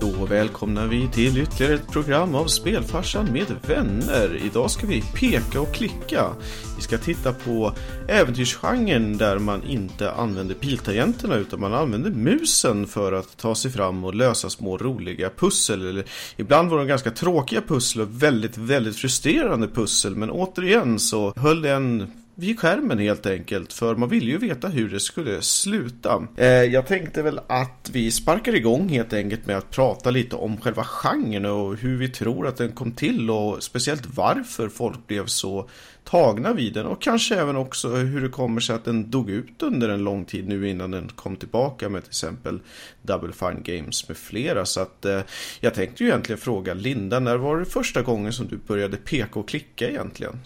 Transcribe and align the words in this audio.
Då 0.00 0.24
välkomnar 0.24 0.86
vi 0.86 1.08
till 1.08 1.38
ytterligare 1.38 1.74
ett 1.74 1.92
program 1.92 2.34
av 2.34 2.46
Spelfarsan 2.46 3.32
med 3.32 3.46
vänner. 3.66 4.40
Idag 4.44 4.70
ska 4.70 4.86
vi 4.86 5.02
peka 5.14 5.60
och 5.60 5.74
klicka. 5.74 6.26
Vi 6.76 6.82
ska 6.82 6.98
titta 6.98 7.32
på 7.32 7.72
äventyrsgenren 8.08 9.18
där 9.18 9.38
man 9.38 9.62
inte 9.62 10.12
använder 10.12 10.54
piltangenterna 10.54 11.36
utan 11.36 11.60
man 11.60 11.74
använder 11.74 12.10
musen 12.10 12.86
för 12.86 13.12
att 13.12 13.36
ta 13.36 13.54
sig 13.54 13.70
fram 13.70 14.04
och 14.04 14.14
lösa 14.14 14.50
små 14.50 14.78
roliga 14.78 15.30
pussel. 15.30 15.86
Eller, 15.86 16.04
ibland 16.36 16.70
var 16.70 16.78
de 16.78 16.86
ganska 16.86 17.10
tråkiga 17.10 17.60
pussel 17.60 18.02
och 18.02 18.22
väldigt, 18.22 18.58
väldigt 18.58 18.96
frustrerande 18.96 19.68
pussel. 19.68 20.16
Men 20.16 20.30
återigen 20.30 20.98
så 20.98 21.32
höll 21.36 21.62
den 21.62 22.12
vid 22.40 22.58
skärmen 22.58 22.98
helt 22.98 23.26
enkelt 23.26 23.72
för 23.72 23.94
man 23.96 24.08
ville 24.08 24.30
ju 24.30 24.38
veta 24.38 24.68
hur 24.68 24.88
det 24.88 25.00
skulle 25.00 25.42
sluta. 25.42 26.26
Eh, 26.36 26.46
jag 26.46 26.86
tänkte 26.86 27.22
väl 27.22 27.40
att 27.46 27.90
vi 27.92 28.10
sparkar 28.10 28.54
igång 28.54 28.88
helt 28.88 29.12
enkelt 29.12 29.46
med 29.46 29.56
att 29.56 29.70
prata 29.70 30.10
lite 30.10 30.36
om 30.36 30.56
själva 30.60 30.84
genren 30.84 31.44
och 31.44 31.76
hur 31.76 31.96
vi 31.96 32.08
tror 32.08 32.46
att 32.46 32.56
den 32.56 32.72
kom 32.72 32.92
till 32.92 33.30
och 33.30 33.62
speciellt 33.62 34.06
varför 34.14 34.68
folk 34.68 35.06
blev 35.06 35.26
så 35.26 35.68
tagna 36.04 36.52
vid 36.52 36.74
den 36.74 36.86
och 36.86 37.02
kanske 37.02 37.36
även 37.36 37.56
också 37.56 37.88
hur 37.88 38.20
det 38.20 38.28
kommer 38.28 38.60
sig 38.60 38.76
att 38.76 38.84
den 38.84 39.10
dog 39.10 39.30
ut 39.30 39.62
under 39.62 39.88
en 39.88 40.04
lång 40.04 40.24
tid 40.24 40.48
nu 40.48 40.68
innan 40.68 40.90
den 40.90 41.08
kom 41.08 41.36
tillbaka 41.36 41.88
med 41.88 42.02
till 42.02 42.10
exempel 42.10 42.60
Double 43.02 43.32
Fine 43.32 43.62
Games 43.62 44.08
med 44.08 44.16
flera. 44.16 44.66
Så 44.66 44.80
att 44.80 45.04
eh, 45.04 45.20
jag 45.60 45.74
tänkte 45.74 46.04
ju 46.04 46.08
egentligen 46.08 46.40
fråga 46.40 46.74
Linda, 46.74 47.20
när 47.20 47.36
var 47.36 47.58
det 47.58 47.64
första 47.64 48.02
gången 48.02 48.32
som 48.32 48.48
du 48.48 48.56
började 48.56 48.96
peka 48.96 49.40
och 49.40 49.48
klicka 49.48 49.88
egentligen? 49.88 50.38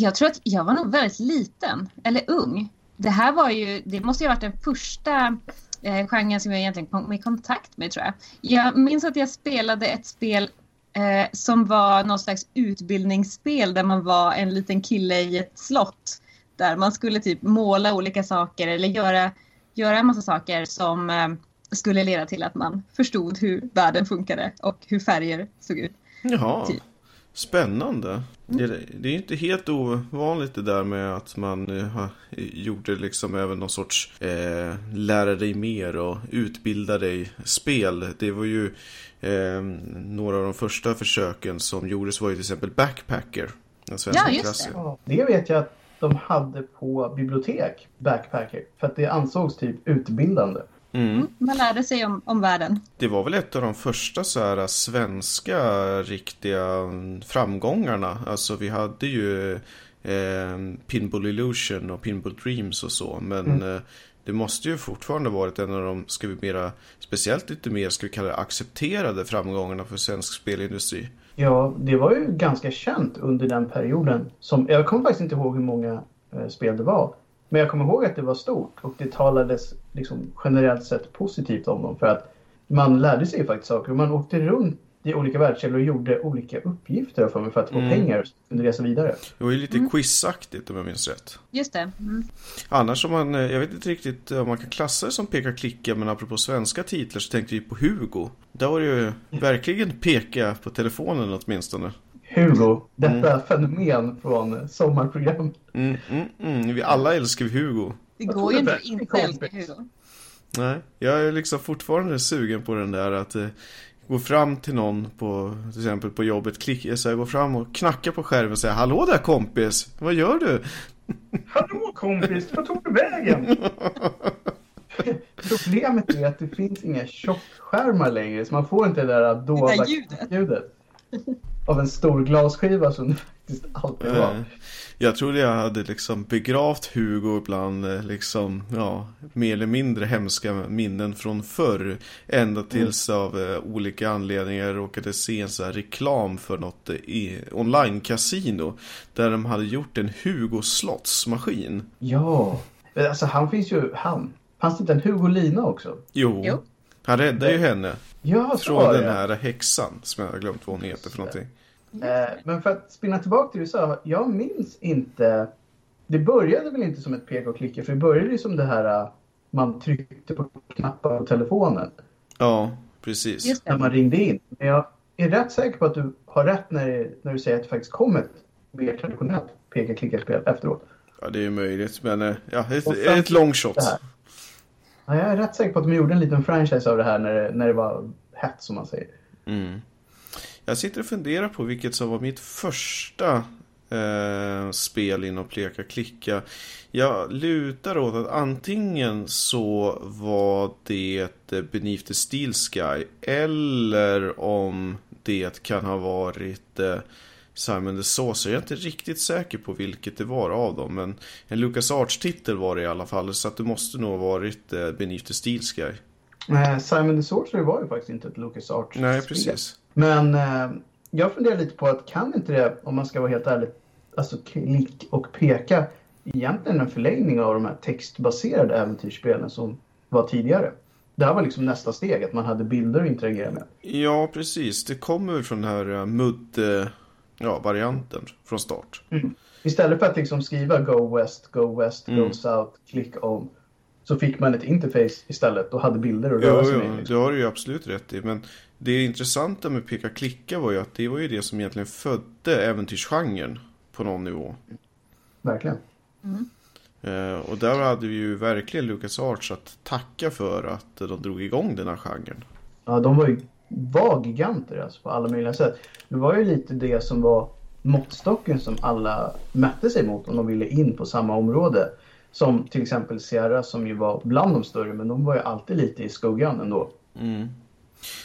Jag 0.00 0.14
tror 0.14 0.28
att 0.28 0.40
jag 0.42 0.64
var 0.64 0.72
nog 0.72 0.92
väldigt 0.92 1.18
liten, 1.18 1.88
eller 2.04 2.22
ung. 2.26 2.68
Det 2.96 3.10
här 3.10 3.32
var 3.32 3.50
ju, 3.50 3.82
det 3.84 4.00
måste 4.00 4.24
ju 4.24 4.28
ha 4.28 4.34
varit 4.34 4.40
den 4.40 4.58
första 4.64 5.38
eh, 5.82 6.06
genren 6.06 6.40
som 6.40 6.52
jag 6.52 6.60
egentligen 6.60 6.86
kom 6.86 7.12
i 7.12 7.18
kontakt 7.18 7.76
med 7.76 7.90
tror 7.90 8.04
jag. 8.04 8.14
Jag 8.40 8.76
minns 8.78 9.04
att 9.04 9.16
jag 9.16 9.28
spelade 9.28 9.86
ett 9.86 10.06
spel 10.06 10.50
eh, 10.92 11.26
som 11.32 11.64
var 11.64 12.04
någon 12.04 12.18
slags 12.18 12.46
utbildningsspel 12.54 13.74
där 13.74 13.82
man 13.82 14.04
var 14.04 14.32
en 14.32 14.54
liten 14.54 14.82
kille 14.82 15.20
i 15.20 15.38
ett 15.38 15.58
slott. 15.58 16.22
Där 16.56 16.76
man 16.76 16.92
skulle 16.92 17.20
typ 17.20 17.42
måla 17.42 17.94
olika 17.94 18.22
saker 18.22 18.68
eller 18.68 18.88
göra, 18.88 19.30
göra 19.74 19.98
en 19.98 20.06
massa 20.06 20.22
saker 20.22 20.64
som 20.64 21.10
eh, 21.10 21.28
skulle 21.70 22.04
leda 22.04 22.26
till 22.26 22.42
att 22.42 22.54
man 22.54 22.82
förstod 22.96 23.38
hur 23.38 23.68
världen 23.72 24.06
funkade 24.06 24.52
och 24.62 24.78
hur 24.86 25.00
färger 25.00 25.48
såg 25.60 25.78
ut. 25.78 25.92
Jaha. 26.22 26.66
Typ. 26.66 26.82
Spännande. 27.38 28.22
Det, 28.46 28.78
det, 29.00 29.08
är 29.08 29.14
inte 29.14 29.34
helt 29.34 29.68
ovanligt 29.68 30.54
det 30.54 30.62
där 30.62 30.84
med 30.84 31.16
att 31.16 31.36
man 31.36 31.78
eh, 31.78 32.06
gjorde 32.36 32.94
liksom 32.94 33.34
även 33.34 33.58
någon 33.58 33.70
sorts 33.70 34.20
eh, 34.20 34.74
lära 34.94 35.34
dig 35.34 35.54
mer 35.54 35.96
och 35.96 36.16
utbilda 36.30 36.98
dig 36.98 37.32
spel. 37.44 38.06
Det 38.18 38.30
var 38.30 38.44
ju 38.44 38.74
eh, 39.20 39.60
några 39.96 40.36
av 40.36 40.42
de 40.42 40.54
första 40.54 40.94
försöken 40.94 41.60
som 41.60 41.88
gjordes 41.88 42.20
var 42.20 42.28
ju 42.28 42.34
till 42.34 42.42
exempel 42.42 42.70
Backpacker. 42.70 43.50
Den 43.84 43.98
svenska 43.98 44.22
ja, 44.26 44.32
just 44.32 44.64
det. 44.64 44.70
Ja, 44.74 44.98
det 45.04 45.24
vet 45.24 45.48
jag 45.48 45.58
att 45.58 45.78
de 46.00 46.16
hade 46.16 46.62
på 46.62 47.12
bibliotek, 47.16 47.88
Backpacker. 47.98 48.64
För 48.78 48.86
att 48.86 48.96
det 48.96 49.06
ansågs 49.06 49.56
typ 49.56 49.76
utbildande. 49.84 50.60
Mm. 50.92 51.10
mm. 51.10 51.26
Man 51.38 51.56
lärde 51.56 51.82
sig 51.82 52.04
om, 52.04 52.22
om 52.24 52.40
världen. 52.40 52.80
Det 52.98 53.08
var 53.08 53.24
väl 53.24 53.34
ett 53.34 53.56
av 53.56 53.62
de 53.62 53.74
första 53.74 54.24
så 54.24 54.40
här 54.40 54.66
svenska 54.66 55.58
riktiga 56.02 56.66
framgångarna. 57.26 58.18
Alltså 58.26 58.56
vi 58.56 58.68
hade 58.68 59.06
ju 59.06 59.52
eh, 60.02 60.58
Pinball 60.86 61.26
Illusion 61.26 61.90
och 61.90 62.02
Pinball 62.02 62.34
Dreams 62.44 62.82
och 62.82 62.92
så. 62.92 63.18
Men 63.22 63.46
mm. 63.46 63.74
eh, 63.74 63.80
det 64.24 64.32
måste 64.32 64.68
ju 64.68 64.76
fortfarande 64.76 65.30
varit 65.30 65.58
en 65.58 65.74
av 65.74 65.82
de, 65.82 66.04
ska 66.06 66.28
vi 66.28 66.36
mera, 66.40 66.72
speciellt 66.98 67.50
lite 67.50 67.70
mer, 67.70 67.88
ska 67.88 68.06
vi 68.06 68.12
kalla 68.12 68.28
det 68.28 68.36
accepterade 68.36 69.24
framgångarna 69.24 69.84
för 69.84 69.96
svensk 69.96 70.32
spelindustri. 70.32 71.08
Ja, 71.34 71.74
det 71.78 71.96
var 71.96 72.10
ju 72.10 72.26
ganska 72.28 72.70
känt 72.70 73.18
under 73.18 73.48
den 73.48 73.68
perioden. 73.68 74.30
Som, 74.40 74.66
jag 74.68 74.86
kommer 74.86 75.02
faktiskt 75.02 75.20
inte 75.20 75.34
ihåg 75.34 75.54
hur 75.54 75.62
många 75.62 76.02
eh, 76.32 76.48
spel 76.48 76.76
det 76.76 76.82
var. 76.82 77.14
Men 77.48 77.60
jag 77.60 77.70
kommer 77.70 77.84
ihåg 77.84 78.04
att 78.04 78.16
det 78.16 78.22
var 78.22 78.34
stort 78.34 78.76
och 78.80 78.94
det 78.98 79.12
talades 79.12 79.74
liksom 79.92 80.32
generellt 80.44 80.84
sett 80.84 81.12
positivt 81.12 81.68
om 81.68 81.82
dem 81.82 81.96
för 81.98 82.06
att 82.06 82.34
man 82.66 83.00
lärde 83.00 83.26
sig 83.26 83.46
faktiskt 83.46 83.68
saker. 83.68 83.92
Man 83.92 84.12
åkte 84.12 84.40
runt 84.40 84.80
i 85.02 85.14
olika 85.14 85.38
världskällor 85.38 85.78
och 85.78 85.84
gjorde 85.84 86.20
olika 86.20 86.58
uppgifter 86.58 87.28
för 87.28 87.40
mig 87.40 87.50
för 87.52 87.60
att 87.60 87.70
få 87.70 87.78
mm. 87.78 87.90
pengar 87.90 88.18
och 88.18 88.26
kunde 88.48 88.64
resa 88.64 88.82
vidare. 88.82 89.16
Det 89.38 89.44
var 89.44 89.50
ju 89.50 89.58
lite 89.58 89.76
mm. 89.76 89.90
quizaktigt 89.90 90.70
om 90.70 90.76
jag 90.76 90.86
minns 90.86 91.08
rätt. 91.08 91.38
Just 91.50 91.72
det. 91.72 91.90
Mm. 92.00 92.24
Annars 92.68 93.04
om 93.04 93.10
man, 93.10 93.34
jag 93.34 93.60
vet 93.60 93.72
inte 93.72 93.88
riktigt 93.88 94.30
om 94.30 94.48
man 94.48 94.58
kan 94.58 94.70
klassa 94.70 95.06
det 95.06 95.12
som 95.12 95.26
peka-klicka 95.26 95.94
men 95.94 96.08
apropå 96.08 96.36
svenska 96.36 96.82
titlar 96.82 97.20
så 97.20 97.30
tänkte 97.30 97.54
vi 97.54 97.60
på 97.60 97.76
Hugo. 97.80 98.30
Där 98.52 98.68
var 98.68 98.80
det 98.80 98.86
ju 98.86 99.12
verkligen 99.30 99.90
peka 99.90 100.56
på 100.62 100.70
telefonen 100.70 101.38
åtminstone. 101.44 101.92
Hugo, 102.28 102.80
detta 102.96 103.32
mm. 103.32 103.46
fenomen 103.48 104.16
från 104.22 104.68
sommarprogram. 104.68 105.54
Mm, 105.72 105.96
mm, 106.10 106.28
mm. 106.38 106.74
Vi 106.74 106.82
alla 106.82 107.14
älskar 107.14 107.44
Hugo. 107.44 107.92
Det 108.16 108.24
går 108.24 108.52
ju 108.52 108.58
inte 108.58 108.74
att 108.74 108.84
inte 108.84 109.18
älska 109.18 109.46
Hugo. 109.52 109.88
Nej, 110.58 110.78
jag 110.98 111.20
är 111.20 111.32
liksom 111.32 111.58
fortfarande 111.58 112.18
sugen 112.18 112.62
på 112.62 112.74
den 112.74 112.90
där 112.90 113.12
att 113.12 113.34
eh, 113.34 113.46
gå 114.06 114.18
fram 114.18 114.56
till 114.56 114.74
någon 114.74 115.10
på 115.18 115.54
till 115.72 115.80
exempel 115.80 116.10
på 116.10 116.24
jobbet, 116.24 116.58
klicka, 116.58 116.96
så 116.96 117.08
här, 117.08 117.16
gå 117.16 117.26
fram 117.26 117.56
och 117.56 117.74
knacka 117.74 118.12
på 118.12 118.22
skärmen 118.22 118.52
och 118.52 118.58
säga 118.58 118.72
Hallå 118.72 119.06
där 119.06 119.18
kompis, 119.18 119.94
vad 119.98 120.14
gör 120.14 120.38
du? 120.38 120.62
Hallå 121.46 121.92
kompis, 121.94 122.48
vad 122.52 122.66
tog 122.66 122.84
du 122.84 122.92
vägen? 122.92 123.56
Problemet 125.48 126.14
är 126.14 126.26
att 126.26 126.38
det 126.38 126.48
finns 126.48 126.84
inga 126.84 127.06
tjockskärmar 127.06 128.10
längre 128.10 128.44
så 128.44 128.54
man 128.54 128.68
får 128.68 128.86
inte 128.86 129.00
det 129.00 129.06
där 129.06 129.34
dova 129.34 129.86
ljudet. 129.86 130.28
ljudet 130.30 130.74
av 131.68 131.80
en 131.80 131.88
stor 131.88 132.24
glasskiva 132.24 132.92
som 132.92 133.08
det 133.08 133.14
faktiskt 133.14 133.64
alltid 133.72 134.10
var. 134.10 134.30
Eh, 134.30 134.40
jag 134.98 135.16
trodde 135.16 135.38
jag 135.38 135.54
hade 135.54 135.82
liksom 135.82 136.24
begravt 136.24 136.86
Hugo 136.86 137.40
bland 137.40 137.84
eh, 137.84 138.02
liksom, 138.02 138.62
ja, 138.74 139.08
mer 139.32 139.52
eller 139.52 139.66
mindre 139.66 140.04
hemska 140.06 140.52
minnen 140.52 141.14
från 141.14 141.42
förr. 141.42 141.98
Ända 142.26 142.60
mm. 142.60 142.70
tills 142.70 143.08
mm. 143.08 143.20
av 143.20 143.40
eh, 143.40 143.58
olika 143.58 144.10
anledningar 144.10 144.72
råkade 144.72 145.12
se 145.12 145.40
en 145.40 145.48
sån 145.48 145.66
här 145.66 145.72
reklam 145.72 146.38
för 146.38 146.58
något 146.58 146.90
i 146.90 147.38
online-casino. 147.52 148.78
Där 149.14 149.30
de 149.30 149.44
hade 149.44 149.64
gjort 149.64 149.98
en 149.98 150.10
Hugo-slottsmaskin. 150.22 151.82
Ja, 151.98 152.60
alltså 152.94 153.26
han 153.26 153.50
finns 153.50 153.72
ju, 153.72 153.92
han. 153.94 154.32
Fanns 154.60 154.78
det 154.78 154.82
inte 154.82 154.92
en 154.92 155.00
Hugo 155.00 155.28
Lina 155.28 155.62
också? 155.62 155.96
Jo. 156.12 156.42
jo. 156.46 156.62
Han 157.02 157.18
räddade 157.18 157.52
ju 157.52 157.58
henne. 157.58 157.92
Ja, 158.22 158.58
Från 158.58 158.92
den 158.92 159.04
här 159.04 159.28
häxan 159.28 160.00
som 160.02 160.24
jag 160.24 160.32
har 160.32 160.38
glömt 160.38 160.66
vad 160.66 160.76
hon 160.76 160.84
heter 160.84 161.10
för 161.10 161.18
någonting. 161.18 161.46
Eh, 161.92 162.28
men 162.44 162.62
för 162.62 162.70
att 162.70 162.92
spinna 162.92 163.18
tillbaka 163.18 163.52
till 163.52 163.60
USA. 163.60 164.00
Jag 164.02 164.30
minns 164.30 164.78
inte. 164.80 165.48
Det 166.06 166.18
började 166.18 166.70
väl 166.70 166.82
inte 166.82 167.00
som 167.00 167.14
ett 167.14 167.26
peka 167.26 167.50
och 167.50 167.56
klicka. 167.56 167.82
För 167.82 167.92
det 167.92 167.98
började 167.98 168.30
ju 168.30 168.38
som 168.38 168.56
det 168.56 168.64
här 168.64 169.02
eh, 169.02 169.08
man 169.50 169.80
tryckte 169.80 170.34
på 170.34 170.50
knappar 170.76 171.18
på 171.18 171.26
telefonen. 171.26 171.90
Ja, 172.38 172.70
precis. 173.00 173.64
När 173.64 173.78
man 173.78 173.90
ringde 173.90 174.16
in. 174.16 174.40
Men 174.48 174.68
jag 174.68 174.86
är 175.16 175.30
rätt 175.30 175.52
säker 175.52 175.78
på 175.78 175.84
att 175.84 175.94
du 175.94 176.12
har 176.24 176.44
rätt 176.44 176.70
när, 176.70 177.10
när 177.22 177.32
du 177.32 177.38
säger 177.38 177.56
att 177.56 177.62
det 177.62 177.68
faktiskt 177.68 177.92
kom 177.92 178.16
ett 178.16 178.30
mer 178.72 178.96
traditionellt 178.96 179.48
peka 179.70 179.92
och 179.92 179.98
klicka-spel 179.98 180.42
efteråt. 180.46 180.84
Ja, 181.20 181.30
det 181.30 181.46
är 181.46 181.50
möjligt. 181.50 182.02
Men 182.02 182.22
eh, 182.22 182.34
ja, 182.50 182.66
ett, 182.70 182.86
ett 183.06 183.30
long 183.30 183.52
shot. 183.52 183.76
Ja, 185.08 185.14
jag 185.14 185.26
är 185.26 185.36
rätt 185.36 185.56
säker 185.56 185.72
på 185.72 185.78
att 185.78 185.84
de 185.84 185.94
gjorde 185.94 186.14
en 186.14 186.20
liten 186.20 186.44
franchise 186.44 186.90
av 186.90 186.96
det 186.96 187.04
här 187.04 187.18
när 187.18 187.34
det, 187.34 187.50
när 187.54 187.66
det 187.66 187.72
var 187.72 188.10
hett 188.32 188.62
som 188.62 188.74
man 188.74 188.86
säger. 188.86 189.06
Mm. 189.46 189.80
Jag 190.64 190.78
sitter 190.78 191.00
och 191.00 191.06
funderar 191.06 191.48
på 191.48 191.62
vilket 191.62 191.94
som 191.94 192.10
var 192.10 192.20
mitt 192.20 192.40
första 192.40 193.44
eh, 193.90 194.70
spel 194.70 195.24
inom 195.24 195.48
Pleka 195.48 195.82
Klicka. 195.82 196.42
Jag 196.90 197.32
lutar 197.32 197.98
åt 197.98 198.14
att 198.14 198.32
antingen 198.32 199.28
så 199.28 199.98
var 200.02 200.70
det 200.82 201.30
Beneath 201.48 202.04
the 202.04 202.14
Steel 202.14 202.52
Sky 202.52 203.04
eller 203.20 204.40
om 204.40 204.96
det 205.22 205.62
kan 205.62 205.84
ha 205.84 205.96
varit 205.96 206.78
eh, 206.78 206.98
Simon 207.58 207.96
the 207.96 208.02
Saucer. 208.02 208.50
Jag 208.50 208.56
är 208.56 208.62
inte 208.62 208.74
riktigt 208.74 209.20
säker 209.20 209.58
på 209.58 209.72
vilket 209.72 210.16
det 210.16 210.24
var 210.24 210.50
av 210.50 210.76
dem. 210.76 210.94
Men 210.94 211.14
en 211.48 211.60
Lucas 211.60 211.90
Arts-titel 211.90 212.56
var 212.56 212.76
det 212.76 212.82
i 212.82 212.86
alla 212.86 213.06
fall. 213.06 213.34
Så 213.34 213.48
att 213.48 213.56
det 213.56 213.62
måste 213.62 213.98
nog 213.98 214.10
ha 214.10 214.16
varit 214.16 214.72
eh, 214.72 214.92
Beneath 214.92 215.24
the 215.24 215.34
Steel 215.34 215.60
Sky. 215.60 215.92
Eh, 216.48 216.78
Simon 216.78 217.16
the 217.16 217.22
Sorcerer 217.22 217.62
var 217.62 217.82
ju 217.82 217.88
faktiskt 217.88 218.10
inte 218.10 218.28
ett 218.28 218.38
Lucas 218.38 218.70
Arts. 218.70 218.98
Nej, 218.98 219.22
precis. 219.22 219.76
Men 219.94 220.34
eh, 220.34 220.70
jag 221.10 221.32
funderar 221.32 221.58
lite 221.58 221.76
på 221.76 221.86
att 221.86 222.06
kan 222.06 222.34
inte 222.34 222.52
det, 222.52 222.76
om 222.82 222.94
man 222.96 223.06
ska 223.06 223.20
vara 223.20 223.30
helt 223.30 223.46
ärlig, 223.46 223.68
alltså 224.16 224.36
klick 224.44 225.06
och 225.10 225.32
peka, 225.32 225.86
egentligen 226.24 226.80
en 226.80 226.90
förlängning 226.90 227.40
av 227.40 227.54
de 227.54 227.64
här 227.64 227.76
textbaserade 227.82 228.74
äventyrsspelen 228.76 229.50
som 229.50 229.78
var 230.08 230.28
tidigare. 230.28 230.72
Det 231.14 231.24
här 231.24 231.34
var 231.34 231.42
liksom 231.42 231.64
nästa 231.64 231.92
steg, 231.92 232.24
att 232.24 232.32
man 232.32 232.44
hade 232.44 232.64
bilder 232.64 233.00
att 233.00 233.06
interagera 233.06 233.50
med. 233.50 233.62
Ja, 233.80 234.30
precis. 234.32 234.84
Det 234.84 234.94
kommer 234.94 235.42
från 235.42 235.62
den 235.62 235.70
här 235.70 235.90
uh, 235.90 236.06
MUD 236.06 236.58
ja, 237.38 237.58
varianten 237.58 238.24
från 238.44 238.58
start. 238.58 239.02
Mm. 239.10 239.34
Istället 239.62 239.98
för 239.98 240.06
att 240.06 240.16
liksom 240.16 240.42
skriva 240.42 240.80
Go 240.80 241.16
West, 241.16 241.52
Go 241.52 241.80
West, 241.80 242.08
mm. 242.08 242.20
Go 242.20 242.32
South, 242.32 242.78
Click 242.90 243.24
On 243.24 243.48
så 244.04 244.16
fick 244.16 244.38
man 244.38 244.54
ett 244.54 244.64
interface 244.64 245.24
istället 245.26 245.74
och 245.74 245.80
hade 245.80 245.98
bilder 245.98 246.32
och 246.32 246.42
röra 246.42 246.64
sig 246.64 246.78
med. 246.78 246.96
Liksom. 246.96 247.14
Det 247.16 247.22
har 247.22 247.32
du 247.32 247.38
ju 247.38 247.46
absolut 247.46 247.86
rätt 247.86 248.12
i. 248.12 248.20
Men 248.20 248.42
det 248.78 249.04
intressanta 249.04 249.70
med 249.70 249.86
peka-klicka 249.86 250.58
var 250.58 250.72
ju 250.72 250.78
att 250.78 250.94
det 250.94 251.08
var 251.08 251.18
ju 251.18 251.28
det 251.28 251.42
som 251.42 251.60
egentligen 251.60 251.86
födde 251.86 252.64
äventyrsgenren 252.64 253.58
på 253.92 254.04
någon 254.04 254.24
nivå. 254.24 254.54
Verkligen. 255.42 255.76
Mm. 256.24 256.48
Eh, 257.02 257.40
och 257.40 257.58
där 257.58 257.78
hade 257.78 258.06
vi 258.06 258.14
ju 258.14 258.34
verkligen 258.34 258.86
Lucas 258.86 259.18
Arts 259.18 259.50
att 259.50 259.78
tacka 259.82 260.30
för 260.30 260.64
att 260.64 260.96
de 260.96 261.22
drog 261.22 261.42
igång 261.42 261.76
den 261.76 261.88
här 261.88 261.96
genren. 261.96 262.44
Ja, 262.84 263.00
de 263.00 263.16
var 263.16 263.28
ju 263.28 263.40
var 263.68 264.24
giganter 264.24 264.78
alltså, 264.78 265.02
på 265.02 265.10
alla 265.10 265.28
möjliga 265.28 265.54
sätt. 265.54 265.78
Det 266.08 266.16
var 266.16 266.36
ju 266.36 266.44
lite 266.44 266.74
det 266.74 267.04
som 267.04 267.22
var 267.22 267.48
måttstocken 267.82 268.60
som 268.60 268.76
alla 268.80 269.32
mätte 269.52 269.90
sig 269.90 270.06
mot 270.06 270.28
om 270.28 270.36
de 270.36 270.46
ville 270.46 270.68
in 270.68 270.96
på 270.96 271.06
samma 271.06 271.36
område. 271.36 271.88
Som 272.32 272.68
till 272.68 272.82
exempel 272.82 273.20
Sierra 273.20 273.62
som 273.62 273.86
ju 273.86 273.94
var 273.94 274.20
bland 274.24 274.54
de 274.54 274.64
större 274.64 274.92
men 274.92 275.08
de 275.08 275.24
var 275.24 275.34
ju 275.34 275.40
alltid 275.40 275.76
lite 275.76 276.02
i 276.02 276.08
skuggan 276.08 276.60
ändå. 276.60 276.90
Mm. 277.20 277.48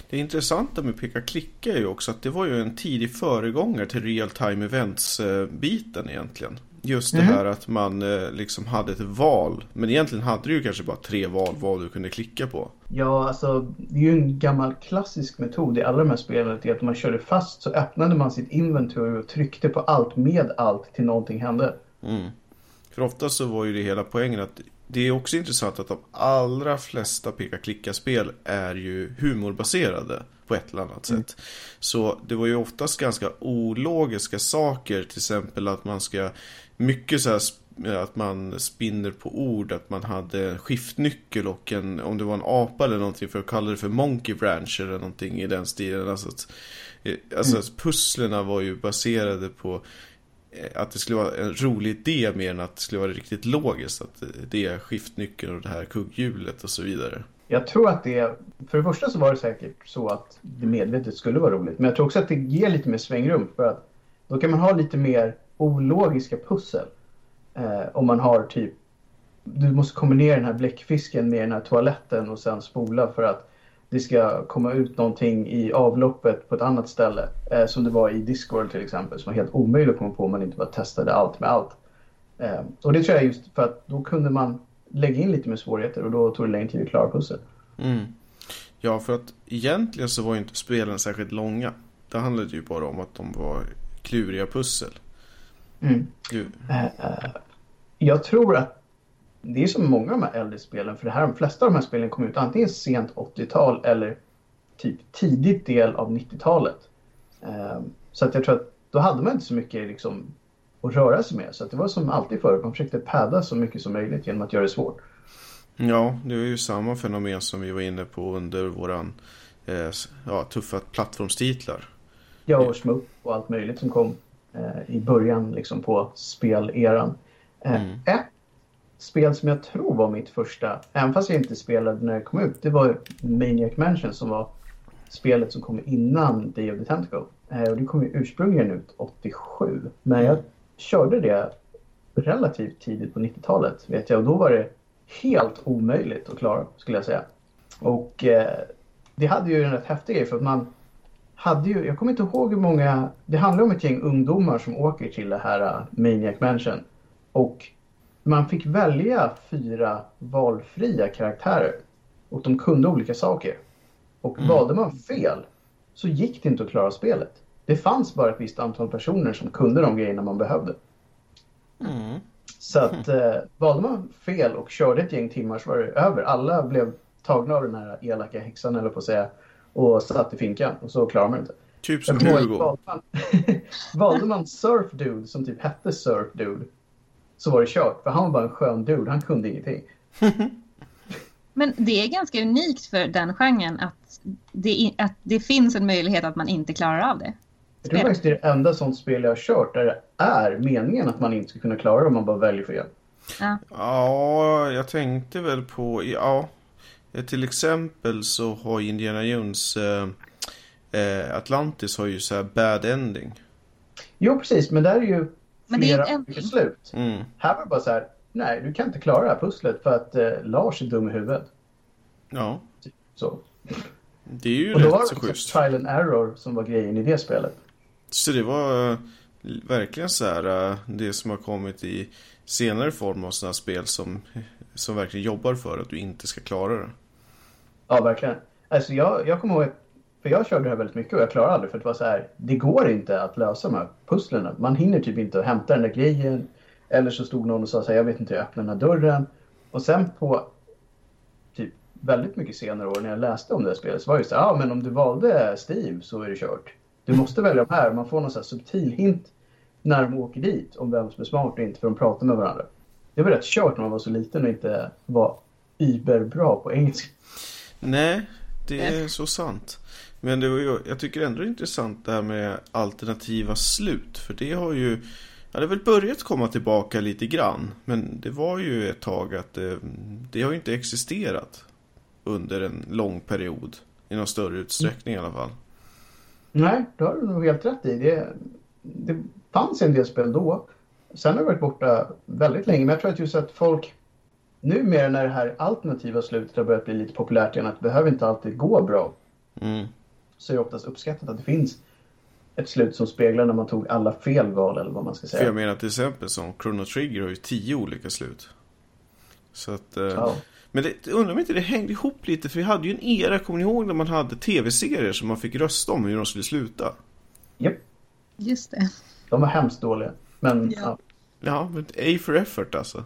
Det 0.10 0.18
intressanta 0.18 0.82
med 0.82 0.98
peka 1.00 1.22
klicka 1.22 1.74
är 1.74 1.78
ju 1.78 1.86
också 1.86 2.12
att 2.12 2.22
det 2.22 2.30
var 2.30 2.46
ju 2.46 2.62
en 2.62 2.76
tidig 2.76 3.16
föregångare 3.16 3.86
till 3.86 4.04
real 4.04 4.30
time 4.30 4.66
events 4.66 5.20
eh, 5.20 5.48
biten 5.48 6.10
egentligen. 6.10 6.60
Just 6.86 7.14
det 7.14 7.22
mm. 7.22 7.34
här 7.34 7.46
att 7.46 7.68
man 7.68 8.02
eh, 8.02 8.32
liksom 8.32 8.66
hade 8.66 8.92
ett 8.92 9.00
val. 9.00 9.64
Men 9.74 9.90
egentligen 9.90 10.24
hade 10.24 10.44
du 10.44 10.54
ju 10.54 10.64
kanske 10.64 10.84
bara 10.84 10.98
tre 10.98 11.28
val 11.28 11.56
vad 11.60 11.82
du 11.82 11.90
kunde 11.90 12.10
klicka 12.10 12.48
på. 12.48 12.72
Ja, 12.88 13.28
alltså 13.28 13.74
det 13.78 14.00
är 14.00 14.04
ju 14.04 14.12
en 14.12 14.40
gammal 14.40 14.74
klassisk 14.74 15.40
metod 15.40 15.78
i 15.78 15.84
alla 15.84 15.98
de 15.98 16.10
här 16.10 16.18
spelen. 16.18 16.60
Att 16.72 16.82
man 16.82 16.96
körde 16.96 17.20
fast 17.20 17.62
så 17.62 17.70
öppnade 17.70 18.16
man 18.16 18.32
sitt 18.32 18.52
inventory 18.52 19.18
och 19.18 19.28
tryckte 19.28 19.70
på 19.70 19.80
allt 19.80 20.16
med 20.16 20.52
allt 20.58 20.94
till 20.94 21.06
någonting 21.06 21.42
hände. 21.42 21.76
Mm. 22.04 22.30
För 22.92 23.02
ofta 23.02 23.30
så 23.30 23.46
var 23.46 23.66
ju 23.66 23.74
det 23.74 23.82
hela 23.82 24.04
poängen 24.04 24.40
att 24.40 24.62
det 24.94 25.08
är 25.08 25.12
också 25.12 25.38
intressant 25.38 25.80
att 25.80 25.88
de 25.88 25.98
allra 26.12 26.78
flesta 26.78 27.32
peka-klicka-spel 27.32 28.32
är 28.44 28.76
ju 28.76 29.14
humorbaserade 29.20 30.24
på 30.48 30.56
ett 30.56 30.74
eller 30.74 30.82
annat 30.82 31.10
mm. 31.10 31.24
sätt. 31.24 31.38
Så 31.80 32.20
det 32.28 32.36
var 32.36 32.46
ju 32.46 32.56
oftast 32.56 33.00
ganska 33.00 33.32
ologiska 33.40 34.40
saker, 34.40 35.04
till 35.04 35.18
exempel 35.18 35.68
att 35.68 35.86
man 35.86 36.02
ska 36.02 36.30
mycket 36.78 37.22
så 37.22 37.30
här 37.30 37.40
att 37.96 38.16
man 38.16 38.60
spinner 38.60 39.12
på 39.12 39.40
ord, 39.40 39.72
att 39.72 39.90
man 39.90 40.04
hade 40.04 40.58
skiftnyckel 40.58 41.48
och 41.48 41.72
en, 41.72 42.00
om 42.00 42.18
det 42.18 42.24
var 42.24 42.34
en 42.34 42.44
apa 42.46 42.86
eller 42.86 42.98
någonting 42.98 43.30
för 43.30 43.40
att 43.40 43.48
kalla 43.48 43.72
det 43.72 43.78
för 43.78 43.90
Monkey 43.90 44.36
Branch 44.36 44.80
eller 44.82 44.92
någonting 44.92 45.42
i 45.42 45.48
den 45.48 45.66
stilen. 45.66 46.10
Alltså, 46.10 46.30
att, 46.30 46.52
eh, 47.04 47.16
alltså 47.38 47.56
mm. 47.56 47.68
pusslerna 47.78 48.44
var 48.44 48.62
ju 48.62 48.76
baserade 48.76 49.50
på 49.50 49.82
Eh, 50.56 50.82
att 50.82 50.92
det 50.92 51.00
skulle 51.00 51.18
vara 51.18 51.36
en 51.36 51.54
rolig 51.54 51.90
idé 51.90 52.32
mer 52.36 52.52
än 52.52 52.60
att 52.60 52.76
det 52.76 52.82
skulle 52.82 53.02
vara 53.02 53.12
riktigt 53.12 53.46
logiskt. 53.46 54.02
Att 54.02 54.24
det 54.50 54.66
är 54.66 54.80
skiftnyckeln 54.80 55.56
och 55.56 55.62
det 55.62 55.70
här 55.70 55.86
kugghjulet 55.86 56.64
och 56.64 56.70
så 56.70 56.84
vidare. 56.84 57.24
Jag 57.48 57.68
tror 57.68 57.90
att 57.90 58.04
det, 58.04 58.40
för 58.70 58.78
det 58.78 58.84
första 58.84 59.10
så 59.10 59.20
var 59.20 59.32
det 59.32 59.38
säkert 59.38 59.88
så 59.88 60.08
att 60.08 60.38
det 60.42 60.66
medvetet 60.66 61.16
skulle 61.16 61.40
vara 61.40 61.52
roligt. 61.52 61.80
Men 61.80 61.86
jag 61.86 61.96
tror 61.96 62.06
också 62.06 62.20
att 62.20 62.28
det 62.28 62.36
ger 62.36 62.70
lite 62.70 62.90
mer 62.90 62.98
svängrum 62.98 63.48
för 63.56 63.64
att 63.64 63.90
då 64.28 64.38
kan 64.38 64.52
man 64.52 64.60
ha 64.60 64.76
lite 64.76 64.98
mer 64.98 65.36
ologiska 65.58 66.38
pussel. 66.48 66.86
Eh, 67.54 67.82
om 67.94 68.06
man 68.06 68.20
har 68.20 68.44
typ, 68.44 68.74
du 69.44 69.72
måste 69.72 69.96
kombinera 69.96 70.36
den 70.36 70.46
här 70.46 70.54
bläckfisken 70.54 71.30
med 71.30 71.42
den 71.42 71.52
här 71.52 71.60
toaletten 71.60 72.30
och 72.30 72.40
sen 72.40 72.62
spola 72.62 73.12
för 73.12 73.24
att 73.24 73.53
det 73.94 74.00
ska 74.00 74.46
komma 74.46 74.74
ut 74.74 74.98
någonting 74.98 75.48
i 75.48 75.74
avloppet 75.74 76.50
på 76.50 76.56
ett 76.56 76.62
annat 76.62 76.90
ställe. 76.90 77.30
Eh, 77.52 77.66
som 77.66 77.84
det 77.84 77.90
var 77.90 78.10
i 78.10 78.18
Discord 78.18 78.72
till 78.72 78.82
exempel, 78.82 79.20
som 79.20 79.30
var 79.30 79.36
helt 79.36 79.54
omöjligt 79.54 79.94
att 79.94 80.00
komma 80.00 80.14
på 80.14 80.26
om 80.26 80.32
man 80.32 80.44
inte 80.44 80.58
bara 80.58 80.68
testade 80.68 81.14
allt 81.14 81.40
med 81.40 81.50
allt. 81.50 81.72
Eh, 82.38 82.60
och 82.82 82.94
det 82.94 83.04
tror 83.04 83.18
jag 83.18 83.26
just 83.26 83.54
för 83.56 83.64
att 83.64 83.88
då 83.88 84.02
kunde 84.02 84.30
man 84.30 84.60
lägga 84.90 85.22
in 85.22 85.32
lite 85.32 85.50
mer 85.50 85.56
svårigheter 85.56 86.04
och 86.04 86.12
då 86.12 86.32
tog 86.32 86.46
det 86.46 86.52
längre 86.52 86.70
tid 86.70 86.82
att 86.82 86.90
klara 86.90 87.12
pussel. 87.12 87.40
Mm. 87.78 88.06
Ja, 88.80 89.00
för 89.00 89.16
att 89.16 89.34
egentligen 89.46 90.10
så 90.10 90.24
var 90.24 90.34
ju 90.34 90.40
inte 90.40 90.56
spelen 90.56 91.00
särskilt 91.00 91.32
långa. 91.32 91.74
Det 92.10 92.18
handlade 92.18 92.50
ju 92.50 92.62
bara 92.62 92.86
om 92.86 93.00
att 93.00 93.16
de 93.16 93.32
var 93.32 93.64
kluriga 94.02 94.46
pussel. 94.46 94.92
Mm. 95.80 96.08
Uh, 96.34 96.86
jag 97.98 98.24
tror 98.24 98.56
att 98.56 98.83
det 99.46 99.64
är 99.64 99.68
som 99.68 99.90
många 99.90 100.14
av 100.14 100.20
de 100.20 100.24
här 100.26 100.42
äldre 100.42 100.60
spelen, 100.60 100.98
för 100.98 101.06
det 101.06 101.12
här, 101.12 101.22
de 101.22 101.36
flesta 101.36 101.66
av 101.66 101.72
de 101.72 101.76
här 101.76 101.84
spelen 101.84 102.10
kom 102.10 102.24
ut 102.28 102.38
antingen 102.38 102.70
sent 102.70 103.14
80-tal 103.16 103.86
eller 103.86 104.18
typ 104.78 105.12
tidigt 105.12 105.66
del 105.66 105.96
av 105.96 106.12
90-talet. 106.12 106.90
Uh, 107.44 107.82
så 108.12 108.26
att 108.26 108.34
jag 108.34 108.44
tror 108.44 108.56
att 108.56 108.74
då 108.92 109.00
hade 109.00 109.22
man 109.24 109.34
inte 109.34 109.46
så 109.46 109.54
mycket 109.54 109.88
liksom, 109.88 110.24
att 110.82 110.94
röra 110.94 111.24
sig 111.24 111.38
med. 111.38 111.56
Så 111.56 111.64
att 111.64 111.72
det 111.72 111.78
var 111.78 111.88
som 111.88 112.10
alltid 112.10 112.42
förut, 112.42 112.64
man 112.64 112.72
försökte 112.72 113.00
padda 113.00 113.42
så 113.42 113.56
mycket 113.56 113.82
som 113.82 113.94
möjligt 113.94 114.28
genom 114.28 114.42
att 114.42 114.54
göra 114.54 114.64
det 114.64 114.70
svårt. 114.70 115.02
Ja, 115.76 116.20
det 116.26 116.36
är 116.36 116.40
ju 116.40 116.58
samma 116.58 116.96
fenomen 116.96 117.42
som 117.42 117.62
vi 117.62 117.72
var 117.72 117.82
inne 117.82 118.06
på 118.06 118.36
under 118.36 118.66
våran 118.66 119.14
eh, 119.66 119.92
ja, 120.26 120.44
tuffa 120.44 120.80
plattformstitlar. 120.80 121.90
Ja, 122.46 122.58
och 122.58 122.76
Smupp 122.76 123.10
och 123.22 123.36
allt 123.36 123.50
möjligt 123.50 123.80
som 123.80 123.90
kom 123.90 124.16
eh, 124.54 124.96
i 124.96 125.00
början 125.00 125.52
liksom 125.52 125.82
på 125.82 126.12
speleran. 126.16 127.18
Eh, 127.62 127.82
mm. 127.82 128.00
Ett 128.06 128.33
spel 129.04 129.36
som 129.36 129.50
jag 129.50 129.64
tror 129.64 129.96
var 129.96 130.10
mitt 130.10 130.30
första, 130.30 130.80
även 130.94 131.14
fast 131.14 131.30
jag 131.30 131.40
inte 131.40 131.56
spelade 131.56 132.06
när 132.06 132.14
det 132.14 132.22
kom 132.22 132.40
ut, 132.40 132.62
det 132.62 132.70
var 132.70 132.98
Maniac 133.22 133.78
Mansion 133.78 134.14
som 134.14 134.30
var 134.30 134.48
spelet 135.10 135.52
som 135.52 135.62
kom 135.62 135.80
innan 135.86 136.52
Day 136.52 136.72
of 136.72 136.80
the 136.80 136.86
Tentacle. 136.86 137.24
Eh, 137.50 137.72
och 137.72 137.78
det 137.78 137.86
kom 137.86 138.04
ju 138.04 138.10
ursprungligen 138.14 138.72
ut 138.72 138.94
87. 138.98 139.82
Men 140.04 140.26
jag 140.26 140.38
körde 140.78 141.20
det 141.20 141.52
relativt 142.16 142.80
tidigt 142.80 143.14
på 143.14 143.20
90-talet 143.20 143.90
vet 143.90 144.10
jag 144.10 144.20
och 144.20 144.26
då 144.26 144.34
var 144.34 144.50
det 144.50 144.70
helt 145.22 145.62
omöjligt 145.64 146.30
att 146.30 146.38
klara 146.38 146.66
skulle 146.78 146.98
jag 146.98 147.06
säga. 147.06 147.22
Och 147.80 148.24
eh, 148.24 148.60
det 149.16 149.26
hade 149.26 149.52
ju 149.52 149.64
en 149.64 149.72
rätt 149.72 149.86
häftig 149.86 150.16
grej 150.16 150.26
för 150.26 150.36
att 150.36 150.44
man 150.44 150.68
hade 151.36 151.70
ju, 151.70 151.86
jag 151.86 151.98
kommer 151.98 152.12
inte 152.12 152.24
ihåg 152.24 152.50
hur 152.50 152.60
många, 152.60 153.10
det 153.26 153.38
handlar 153.38 153.64
om 153.64 153.72
ett 153.72 153.84
gäng 153.84 154.02
ungdomar 154.02 154.58
som 154.58 154.78
åker 154.78 155.10
till 155.10 155.30
det 155.30 155.38
här 155.38 155.62
uh, 155.62 155.84
Maniac 155.92 156.40
Mansion. 156.40 156.80
Och 157.32 157.68
man 158.24 158.50
fick 158.50 158.66
välja 158.66 159.32
fyra 159.50 160.02
valfria 160.20 161.08
karaktärer. 161.08 161.76
Och 162.30 162.42
de 162.42 162.58
kunde 162.58 162.88
olika 162.88 163.14
saker. 163.14 163.58
Och 164.22 164.38
mm. 164.38 164.50
valde 164.50 164.74
man 164.74 164.92
fel 164.92 165.46
så 165.94 166.08
gick 166.08 166.44
det 166.44 166.50
inte 166.50 166.64
att 166.64 166.70
klara 166.70 166.92
spelet. 166.92 167.42
Det 167.66 167.76
fanns 167.76 168.16
bara 168.16 168.32
ett 168.32 168.42
visst 168.42 168.60
antal 168.60 168.88
personer 168.88 169.34
som 169.34 169.50
kunde 169.50 169.82
de 169.82 169.98
grejerna 169.98 170.22
man 170.22 170.38
behövde. 170.38 170.76
Mm. 171.80 172.20
Så 172.60 172.80
att 172.80 173.08
eh, 173.08 173.36
valde 173.58 173.82
man 173.82 174.10
fel 174.20 174.56
och 174.56 174.70
körde 174.70 175.02
ett 175.02 175.12
gäng 175.12 175.30
timmar 175.30 175.60
så 175.60 175.70
var 175.70 175.78
det 175.78 175.88
över. 175.88 176.24
Alla 176.24 176.64
blev 176.64 176.94
tagna 177.24 177.56
av 177.56 177.64
den 177.64 177.76
här 177.76 177.98
elaka 178.02 178.40
häxan 178.40 178.76
eller 178.76 178.90
på 178.90 179.00
att 179.00 179.06
säga 179.06 179.30
och 179.74 180.04
satt 180.04 180.34
i 180.34 180.38
finkan 180.38 180.76
och 180.82 180.92
så 180.92 181.06
klarar 181.06 181.30
man 181.30 181.40
inte. 181.40 181.54
Typ 181.82 182.04
som 182.04 182.18
Hugo. 182.20 182.58
Valde 182.58 182.82
man, 182.86 183.02
valde 183.96 184.26
man 184.26 184.48
Surf 184.48 184.92
Dude 184.92 185.28
som 185.28 185.46
typ 185.46 185.62
hette 185.62 185.92
Surf 185.92 186.28
Dude 186.34 186.66
så 187.44 187.52
var 187.52 187.62
det 187.62 187.68
kört. 187.68 188.04
För 188.04 188.10
han 188.10 188.24
var 188.24 188.32
bara 188.32 188.44
en 188.44 188.50
skön 188.50 188.86
dude, 188.86 189.12
han 189.12 189.22
kunde 189.22 189.50
ingenting. 189.50 189.82
Men 191.54 191.74
det 191.78 192.04
är 192.04 192.08
ganska 192.08 192.42
unikt 192.42 192.86
för 192.86 193.08
den 193.08 193.34
genren 193.34 193.80
att 193.80 194.20
det, 194.52 194.94
att 194.98 195.14
det 195.24 195.40
finns 195.40 195.76
en 195.76 195.86
möjlighet 195.86 196.24
att 196.24 196.36
man 196.36 196.48
inte 196.48 196.74
klarar 196.74 197.12
av 197.12 197.20
det. 197.20 197.34
Jag 197.82 197.90
tror 197.90 198.00
faktiskt 198.00 198.24
det 198.24 198.30
är 198.30 198.40
det 198.42 198.48
enda 198.48 198.74
sånt 198.74 198.98
spel 198.98 199.24
jag 199.24 199.32
har 199.32 199.36
kört 199.36 199.74
där 199.74 199.86
det 199.86 200.02
är 200.18 200.60
meningen 200.60 201.10
att 201.10 201.20
man 201.20 201.34
inte 201.34 201.50
ska 201.50 201.60
kunna 201.60 201.76
klara 201.76 202.02
det 202.02 202.08
om 202.08 202.14
man 202.14 202.26
bara 202.26 202.38
väljer 202.38 202.66
fel. 202.66 202.86
Ja. 203.40 203.58
ja, 203.70 204.72
jag 204.72 204.88
tänkte 204.88 205.42
väl 205.42 205.62
på, 205.62 206.04
ja, 206.04 206.50
Eh, 207.14 207.24
till 207.24 207.44
exempel 207.44 208.24
så 208.24 208.54
har 208.54 208.82
Indiana 208.82 209.24
Jones 209.24 209.78
eh, 209.78 210.08
eh, 210.92 211.36
Atlantis 211.36 211.98
har 211.98 212.06
ju 212.06 212.20
så 212.20 212.36
här 212.36 212.44
bad 212.54 212.86
ending. 212.86 213.34
Jo 214.18 214.40
precis, 214.40 214.72
men 214.72 214.84
där 214.84 214.96
är 214.96 215.02
ju 215.02 215.28
men 215.68 215.82
det 215.82 215.92
är 215.92 216.42
slut. 216.42 216.92
Mm. 216.94 217.24
Här 217.38 217.56
var 217.56 217.64
det 217.64 217.70
bara 217.70 217.80
så 217.80 217.92
här, 217.92 218.08
nej 218.32 218.62
du 218.62 218.74
kan 218.74 218.88
inte 218.88 219.00
klara 219.00 219.24
det 219.24 219.30
här 219.30 219.40
pusslet 219.40 219.84
för 219.84 219.96
att 219.96 220.16
eh, 220.16 220.32
Lars 220.44 220.82
är 220.82 220.86
dum 220.86 221.10
i 221.10 221.12
huvudet. 221.12 221.52
Ja. 222.30 222.62
Så. 223.16 223.40
Det 224.24 224.50
är 224.50 224.54
ju 224.54 224.74
Och 224.74 224.82
rätt 224.82 225.08
så 225.08 225.16
schysst. 225.16 225.56
Och 225.56 225.62
då 225.62 225.68
var 225.68 225.68
det 225.68 225.72
trial 225.72 225.76
and 225.76 225.88
error 225.88 226.34
som 226.36 226.56
var 226.56 226.64
grejen 226.64 226.98
i 226.98 227.04
det 227.04 227.18
spelet. 227.18 227.58
Så 228.10 228.32
det 228.32 228.44
var 228.44 228.92
uh, 228.92 228.98
verkligen 229.42 230.10
så 230.10 230.26
här 230.26 230.72
uh, 230.72 230.78
det 230.86 231.14
som 231.14 231.32
har 231.32 231.38
kommit 231.38 231.84
i 231.84 232.10
senare 232.46 232.92
form 232.92 233.24
av 233.24 233.32
sådana 233.32 233.54
spel 233.54 233.86
som, 233.86 234.22
som 234.74 234.96
verkligen 234.96 235.26
jobbar 235.26 235.56
för 235.56 235.80
att 235.80 235.90
du 235.90 235.98
inte 235.98 236.28
ska 236.28 236.42
klara 236.42 236.74
det. 236.74 236.90
Ja, 237.88 238.02
verkligen. 238.02 238.36
Alltså 238.68 238.94
jag, 238.94 239.28
jag 239.28 239.42
kommer 239.42 239.56
ihåg, 239.56 239.72
för 240.24 240.30
jag 240.30 240.48
körde 240.48 240.64
det 240.64 240.70
här 240.70 240.76
väldigt 240.76 240.96
mycket 240.96 241.14
och 241.14 241.22
jag 241.22 241.32
klarade 241.32 241.54
aldrig 241.54 241.72
för 241.72 241.78
det 241.78 241.86
var 241.86 241.94
så 241.94 242.04
här, 242.04 242.28
det 242.38 242.56
går 242.56 242.90
inte 242.90 243.22
att 243.22 243.38
lösa 243.38 243.70
de 243.70 243.78
här 243.78 243.88
pusslen. 244.06 244.56
Man 244.58 244.76
hinner 244.76 245.00
typ 245.00 245.18
inte 245.18 245.40
att 245.40 245.46
hämta 245.46 245.74
den 245.74 245.82
där 245.82 245.94
grejen. 245.94 246.48
Eller 246.90 247.12
så 247.12 247.26
stod 247.26 247.46
någon 247.46 247.64
och 247.64 247.70
sa 247.70 247.82
så 247.82 247.92
här, 247.92 247.98
jag 247.98 248.04
vet 248.04 248.20
inte 248.20 248.34
hur 248.34 248.40
jag 248.40 248.48
öppnar 248.48 248.64
den 248.64 248.70
här 248.70 248.88
dörren. 248.88 249.26
Och 249.72 249.82
sen 249.82 250.10
på 250.20 250.48
typ 251.56 251.74
väldigt 251.94 252.36
mycket 252.36 252.56
senare 252.56 252.88
år 252.88 253.02
när 253.02 253.10
jag 253.10 253.20
läste 253.20 253.54
om 253.54 253.64
det 253.64 253.70
här 253.70 253.76
spelet 253.76 254.02
så 254.02 254.12
var 254.12 254.18
det 254.18 254.24
så 254.24 254.36
här, 254.36 254.42
ja 254.42 254.56
men 254.60 254.72
om 254.72 254.84
du 254.84 254.90
valde 254.90 255.58
Steve 255.58 256.02
så 256.02 256.22
är 256.22 256.30
det 256.30 256.36
kört. 256.36 256.74
Du 257.06 257.14
måste 257.14 257.42
välja 257.42 257.66
de 257.66 257.74
här. 257.74 257.94
Man 257.94 258.10
får 258.10 258.22
någon 258.22 258.32
så 258.32 258.40
här 258.40 258.44
subtil 258.44 258.92
hint 258.92 259.28
när 259.82 260.04
de 260.04 260.18
åker 260.18 260.42
dit 260.42 260.76
om 260.76 260.92
vem 260.92 261.12
som 261.12 261.22
är 261.22 261.26
smart 261.26 261.54
och 261.54 261.60
inte 261.60 261.80
för 261.80 261.88
de 261.88 261.96
pratar 261.96 262.26
med 262.26 262.38
varandra. 262.38 262.66
Det 263.16 263.22
var 263.22 263.32
rätt 263.32 263.44
kört 263.44 263.78
när 263.78 263.82
man 263.82 263.92
var 263.92 264.00
så 264.00 264.10
liten 264.10 264.44
och 264.44 264.50
inte 264.50 264.92
var 265.06 265.38
überbra 265.78 266.56
på 266.56 266.74
engelska. 266.74 267.08
Nej, 267.80 268.22
det 268.68 268.82
är 268.82 269.08
så 269.08 269.26
sant. 269.26 269.80
Men 270.26 270.40
det 270.40 270.50
var 270.50 270.80
jag 270.88 271.00
tycker 271.00 271.22
ändå 271.22 271.40
det 271.40 271.46
är 271.46 271.50
intressant 271.50 272.06
det 272.06 272.12
här 272.12 272.22
med 272.22 272.60
alternativa 272.72 273.56
slut. 273.56 274.18
För 274.18 274.34
det 274.34 274.54
har 274.54 274.74
ju 274.74 275.02
Ja, 275.52 275.60
det 275.60 275.66
har 275.66 275.70
väl 275.70 275.84
börjat 275.84 276.24
komma 276.24 276.48
tillbaka 276.48 277.02
lite 277.02 277.28
grann. 277.28 277.72
Men 277.86 278.20
det 278.20 278.30
var 278.30 278.60
ju 278.60 278.90
ett 278.90 279.00
tag 279.00 279.36
att 279.36 279.54
det, 279.54 279.80
det 280.32 280.42
har 280.42 280.52
ju 280.52 280.56
inte 280.56 280.74
existerat 280.74 281.66
under 282.24 282.62
en 282.62 282.86
lång 282.90 283.20
period. 283.20 283.78
I 284.10 284.16
någon 284.16 284.28
större 284.28 284.58
utsträckning 284.58 285.16
i 285.16 285.18
alla 285.18 285.32
fall. 285.32 285.50
Nej, 286.52 286.86
det 286.98 287.04
har 287.04 287.16
du 287.16 287.28
nog 287.28 287.46
helt 287.46 287.66
rätt 287.66 287.86
i. 287.86 288.00
Det, 288.00 288.28
det 288.82 289.24
fanns 289.52 289.82
en 289.82 289.94
del 289.94 290.06
spel 290.06 290.32
då. 290.32 290.68
Sen 291.14 291.34
har 291.34 291.40
det 291.40 291.46
varit 291.46 291.60
borta 291.60 292.08
väldigt 292.26 292.68
länge. 292.68 292.86
Men 292.86 292.94
jag 292.94 293.02
tror 293.02 293.12
att 293.12 293.20
just 293.20 293.36
att 293.36 293.52
folk 293.52 293.94
numera 294.60 295.10
när 295.10 295.24
det 295.24 295.34
här 295.34 295.56
alternativa 295.58 296.22
slutet 296.22 296.58
har 296.58 296.64
börjat 296.64 296.86
bli 296.86 296.94
lite 296.94 297.14
populärt 297.14 297.56
igen 297.56 297.68
att 297.68 297.80
det 297.80 297.84
behöver 297.84 298.10
inte 298.10 298.28
alltid 298.28 298.58
gå 298.58 298.82
bra. 298.82 299.14
Mm. 299.62 299.88
Så 300.38 300.54
är 300.54 300.58
det 300.58 300.64
oftast 300.64 300.86
uppskattat 300.86 301.30
att 301.30 301.38
det 301.38 301.44
finns 301.44 301.78
ett 302.56 302.70
slut 302.70 302.96
som 302.96 303.08
speglar 303.08 303.46
när 303.46 303.54
man 303.54 303.68
tog 303.68 303.88
alla 303.88 304.14
fel 304.14 304.52
val 304.52 304.78
eller 304.78 304.92
vad 304.92 305.04
man 305.04 305.16
ska 305.16 305.28
säga. 305.28 305.40
För 305.40 305.46
jag 305.46 305.56
menar 305.56 305.76
till 305.76 305.88
exempel 305.88 306.30
som 306.30 306.54
Chrono 306.62 306.86
Trigger 306.86 307.22
har 307.22 307.30
ju 307.30 307.36
tio 307.36 307.76
olika 307.76 308.10
slut. 308.10 308.50
Så 309.54 309.72
att... 309.72 309.98
Eh, 309.98 310.04
ja. 310.04 310.36
Men 310.72 310.84
det, 310.84 311.12
undrar 311.12 311.34
om 311.34 311.40
inte 311.40 311.54
det 311.54 311.60
hängde 311.60 311.94
ihop 311.94 312.28
lite 312.28 312.50
för 312.50 312.58
vi 312.58 312.64
hade 312.64 312.88
ju 312.88 312.94
en 312.94 313.04
era, 313.04 313.40
kommer 313.40 313.58
ni 313.60 313.64
ihåg 313.64 313.88
när 313.88 313.94
man 313.94 314.08
hade 314.08 314.36
tv-serier 314.36 315.14
som 315.14 315.28
man 315.28 315.38
fick 315.38 315.56
rösta 315.56 315.92
om 315.92 316.06
hur 316.06 316.16
de 316.16 316.26
skulle 316.26 316.44
sluta? 316.44 316.84
Japp. 317.58 317.74
Yep. 317.74 317.82
Just 318.38 318.72
det. 318.72 318.90
De 319.30 319.42
var 319.42 319.48
hemskt 319.48 319.82
dåliga. 319.82 320.12
Men 320.40 320.72
ja. 320.72 320.82
Ja, 320.82 320.98
ja 321.40 321.70
men 321.74 321.86
A 321.86 322.20
for 322.22 322.36
effort 322.36 322.76
alltså. 322.76 323.04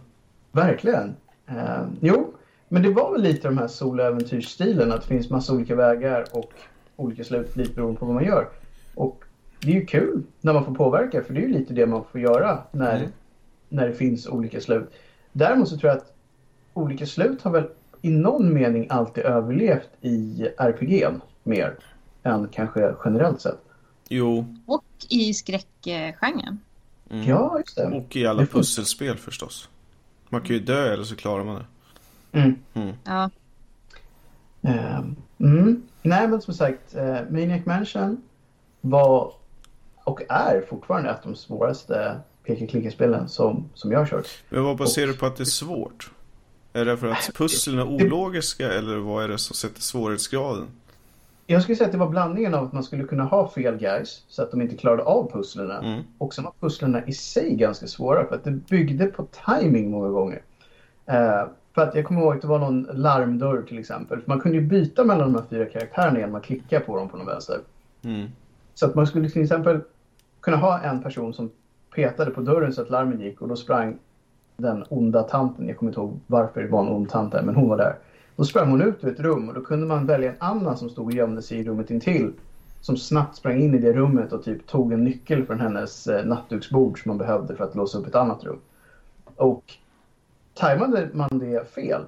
Verkligen. 0.52 1.16
Uh, 1.50 1.88
jo, 2.00 2.34
men 2.68 2.82
det 2.82 2.90
var 2.90 3.12
väl 3.12 3.22
lite 3.22 3.48
de 3.48 3.58
här 3.58 3.68
soläventyrsstilen 3.68 4.92
att 4.92 5.02
det 5.02 5.08
finns 5.08 5.30
massa 5.30 5.52
olika 5.52 5.74
vägar 5.74 6.24
och 6.32 6.52
olika 6.98 7.24
slut 7.24 7.56
lite 7.56 7.74
beroende 7.74 8.00
på 8.00 8.06
vad 8.06 8.14
man 8.14 8.24
gör. 8.24 8.48
Och 8.94 9.24
det 9.60 9.70
är 9.70 9.74
ju 9.74 9.86
kul 9.86 10.22
när 10.40 10.52
man 10.52 10.64
får 10.64 10.74
påverka 10.74 11.22
för 11.22 11.34
det 11.34 11.40
är 11.40 11.46
ju 11.46 11.52
lite 11.52 11.74
det 11.74 11.86
man 11.86 12.04
får 12.12 12.20
göra 12.20 12.62
när, 12.72 12.96
mm. 12.96 13.10
när 13.68 13.88
det 13.88 13.94
finns 13.94 14.26
olika 14.26 14.60
slut. 14.60 14.90
Däremot 15.32 15.68
så 15.68 15.78
tror 15.78 15.90
jag 15.90 15.98
att 15.98 16.12
olika 16.74 17.06
slut 17.06 17.42
har 17.42 17.50
väl 17.50 17.68
i 18.02 18.10
någon 18.10 18.54
mening 18.54 18.86
alltid 18.90 19.24
överlevt 19.24 19.88
i 20.00 20.48
RPG'n 20.58 21.20
mer 21.42 21.78
än 22.22 22.48
kanske 22.48 22.94
generellt 23.04 23.40
sett. 23.40 23.60
Jo. 24.08 24.54
Och 24.66 24.84
i 25.08 25.34
skräckgenren. 25.34 26.60
Mm. 27.10 27.28
Ja, 27.28 27.58
just 27.58 27.76
det. 27.76 27.86
Och 27.86 28.16
i 28.16 28.26
alla 28.26 28.46
pusselspel 28.46 29.16
förstås. 29.16 29.68
Man 30.28 30.40
kan 30.40 30.56
ju 30.56 30.62
dö 30.62 30.92
eller 30.92 31.04
så 31.04 31.16
klarar 31.16 31.44
man 31.44 31.54
det. 31.54 31.66
Mm. 32.38 32.56
Mm. 32.74 32.94
Ja. 33.04 33.30
Um, 34.60 35.16
mm. 35.38 35.87
Nej, 36.02 36.28
men 36.28 36.40
som 36.40 36.54
sagt, 36.54 36.96
uh, 36.96 37.02
Maniac 37.30 37.66
Mansion 37.66 38.22
var 38.80 39.32
och 40.04 40.22
är 40.28 40.64
fortfarande 40.68 41.10
ett 41.10 41.16
av 41.16 41.32
de 41.32 41.36
svåraste 41.36 42.20
peka-klicka-spelen 42.44 43.28
som, 43.28 43.68
som 43.74 43.92
jag 43.92 43.98
har 43.98 44.06
kört. 44.06 44.28
Men 44.48 44.64
vad 44.64 44.76
baserar 44.76 45.06
du 45.06 45.16
på 45.16 45.26
att 45.26 45.36
det 45.36 45.42
är 45.42 45.44
svårt? 45.44 46.10
Är 46.72 46.84
det 46.84 46.96
för 46.96 47.06
att 47.06 47.30
pusslen 47.34 47.78
är 47.78 47.84
ologiska 47.84 48.72
eller 48.72 48.96
vad 48.96 49.24
är 49.24 49.28
det 49.28 49.38
som 49.38 49.54
sätter 49.54 49.80
svårighetsgraden? 49.80 50.66
Jag 51.46 51.62
skulle 51.62 51.76
säga 51.76 51.86
att 51.86 51.92
det 51.92 51.98
var 51.98 52.08
blandningen 52.08 52.54
av 52.54 52.64
att 52.64 52.72
man 52.72 52.84
skulle 52.84 53.04
kunna 53.04 53.24
ha 53.24 53.50
fel 53.50 53.76
guys 53.76 54.22
så 54.28 54.42
att 54.42 54.50
de 54.50 54.62
inte 54.62 54.76
klarade 54.76 55.02
av 55.02 55.30
pusslen. 55.32 55.70
Mm. 55.70 56.02
Och 56.18 56.34
sen 56.34 56.44
var 56.44 56.52
pusslen 56.60 57.02
i 57.06 57.12
sig 57.12 57.54
ganska 57.54 57.86
svåra 57.86 58.26
för 58.28 58.34
att 58.34 58.44
det 58.44 58.50
byggde 58.50 59.06
på 59.06 59.26
timing 59.46 59.90
många 59.90 60.08
gånger. 60.08 60.42
Uh, 61.10 61.50
för 61.78 61.88
att 61.88 61.94
jag 61.94 62.04
kommer 62.04 62.20
ihåg 62.20 62.34
att 62.34 62.42
det 62.42 62.48
var 62.48 62.58
någon 62.58 62.82
larmdörr 62.92 63.62
till 63.62 63.78
exempel. 63.78 64.20
För 64.20 64.28
man 64.28 64.40
kunde 64.40 64.58
ju 64.58 64.64
byta 64.64 65.04
mellan 65.04 65.32
de 65.32 65.38
här 65.38 65.48
fyra 65.50 65.64
karaktärerna 65.64 66.18
genom 66.18 66.34
att 66.34 66.44
klicka 66.44 66.80
på 66.80 66.96
dem 66.96 67.08
på 67.08 67.16
någon 67.16 67.26
vänster. 67.26 67.60
Mm. 68.02 68.28
Så 68.74 68.86
att 68.86 68.94
man 68.94 69.06
skulle 69.06 69.28
till 69.28 69.42
exempel 69.42 69.80
kunna 70.40 70.56
ha 70.56 70.80
en 70.80 71.02
person 71.02 71.34
som 71.34 71.50
petade 71.94 72.30
på 72.30 72.40
dörren 72.40 72.72
så 72.72 72.82
att 72.82 72.90
larmen 72.90 73.20
gick 73.20 73.42
och 73.42 73.48
då 73.48 73.56
sprang 73.56 73.98
den 74.56 74.84
onda 74.88 75.22
tanten, 75.22 75.68
jag 75.68 75.76
kommer 75.76 75.90
inte 75.90 76.00
ihåg 76.00 76.20
varför 76.26 76.62
det 76.62 76.68
var 76.68 76.82
en 76.82 76.88
ond 76.88 77.08
tant 77.08 77.32
där, 77.32 77.42
men 77.42 77.54
hon 77.54 77.68
var 77.68 77.76
där. 77.76 77.96
Då 78.36 78.44
sprang 78.44 78.70
hon 78.70 78.82
ut 78.82 79.04
ur 79.04 79.12
ett 79.12 79.20
rum 79.20 79.48
och 79.48 79.54
då 79.54 79.60
kunde 79.60 79.86
man 79.86 80.06
välja 80.06 80.30
en 80.30 80.36
annan 80.38 80.76
som 80.76 80.90
stod 80.90 81.06
och 81.06 81.12
gömde 81.12 81.42
sig 81.42 81.58
i 81.58 81.64
rummet 81.64 81.90
intill. 81.90 82.32
Som 82.80 82.96
snabbt 82.96 83.36
sprang 83.36 83.60
in 83.60 83.74
i 83.74 83.78
det 83.78 83.92
rummet 83.92 84.32
och 84.32 84.44
typ 84.44 84.66
tog 84.66 84.92
en 84.92 85.04
nyckel 85.04 85.46
från 85.46 85.60
hennes 85.60 86.06
eh, 86.06 86.24
nattduksbord 86.24 87.02
som 87.02 87.10
man 87.10 87.18
behövde 87.18 87.56
för 87.56 87.64
att 87.64 87.74
låsa 87.74 87.98
upp 87.98 88.06
ett 88.06 88.14
annat 88.14 88.44
rum. 88.44 88.58
Och 89.36 89.64
tajmade 90.58 91.08
man 91.12 91.38
det 91.38 91.74
fel 91.74 92.02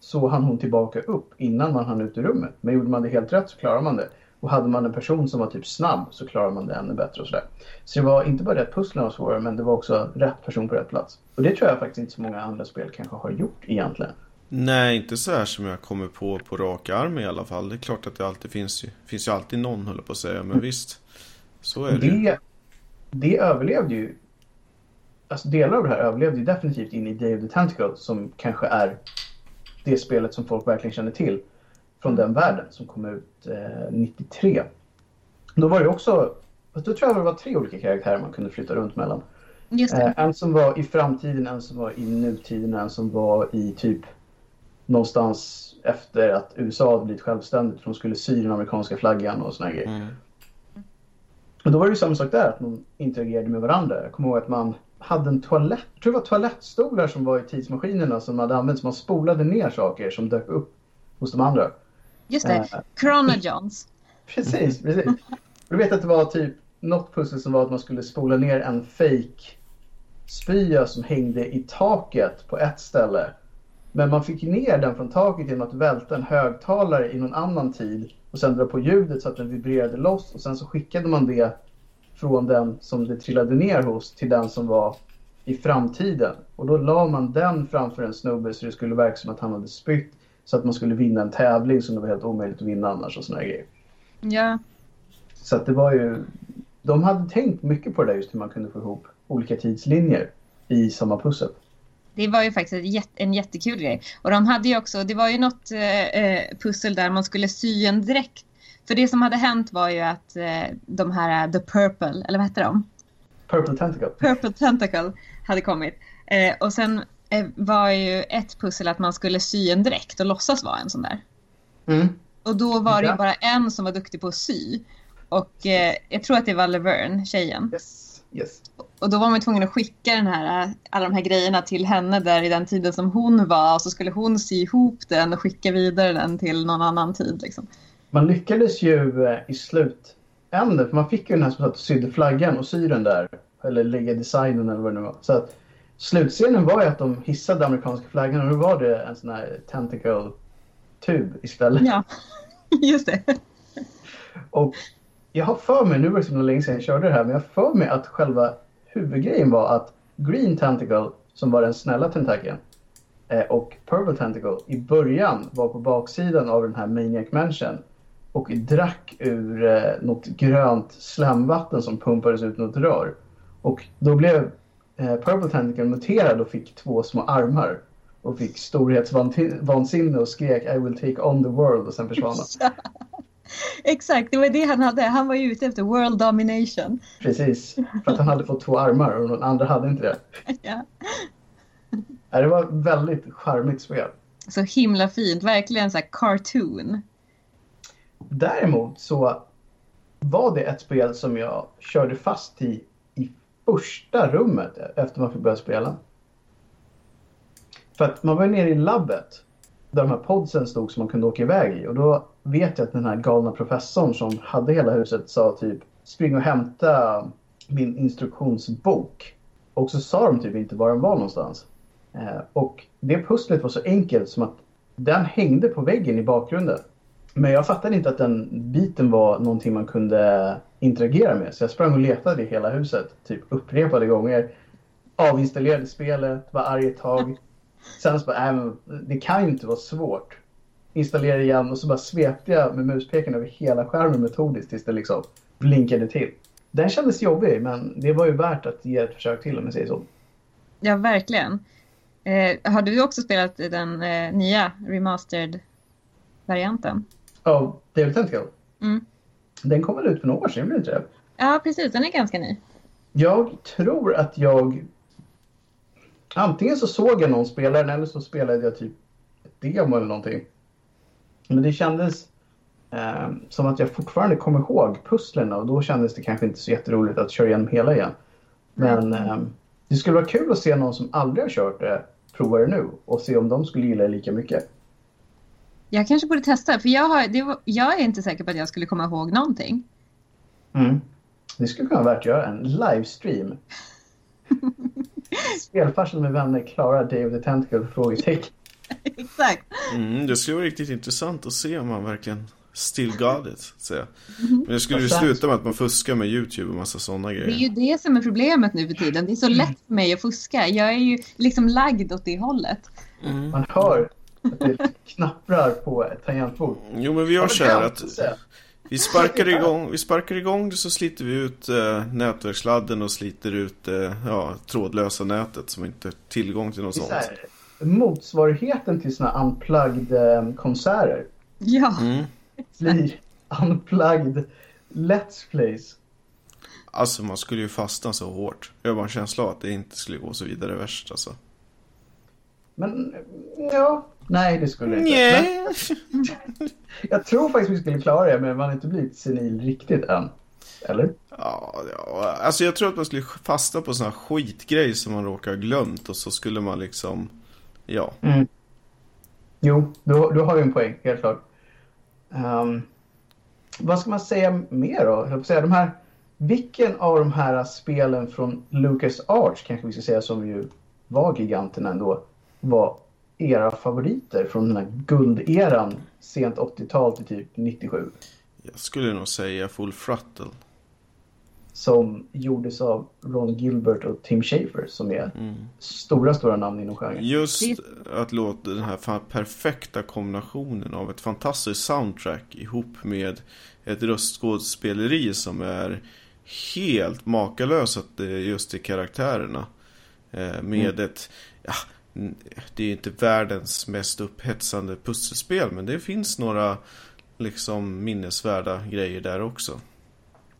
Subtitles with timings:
[0.00, 2.54] så hann hon tillbaka upp innan man hann ut ur rummet.
[2.60, 4.08] Men gjorde man det helt rätt så klarade man det.
[4.40, 7.22] Och hade man en person som var typ snabb så klarade man det ännu bättre
[7.22, 7.44] och sådär.
[7.84, 10.68] Så det var inte bara rätt pusslen var svårare men det var också rätt person
[10.68, 11.18] på rätt plats.
[11.34, 14.12] Och det tror jag faktiskt inte så många andra spel kanske har gjort egentligen.
[14.48, 17.68] Nej, inte så här som jag kommer på på rak arm i alla fall.
[17.68, 20.18] Det är klart att det alltid finns ju, finns ju alltid någon höll på att
[20.18, 20.60] säga, men mm.
[20.60, 21.00] visst.
[21.60, 22.38] Så är det Det,
[23.10, 24.14] det överlevde ju
[25.34, 28.32] Alltså delar av det här överlevde ju definitivt in i Day of the Tentacle som
[28.36, 28.96] kanske är
[29.84, 31.42] det spelet som folk verkligen känner till
[32.02, 34.62] från den världen som kom ut eh, 93.
[35.54, 36.34] Då var det också,
[36.72, 39.22] då tror jag det var tre olika karaktärer man kunde flytta runt mellan.
[39.70, 43.74] Eh, en som var i framtiden, en som var i nutiden, en som var i
[43.76, 44.00] typ
[44.86, 47.84] någonstans efter att USA hade blivit självständigt.
[47.84, 49.88] De skulle sy den amerikanska flaggan och såna grejer.
[49.88, 50.06] Mm.
[51.64, 54.02] Och då var det ju samma sak där, att man interagerade med varandra.
[54.02, 57.38] Jag kommer ihåg att man hade en toalett, jag tror det var toalettstolar som var
[57.38, 58.82] i tidsmaskinerna som hade använts.
[58.82, 60.74] Man spolade ner saker som dök upp
[61.18, 61.70] hos de andra.
[62.28, 63.88] Just det, uh, Chronojohns.
[64.26, 65.04] precis, precis.
[65.68, 68.60] Du vet att det var typ något pussel som var att man skulle spola ner
[68.60, 69.42] en fake
[70.26, 73.30] spya som hängde i taket på ett ställe.
[73.92, 77.72] Men man fick ner den från taket genom att välta en högtalare i någon annan
[77.72, 81.08] tid och sen dra på ljudet så att den vibrerade loss och sen så skickade
[81.08, 81.58] man det
[82.28, 84.96] från den som det trillade ner hos till den som var
[85.44, 86.34] i framtiden.
[86.56, 89.52] Och då la man den framför en snubbe så det skulle verka som att han
[89.52, 90.12] hade spytt
[90.44, 93.18] så att man skulle vinna en tävling som det var helt omöjligt att vinna annars
[93.18, 93.64] och såna grejer.
[94.20, 94.58] Ja.
[95.34, 96.24] Så att det var ju...
[96.82, 100.30] De hade tänkt mycket på det där just hur man kunde få ihop olika tidslinjer
[100.68, 101.48] i samma pussel.
[102.14, 104.00] Det var ju faktiskt en jättekul grej.
[104.22, 107.86] Och de hade ju också, det var ju något eh, pussel där man skulle sy
[107.86, 108.44] en dräkt.
[108.88, 112.46] För det som hade hänt var ju att eh, de här The Purple, eller vad
[112.48, 112.88] hette de?
[113.48, 114.10] Purple Tentacle.
[114.18, 115.12] Purple Tentacle
[115.46, 115.98] hade kommit.
[116.26, 120.26] Eh, och sen Eh, var ju ett pussel att man skulle sy en dräkt och
[120.26, 121.20] låtsas vara en sån där.
[121.86, 122.08] Mm.
[122.42, 124.80] Och då var det ju bara en som var duktig på att sy.
[125.28, 127.70] Och eh, jag tror att det var Laverne, tjejen.
[127.72, 128.20] Yes.
[128.32, 128.62] Yes.
[128.98, 132.20] Och då var man tvungen att skicka den här, alla de här grejerna till henne
[132.20, 133.74] där i den tiden som hon var.
[133.74, 137.42] Och så skulle hon sy ihop den och skicka vidare den till någon annan tid.
[137.42, 137.66] Liksom.
[138.14, 141.78] Man lyckades ju eh, i slutänden, för man fick ju den här som satt och
[141.78, 143.28] sydde flaggan och sy den där.
[143.64, 145.16] Eller lägga designen eller vad det nu var.
[145.20, 145.56] Så att
[145.96, 149.60] slutscenen var ju att de hissade amerikanska flaggan och då var det en sån här
[149.70, 151.82] tentacle-tub istället.
[151.84, 152.02] Ja,
[152.82, 153.38] just det.
[154.50, 154.74] Och
[155.32, 157.32] jag har för mig, nu var det så länge sedan jag körde det här, men
[157.32, 158.54] jag har för mig att själva
[158.86, 162.58] huvudgrejen var att Green Tentacle, som var den snälla tentakeln,
[163.28, 167.78] eh, och Purple Tentacle i början var på baksidan av den här Maniac Mansion
[168.34, 173.14] och drack ur eh, något grönt slamvatten som pumpades ut något rör.
[173.62, 174.50] Och då blev
[174.96, 177.80] eh, Purple Tentacle muterad och fick två små armar
[178.22, 182.70] och fick storhetsvansinne och skrek I will take on the world och sen försvann han.
[183.84, 185.02] Exakt, det var det han hade.
[185.02, 186.98] Han var ju ute efter world domination.
[187.20, 190.16] Precis, för att han hade fått två armar och den andra hade inte det.
[190.62, 190.84] Ja.
[192.30, 194.08] Det var väldigt charmigt spel.
[194.48, 197.02] Så himla fint, verkligen så här cartoon.
[198.28, 199.42] Däremot så
[200.20, 203.32] var det ett spel som jag körde fast i i
[203.64, 205.96] första rummet efter man fick börja spela.
[207.98, 209.42] För att man var nere i labbet
[209.90, 212.86] där de här podsen stod som man kunde åka iväg i och då vet jag
[212.86, 217.24] att den här galna professorn som hade hela huset sa typ spring och hämta
[217.68, 219.34] min instruktionsbok.
[219.74, 221.66] Och så sa de typ inte var den var någonstans.
[222.12, 224.54] Eh, och det pusslet var så enkelt som att
[224.96, 226.78] den hängde på väggen i bakgrunden.
[227.34, 231.54] Men jag fattade inte att den biten var någonting man kunde interagera med.
[231.54, 234.50] Så jag sprang och letade i hela huset, typ upprepade gånger.
[235.16, 237.36] Avinstallerade spelet, var arg ett tag.
[238.02, 240.38] Sen så bara, äh, men det kan ju inte vara svårt.
[240.92, 244.92] Installerade igen och så bara svepte jag med muspekaren över hela skärmen metodiskt tills det
[244.92, 245.22] liksom
[245.58, 246.30] blinkade till.
[246.70, 249.72] Den kändes jobbig, men det var ju värt att ge ett försök till om jag
[249.72, 250.02] säger så.
[250.80, 251.64] Ja, verkligen.
[252.24, 257.04] Eh, har du också spelat den eh, nya remastered-varianten?
[257.44, 258.46] Ja, David Tentacle.
[258.80, 259.04] Mm.
[259.62, 261.02] Den kom väl ut för några år sedan, blev inte det?
[261.36, 261.92] Ja, precis.
[261.92, 262.56] Den är ganska ny.
[263.12, 264.84] Jag tror att jag...
[266.34, 268.92] Antingen så såg jag någon spela den eller så spelade jag typ
[269.44, 270.44] ett demo eller någonting.
[271.48, 272.28] Men det kändes
[272.90, 276.70] eh, som att jag fortfarande kom ihåg pusslen och då kändes det kanske inte så
[276.70, 278.12] jätteroligt att köra igenom hela igen.
[278.74, 279.38] Men eh,
[279.88, 282.04] det skulle vara kul att se någon som aldrig har kört det
[282.36, 284.70] prova det nu och se om de skulle gilla det lika mycket.
[285.94, 288.68] Jag kanske borde testa, för jag, har, det jag är inte säker på att jag
[288.68, 289.84] skulle komma ihåg någonting.
[290.72, 291.00] Mm.
[291.58, 293.56] Det skulle kunna vara värt att göra en livestream.
[295.60, 297.86] Spelfarsan med vänner klarar Dave the Tentacle?
[297.94, 298.52] Frågetecken.
[299.04, 299.66] Exakt.
[299.94, 303.72] Mm, det skulle vara riktigt intressant att se om man verkligen still got it.
[303.78, 303.94] Så.
[304.50, 307.34] Men det skulle ju sluta med att man fuskar med YouTube och massa sådana Det
[307.34, 307.58] är grejer.
[307.58, 309.26] ju det som är problemet nu för tiden.
[309.26, 310.68] Det är så lätt för mig att fuska.
[310.68, 312.80] Jag är ju liksom lagd åt det hållet.
[313.24, 313.50] Mm.
[313.50, 314.08] Man hör
[314.44, 314.76] att det
[315.06, 316.76] knapprar på ett tangentbord.
[316.96, 318.02] Jo men vi gör så här att
[318.88, 323.52] vi sparkar igång, vi sparkar igång det så sliter vi ut eh, nätverkssladden och sliter
[323.52, 327.08] ut eh, ja, trådlösa nätet som inte har tillgång till något sånt.
[327.08, 327.38] så här,
[327.80, 331.24] motsvarigheten till såna unplugged eh, konserter
[331.58, 332.24] Ja, Mm.
[332.78, 333.20] blir
[333.62, 334.44] unplugged
[334.88, 335.96] Let's Plays.
[336.90, 338.72] Alltså man skulle ju fastna så hårt.
[338.82, 341.34] Jag har bara en känsla av att det inte skulle gå så vidare värst alltså.
[342.74, 343.14] Men
[343.72, 345.10] ja, nej det skulle det inte.
[345.10, 345.68] Nej.
[346.10, 346.68] Men
[347.10, 350.28] jag tror faktiskt vi skulle klara det men man har inte blivit senil riktigt än.
[350.82, 351.12] Eller?
[351.30, 355.24] Ja, ja, alltså jag tror att man skulle fastna på såna här skitgrej som man
[355.24, 357.28] råkar ha glömt och så skulle man liksom,
[357.86, 358.12] ja.
[358.20, 358.46] Mm.
[359.60, 361.42] Jo, du, du har ju en poäng, helt klart.
[362.30, 362.82] Ehm,
[363.78, 365.26] vad ska man säga mer då?
[365.30, 365.90] Jag säga, de här,
[366.36, 370.68] vilken av de här spelen från Lucas Arts, kanske vi ska säga, som ju
[371.08, 372.24] var giganterna ändå,
[372.68, 372.98] var
[373.38, 378.10] era favoriter från den här gulderan sent 80-tal till typ 97?
[378.62, 380.46] Jag skulle nog säga Full Throttle.
[381.72, 385.54] Som gjordes av Ron Gilbert och Tim Schafer som är Mm.
[385.78, 387.24] stora, stora namn inom genren.
[387.24, 393.40] Just Det- att låta den här perfekta kombinationen av ett fantastiskt soundtrack ihop med
[393.84, 396.02] ett röstskådespeleri som är
[396.74, 399.66] helt makalöst det är just i karaktärerna.
[400.30, 401.30] Eh, Med ett,
[401.62, 401.72] ja,
[402.74, 406.78] det är inte världens mest upphetsande pusselspel men det finns några
[407.38, 409.80] liksom minnesvärda grejer där också.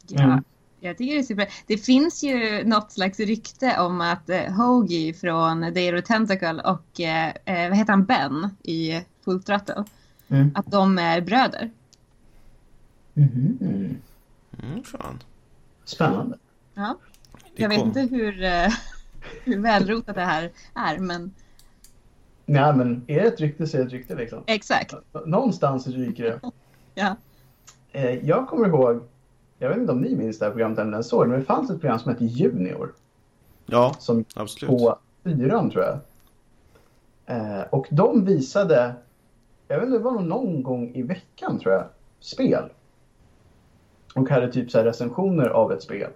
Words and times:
ja. 0.06 0.22
Mm. 0.22 0.44
Jag 0.80 0.98
tycker 0.98 1.14
det 1.14 1.18
är 1.20 1.22
super. 1.22 1.48
Det 1.66 1.78
finns 1.78 2.22
ju 2.24 2.64
något 2.64 2.92
slags 2.92 3.20
rykte 3.20 3.80
om 3.80 4.00
att 4.00 4.28
eh, 4.28 4.52
Hoagie 4.52 5.14
från 5.14 5.60
Dare 5.60 5.98
of 5.98 6.04
Tentacle 6.04 6.62
och 6.62 7.00
eh, 7.00 7.28
eh, 7.44 7.68
vad 7.68 7.78
heter 7.78 7.92
han, 7.92 8.04
Ben 8.04 8.56
i 8.62 9.00
Full 9.24 9.42
Throttle, 9.42 9.84
Mm. 10.28 10.50
att 10.54 10.70
de 10.70 10.98
är 10.98 11.20
bröder. 11.20 11.70
Mhm. 13.14 13.58
Mm, 14.62 14.82
fan. 14.84 15.22
Spännande. 15.84 16.38
Ja. 16.74 16.98
Jag 17.56 17.68
vet 17.68 17.78
inte 17.78 18.00
hur, 18.00 18.42
eh, 18.42 18.68
hur 19.44 19.58
välrotat 19.58 20.14
det 20.14 20.24
här 20.24 20.50
är, 20.74 20.98
men 20.98 21.34
Nej, 22.46 22.76
men 22.76 23.04
är 23.06 23.20
det 23.20 23.26
ett 23.26 23.40
rykte 23.40 23.66
så 23.66 23.76
är 23.76 23.80
det 23.80 23.86
ett 23.86 23.92
rykte 23.92 24.14
liksom. 24.14 24.42
exakt. 24.46 24.94
Någonstans 25.26 25.86
ryker 25.86 26.24
det. 26.24 26.40
Ja. 26.94 27.16
Eh, 27.92 28.26
Jag 28.26 28.48
kommer 28.48 28.68
ihåg, 28.68 29.00
jag 29.58 29.68
vet 29.68 29.78
inte 29.78 29.92
om 29.92 30.00
ni 30.00 30.16
minns 30.16 30.38
det 30.38 30.44
här 30.44 30.52
programmet 30.52 30.78
eller 30.78 31.20
det, 31.22 31.28
men 31.28 31.38
det 31.38 31.44
fanns 31.44 31.70
ett 31.70 31.80
program 31.80 31.98
som 31.98 32.12
hette 32.12 32.24
Junior. 32.24 32.94
Ja, 33.66 33.94
Som 33.98 34.24
absolut. 34.36 34.70
på 34.80 34.98
fyran 35.24 35.70
tror 35.70 35.84
jag. 35.84 35.98
Eh, 37.26 37.62
och 37.70 37.86
de 37.90 38.24
visade, 38.24 38.94
jag 39.68 39.76
vet 39.76 39.86
inte, 39.86 39.98
det 39.98 40.04
var 40.04 40.12
nog 40.12 40.24
någon 40.24 40.62
gång 40.62 40.94
i 40.94 41.02
veckan 41.02 41.58
tror 41.58 41.74
jag, 41.74 41.84
spel. 42.20 42.64
Och 44.14 44.28
hade 44.28 44.52
typ 44.52 44.70
så 44.70 44.78
här 44.78 44.84
recensioner 44.84 45.48
av 45.48 45.72
ett 45.72 45.82
spel. 45.82 46.10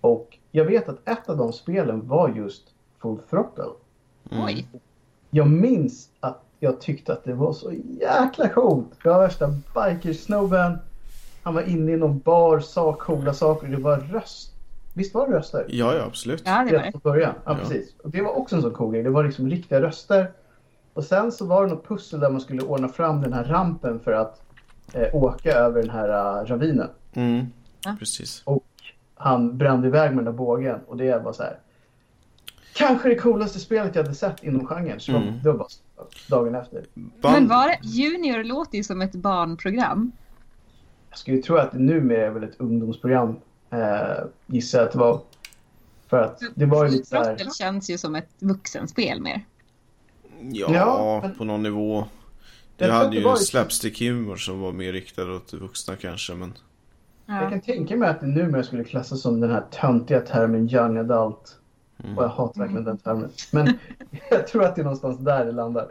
Och 0.00 0.38
jag 0.50 0.64
vet 0.64 0.88
att 0.88 1.08
ett 1.08 1.28
av 1.28 1.36
de 1.36 1.52
spelen 1.52 2.08
var 2.08 2.28
just 2.28 2.74
Full 2.98 3.18
Throttle. 3.30 3.64
Mm. 4.30 4.44
Oj. 4.44 4.66
Jag 5.30 5.48
minns 5.50 6.08
att 6.20 6.42
jag 6.60 6.80
tyckte 6.80 7.12
att 7.12 7.24
det 7.24 7.34
var 7.34 7.52
så 7.52 7.72
jäkla 8.00 8.48
coolt. 8.48 8.86
Det 9.02 9.08
var 9.08 9.20
värsta 9.20 9.48
bikersnubben. 9.74 10.78
Han 11.42 11.54
var 11.54 11.62
inne 11.62 11.92
i 11.92 11.96
någon 11.96 12.18
bar, 12.18 12.60
sa 12.60 12.92
coola 12.92 13.34
saker. 13.34 13.68
Det 13.68 13.76
var 13.76 13.96
röst. 13.96 14.54
Visst 14.94 15.14
var 15.14 15.28
det 15.28 15.36
röster? 15.36 15.66
Ja, 15.68 15.94
ja, 15.94 16.02
absolut. 16.04 16.42
Ja, 16.46 16.52
det 16.52 16.64
var 16.64 16.70
Redan 16.70 16.82
det. 16.86 16.92
från 16.92 17.00
början. 17.12 17.34
Ja, 17.44 17.52
Ja. 17.52 17.58
precis. 17.58 17.94
Och 18.04 18.10
det 18.10 18.22
var 18.22 18.30
också 18.38 18.56
en 18.56 18.62
sån 18.62 18.70
cool 18.72 18.92
grej. 18.92 19.02
Det 19.02 19.10
var 19.10 19.24
liksom 19.24 19.50
riktiga 19.50 19.80
röster. 19.82 20.30
Och 20.94 21.04
sen 21.04 21.32
så 21.32 21.46
var 21.46 21.66
det 21.66 21.70
något 21.74 21.88
pussel 21.88 22.20
där 22.20 22.30
man 22.30 22.40
skulle 22.40 22.62
ordna 22.62 22.88
fram 22.88 23.20
den 23.22 23.32
här 23.32 23.44
rampen 23.44 24.00
för 24.00 24.12
att 24.12 24.42
eh, 24.92 25.14
åka 25.14 25.52
över 25.52 25.80
den 25.82 25.90
här 25.90 26.08
uh, 26.42 26.46
ravinen. 26.46 26.88
Mm. 27.12 27.46
Ja. 27.84 27.96
Precis. 27.98 28.44
Han 29.14 29.58
brände 29.58 29.88
iväg 29.88 30.10
med 30.10 30.18
den 30.18 30.24
där 30.24 30.38
bågen 30.38 30.80
och 30.86 30.96
det 30.96 31.18
var 31.24 31.32
så 31.32 31.42
här. 31.42 31.58
Kanske 32.78 33.08
det 33.08 33.14
coolaste 33.14 33.58
spelet 33.60 33.94
jag 33.94 34.02
hade 34.02 34.14
sett 34.14 34.42
inom 34.44 34.66
genren. 34.66 35.00
Så 35.00 35.12
Mm. 35.16 35.42
det 35.42 35.52
var 35.52 35.58
bara 35.58 35.68
dagen 36.28 36.54
efter. 36.54 36.84
Men 37.22 37.48
var 37.48 37.68
det, 37.68 37.78
Junior 37.82 38.44
låter 38.44 38.76
ju 38.78 38.84
som 38.84 39.02
ett 39.02 39.12
barnprogram. 39.14 40.12
Jag 41.10 41.18
skulle 41.18 41.42
tro 41.42 41.56
att 41.56 41.72
det 41.72 41.78
numera 41.78 42.26
är 42.26 42.30
väl 42.30 42.44
ett 42.44 42.54
ungdomsprogram. 42.60 43.36
Eh, 43.70 44.24
gissar 44.46 44.78
jag 44.78 44.86
att 44.86 44.92
det 44.92 44.98
var. 44.98 45.20
För 46.06 46.22
att 46.22 46.42
det 46.54 46.66
var 46.66 46.84
ju 46.84 46.90
lite. 46.90 47.10
Throttle 47.10 47.50
känns 47.58 47.90
ju 47.90 47.98
som 47.98 48.14
ett 48.14 48.28
vuxenspel 48.38 49.20
mer. 49.20 49.44
Ja, 50.40 50.66
Ja, 50.74 51.20
men- 51.22 51.34
på 51.34 51.44
någon 51.44 51.62
nivå. 51.62 52.04
Det 52.76 52.86
Jag 52.86 52.94
hade 52.94 53.16
ju 53.16 53.36
slapstick-humor 53.36 54.36
som 54.36 54.60
var 54.60 54.72
mer 54.72 54.92
riktad 54.92 55.32
åt 55.34 55.52
vuxna 55.52 55.96
kanske, 55.96 56.34
men... 56.34 56.52
Jag 57.26 57.42
Ja. 57.44 57.50
kan 57.50 57.60
tänka 57.60 57.96
mig 57.96 58.08
att 58.08 58.20
det 58.20 58.26
numera 58.26 58.62
skulle 58.62 58.84
klassas 58.84 59.20
som 59.20 59.40
den 59.40 59.50
här 59.50 59.64
töntiga 59.70 60.20
termen 60.20 60.70
young 60.74 60.96
adult. 60.96 61.57
Mm. 62.04 62.18
Och 62.18 62.24
jag 62.24 62.28
hatar 62.28 62.60
verkligen 62.60 62.84
den 62.84 62.98
termen. 62.98 63.30
Men 63.50 63.78
jag 64.30 64.46
tror 64.46 64.64
att 64.64 64.74
det 64.74 64.82
är 64.82 64.84
någonstans 64.84 65.18
där 65.18 65.44
det 65.44 65.52
landar. 65.52 65.88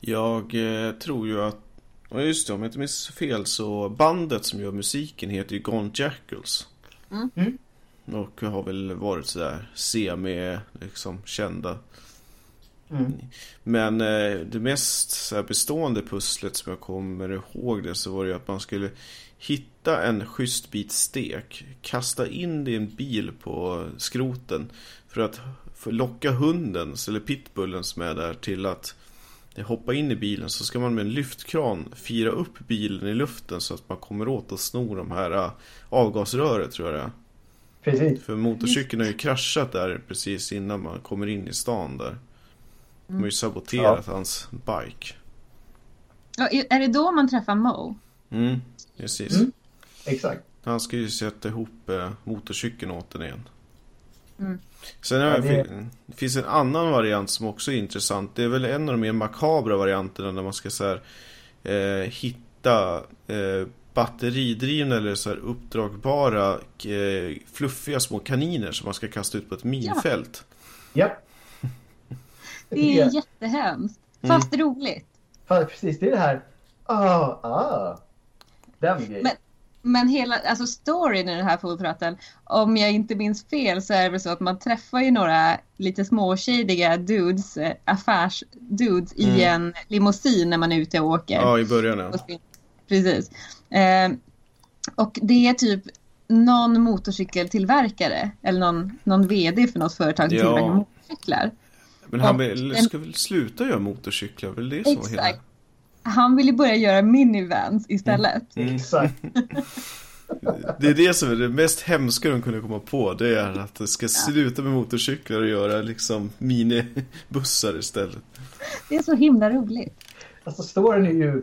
Jag 0.00 0.54
eh, 0.54 0.92
tror 0.92 1.26
ju 1.26 1.42
att... 1.42 1.56
Ja 2.10 2.20
just 2.20 2.46
det, 2.46 2.52
om 2.52 2.60
jag 2.60 2.68
inte 2.68 2.78
minns 2.78 3.08
fel 3.08 3.46
så 3.46 3.88
bandet 3.88 4.44
som 4.44 4.60
gör 4.60 4.72
musiken 4.72 5.30
heter 5.30 5.54
ju 5.54 5.62
Gone 5.62 5.90
Jackals. 5.94 6.68
Mm. 7.10 7.30
Mm. 7.34 7.58
Och 8.12 8.40
har 8.40 8.62
väl 8.62 8.94
varit 8.94 9.26
sådär 9.26 9.70
semi, 9.74 10.58
liksom 10.72 11.18
kända. 11.24 11.78
Mm. 12.90 13.12
Men 13.62 14.00
eh, 14.00 14.40
det 14.40 14.60
mest 14.60 15.10
så 15.10 15.36
här, 15.36 15.42
bestående 15.42 16.02
pusslet 16.02 16.56
som 16.56 16.70
jag 16.70 16.80
kommer 16.80 17.32
ihåg 17.32 17.82
det 17.82 17.94
så 17.94 18.16
var 18.16 18.24
det 18.24 18.30
ju 18.30 18.36
att 18.36 18.48
man 18.48 18.60
skulle 18.60 18.90
hitta 19.38 20.02
en 20.02 20.26
schysst 20.26 20.70
bit 20.70 20.92
stek, 20.92 21.64
kasta 21.82 22.28
in 22.28 22.64
det 22.64 22.70
i 22.70 22.76
en 22.76 22.94
bil 22.94 23.32
på 23.42 23.84
skroten 23.96 24.70
för 25.08 25.20
att 25.20 25.40
för 25.74 25.92
locka 25.92 26.30
hunden, 26.30 26.94
eller 27.08 27.20
pitbullen 27.20 27.84
som 27.84 28.02
är 28.02 28.14
där 28.14 28.34
till 28.34 28.66
att 28.66 28.94
hoppa 29.62 29.94
in 29.94 30.10
i 30.10 30.16
bilen 30.16 30.50
så 30.50 30.64
ska 30.64 30.78
man 30.78 30.94
med 30.94 31.06
en 31.06 31.12
lyftkran 31.12 31.88
fira 31.94 32.30
upp 32.30 32.58
bilen 32.68 33.08
i 33.08 33.14
luften 33.14 33.60
så 33.60 33.74
att 33.74 33.88
man 33.88 33.98
kommer 33.98 34.28
åt 34.28 34.52
att 34.52 34.60
sno 34.60 34.94
de 34.94 35.10
här 35.10 35.30
äh, 35.30 35.50
avgasröret 35.88 36.72
tror 36.72 36.88
jag 36.88 36.98
det 36.98 37.02
är. 37.02 37.10
Precis. 37.84 38.24
För 38.24 38.36
motorcykeln 38.36 39.00
har 39.00 39.08
ju 39.08 39.16
kraschat 39.16 39.72
där 39.72 40.00
precis 40.08 40.52
innan 40.52 40.82
man 40.82 41.00
kommer 41.00 41.26
in 41.26 41.48
i 41.48 41.52
stan 41.52 41.98
där. 41.98 42.18
De 43.06 43.16
har 43.16 43.24
ju 43.24 43.30
saboterat 43.32 44.06
hans 44.06 44.48
bike. 44.50 45.14
Ja, 46.36 46.48
är 46.48 46.80
det 46.80 46.86
då 46.86 47.12
man 47.12 47.28
träffar 47.28 47.54
Mo? 47.54 47.94
Mm, 48.30 48.60
precis. 48.96 49.36
Mm. 49.36 49.52
Exakt. 50.06 50.42
Han 50.64 50.80
ska 50.80 50.96
ju 50.96 51.10
sätta 51.10 51.48
ihop 51.48 51.88
eh, 51.88 52.10
motorcykeln 52.24 52.90
åt 52.90 53.10
den 53.10 53.22
igen. 53.22 53.48
Mm. 54.38 54.58
Sen 55.02 55.20
Ja, 55.20 55.38
det- 55.38 55.86
finns 56.16 56.36
en 56.36 56.44
annan 56.44 56.90
variant 56.90 57.30
som 57.30 57.46
också 57.46 57.72
är 57.72 57.76
intressant. 57.76 58.34
Det 58.34 58.42
är 58.44 58.48
väl 58.48 58.64
en 58.64 58.88
av 58.88 58.94
de 58.94 59.00
mer 59.00 59.12
makabra 59.12 59.76
varianterna 59.76 60.32
när 60.32 60.42
man 60.42 60.52
ska 60.52 60.70
så 60.70 60.84
här, 60.84 61.02
eh, 62.02 62.08
hitta 62.10 62.96
eh, 63.26 63.66
batteridrivna 63.94 64.96
eller 64.96 65.14
så 65.14 65.28
här 65.30 65.36
uppdragbara 65.36 66.52
eh, 66.84 67.36
fluffiga 67.52 68.00
små 68.00 68.18
kaniner 68.18 68.72
som 68.72 68.84
man 68.84 68.94
ska 68.94 69.08
kasta 69.08 69.38
ut 69.38 69.48
på 69.48 69.54
ett 69.54 69.64
minfält. 69.64 70.44
Ja. 70.92 71.16
Det 72.68 73.00
är 73.00 73.14
jättehemskt. 73.14 73.98
Fast 74.26 74.56
roligt. 74.56 75.06
Ja, 75.48 75.64
precis, 75.70 75.98
det 76.00 76.06
är 76.06 76.10
det 76.10 76.16
här. 76.16 76.42
Ah, 76.86 77.20
ah. 77.42 77.98
Den 78.78 78.98
grejen. 79.06 79.22
Men- 79.22 79.32
Men 79.86 80.08
hela, 80.08 80.36
alltså 80.48 80.66
storyn 80.66 81.28
i 81.28 81.34
den 81.36 81.46
här 81.46 81.56
Throttle, 81.56 82.16
om 82.44 82.76
jag 82.76 82.92
inte 82.92 83.14
minns 83.14 83.44
fel 83.44 83.82
så 83.82 83.92
är 83.94 84.02
det 84.02 84.08
väl 84.08 84.20
så 84.20 84.30
att 84.30 84.40
man 84.40 84.58
träffar 84.58 85.00
ju 85.00 85.10
några 85.10 85.56
lite 85.76 86.04
småshadiga 86.04 86.96
dudes, 86.96 87.56
eh, 87.56 87.72
affärsdudes 87.84 89.12
i 89.12 89.24
Mm. 89.24 89.40
en 89.40 89.74
limousin 89.88 90.50
när 90.50 90.58
man 90.58 90.72
är 90.72 90.78
ute 90.80 91.00
och 91.00 91.08
åker. 91.10 91.34
Ja, 91.40 91.58
i 91.58 91.64
början 91.64 91.98
ja. 91.98 92.36
Precis. 92.88 93.30
Eh, 93.70 94.10
och 94.94 95.18
det 95.22 95.46
är 95.48 95.54
typ 95.54 95.82
någon 96.28 96.80
motorcykeltillverkare 96.82 98.30
eller 98.42 98.60
någon, 98.60 98.98
någon 99.04 99.26
VD 99.28 99.66
för 99.66 99.78
något 99.78 99.94
företag 99.94 100.28
som 100.30 100.38
Ja. 100.38 100.44
tillverkar 100.44 100.74
motorcyklar. 100.74 101.50
Men 102.16 102.26
han 102.26 102.38
vill, 102.38 102.76
ska 102.76 102.98
väl 102.98 103.14
sluta 103.14 103.64
göra 103.64 103.78
motorcyklar? 103.78 104.50
Väl 104.50 104.68
det 104.68 104.84
som 104.84 104.96
var 104.96 105.08
hela... 105.08 105.22
Exakt. 105.22 105.44
Han 106.02 106.36
vill 106.36 106.46
ju 106.46 106.52
börja 106.52 106.74
göra 106.74 107.02
minivans 107.02 107.86
istället. 107.88 108.56
Mm. 108.56 108.74
Exakt. 108.74 109.14
Det 110.78 110.88
är 110.88 110.94
det 110.94 111.14
som 111.14 111.30
är 111.30 111.36
det 111.36 111.48
mest 111.48 111.80
hemska 111.80 112.30
de 112.30 112.42
kunde 112.42 112.60
komma 112.60 112.78
på. 112.78 113.14
Det 113.14 113.38
är 113.38 113.58
att 113.58 113.74
det 113.74 113.86
ska 113.86 114.08
sluta 114.08 114.62
med 114.62 114.72
motorcyklar 114.72 115.40
och 115.40 115.48
göra 115.48 115.82
liksom 115.82 116.30
minibussar 116.38 117.78
istället. 117.78 118.22
Det 118.88 118.96
är 118.96 119.02
så 119.02 119.14
himla 119.14 119.50
roligt. 119.50 119.98
Alltså 120.44 120.62
storyn 120.62 121.06
är 121.06 121.10
ju 121.10 121.42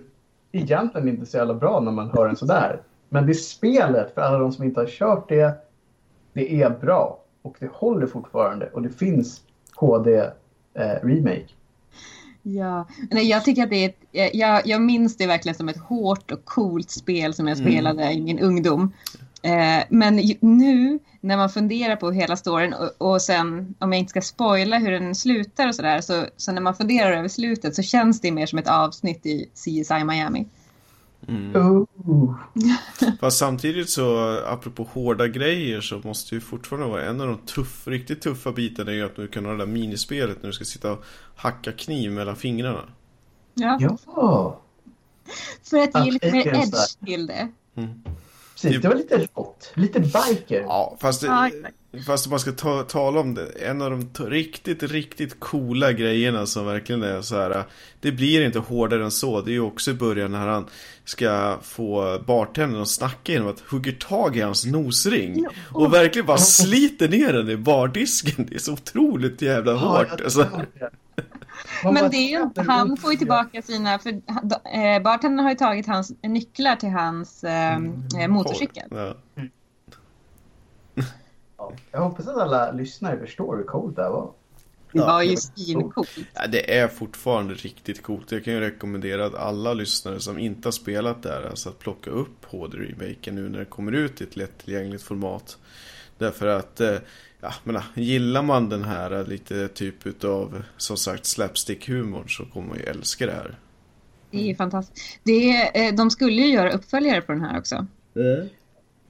egentligen 0.52 1.08
inte 1.08 1.26
så 1.26 1.38
jävla 1.38 1.54
bra 1.54 1.80
när 1.80 1.92
man 1.92 2.10
hör 2.10 2.28
den 2.28 2.36
sådär. 2.36 2.82
Men 3.10 3.28
det 3.28 3.34
spelet, 3.34 4.14
för 4.14 4.22
alla 4.22 4.38
de 4.38 4.52
som 4.52 4.64
inte 4.64 4.80
har 4.80 4.88
kört 4.88 5.30
det, 5.30 5.54
det 6.34 6.62
är 6.62 6.70
bra. 6.70 7.24
Och 7.42 7.56
det 7.60 7.70
håller 7.74 8.08
fortfarande. 8.08 8.70
Och 8.74 8.82
det 8.82 8.90
finns 8.90 9.42
HD 9.76 10.24
eh, 10.74 11.08
Remake. 11.08 11.46
Ja, 12.44 12.88
Nej, 13.12 13.30
jag 13.30 13.46
tycker 13.46 13.64
att 13.64 13.70
det 13.70 13.86
är 13.86 13.90
ett, 13.90 14.34
jag- 14.34 14.68
jag, 14.68 14.82
minns 14.82 15.18
det 15.18 15.28
verkligen 15.28 15.56
som 15.56 15.70
ett 15.70 15.78
hårt 15.80 16.32
och 16.32 16.46
coolt 16.46 16.92
spel 16.92 17.34
som 17.34 17.48
jag 17.48 17.58
Mm. 17.60 17.72
spelade 17.72 18.12
i 18.14 18.22
min 18.22 18.40
ungdom. 18.40 18.94
Eh, 19.44 19.84
men 19.90 20.16
nu 20.40 21.00
när 21.22 21.38
man 21.38 21.50
funderar 21.50 21.96
på 21.96 22.12
hela 22.12 22.36
storyn 22.36 22.74
och, 22.74 23.14
och 23.14 23.22
sen 23.22 23.76
om 23.80 23.92
jag 23.94 24.00
inte 24.00 24.10
ska 24.10 24.22
spoila 24.22 24.78
hur 24.78 24.92
den 24.92 25.16
slutar 25.16 25.68
och 25.68 25.76
sådär 25.76 26.02
så, 26.02 26.26
så 26.38 26.52
när 26.52 26.62
man 26.62 26.76
funderar 26.76 27.12
över 27.12 27.28
slutet 27.28 27.76
så 27.76 27.82
känns 27.82 28.22
det 28.22 28.32
mer 28.32 28.46
som 28.46 28.60
ett 28.60 28.68
avsnitt 28.68 29.26
i 29.26 29.50
CSI 29.56 30.04
Miami. 30.06 30.46
Mm. 31.28 31.54
Fast 33.20 33.38
samtidigt 33.38 33.90
så, 33.90 34.38
apropå 34.46 34.84
hårda 34.94 35.28
grejer 35.28 35.82
så 35.82 36.02
måste 36.04 36.36
ju 36.36 36.42
fortfarande 36.42 36.88
vara 36.88 37.06
en 37.06 37.22
av 37.22 37.28
de 37.28 37.38
tuff, 37.38 37.88
riktigt 37.88 38.22
tuffa 38.22 38.52
bitarna 38.52 38.92
är 38.92 39.04
att 39.04 39.16
du 39.16 39.28
kan 39.28 39.46
ha 39.46 39.52
det 39.52 39.58
där 39.58 39.66
minispelet 39.66 40.38
när 40.42 40.48
du 40.48 40.54
ska 40.54 40.66
sitta 40.66 40.92
och 40.92 41.04
hacka 41.36 41.72
kniv 41.72 42.12
mellan 42.12 42.36
fingrarna. 42.36 42.84
Ja, 43.54 43.78
Ja, 44.06 44.60
För 45.64 45.78
att 45.78 46.06
ge 46.06 46.12
lite 46.12 46.32
mer 46.32 46.48
edge 46.48 47.06
till 47.06 47.28
det. 47.28 47.52
precis. 48.54 48.82
Det 48.82 48.88
var 48.88 48.96
lite 48.96 49.28
rått. 49.36 49.72
Lite 49.76 50.00
biker. 50.00 50.62
Ja, 50.62 50.98
fast, 51.02 51.22
det. 51.22 51.28
Fast 52.06 52.26
om 52.26 52.30
man 52.30 52.40
ska 52.40 52.52
ta, 52.52 52.84
tala 52.84 53.20
om 53.20 53.34
det, 53.34 53.46
en 53.46 53.82
av 53.82 53.92
de 53.92 54.26
riktigt, 54.26 54.84
riktigt 54.84 55.40
coola 55.40 55.92
grejerna 55.92 56.46
som 56.46 56.66
verkligen 56.66 57.04
är 57.04 57.22
så 57.22 57.36
här. 57.36 57.64
Det 58.00 58.12
blir 58.12 58.46
inte 58.46 58.60
hårdare 58.60 59.04
än 59.04 59.12
så. 59.12 59.42
Det 59.42 59.52
är 59.52 59.54
ju 59.54 59.62
också 59.62 59.92
i 59.92 59.94
början 59.94 60.32
när 60.32 60.48
han 60.48 60.66
ska 61.06 61.58
få 61.62 62.20
bartendern 62.28 62.82
att 62.82 62.90
snacka 62.90 63.32
genom 63.32 63.48
att 63.48 63.60
hugger 63.60 63.92
tag 63.92 64.38
i 64.38 64.42
hans 64.42 64.66
nosring. 64.66 65.46
Och 65.72 65.94
verkligen 65.94 66.26
bara 66.26 66.38
sliter 66.38 67.10
ner 67.10 67.34
den 67.34 67.50
i 67.50 67.58
bardisken. 67.58 68.46
Det 68.50 68.56
är 68.56 68.60
så 68.60 68.74
otroligt 68.74 69.42
jävla 69.42 69.74
hårt. 69.74 70.22
Alltså. 70.22 70.48
Men 71.84 72.10
det 72.12 72.18
är 72.18 72.30
ju 72.30 72.42
inte, 72.42 72.62
han 72.62 72.98
får 72.98 73.12
ju 73.12 73.18
tillbaka 73.18 73.62
sina, 73.62 74.00
för 74.00 74.10
eh, 74.10 75.02
bartendern 75.04 75.44
har 75.44 75.50
ju 75.50 75.58
tagit 75.58 75.88
hans 75.88 76.14
nycklar 76.24 76.76
till 76.76 76.90
hans 76.90 77.44
eh, 77.44 77.76
eh, 78.20 78.28
motorcykel. 78.28 78.88
Ja. 78.92 79.16
Ja, 81.62 81.74
jag 81.92 82.00
hoppas 82.00 82.28
att 82.28 82.38
alla 82.38 82.72
lyssnare 82.72 83.20
förstår 83.20 83.58
hur 83.58 83.64
coolt 83.64 83.96
det 83.96 84.04
här 84.04 84.10
var. 84.10 84.32
Det 84.92 85.00
Ja, 85.00 85.24
det 85.24 85.30
var 85.30 85.36
svincoolt. 85.36 86.10
Ja, 86.34 86.48
det 86.48 86.78
är 86.78 86.88
fortfarande 86.88 87.54
riktigt 87.54 88.04
coolt. 88.04 88.32
Jag 88.32 88.44
kan 88.44 88.54
ju 88.54 88.60
rekommendera 88.60 89.26
att 89.26 89.36
alla 89.36 89.74
lyssnare 89.74 90.20
som 90.20 90.40
inte 90.40 90.68
har 90.68 90.72
spelat 90.72 91.24
där, 91.24 91.50
alltså 91.50 91.70
att 91.70 91.80
plocka 91.80 92.10
upp 92.10 92.46
HD-remaken 92.46 93.36
nu 93.36 93.50
när 93.50 93.60
det 93.60 93.66
kommer 93.66 93.92
ut 93.92 94.22
i 94.22 94.24
ett 94.24 94.36
lättillgängligt 94.36 95.04
format. 95.04 95.58
Därför 96.18 96.48
att, 96.48 96.82
eh, 96.82 96.96
ja, 97.42 97.54
menar, 97.64 97.84
gillar 97.94 98.42
man 98.42 98.70
den 98.70 98.84
här 98.84 99.26
lite 99.26 99.68
typ 99.68 100.08
utav, 100.08 100.64
som 100.78 100.98
sagt, 100.98 101.24
slapstick-humorn 101.26 102.28
så 102.28 102.46
kommer 102.46 102.68
man 102.68 102.78
ju 102.78 102.84
älska 102.84 103.26
det 103.26 103.32
här. 103.32 103.60
Det 104.32 104.52
är 104.52 104.56
fantastiskt. 104.56 105.20
Det 105.24 105.52
är, 105.52 105.88
eh, 105.88 105.96
de 105.96 106.12
skulle 106.12 106.42
ju 106.42 106.54
göra 106.54 106.72
uppföljare 106.72 107.22
på 107.22 107.32
den 107.32 107.42
här 107.42 107.60
också. 107.60 107.88
Mm. 108.16 108.50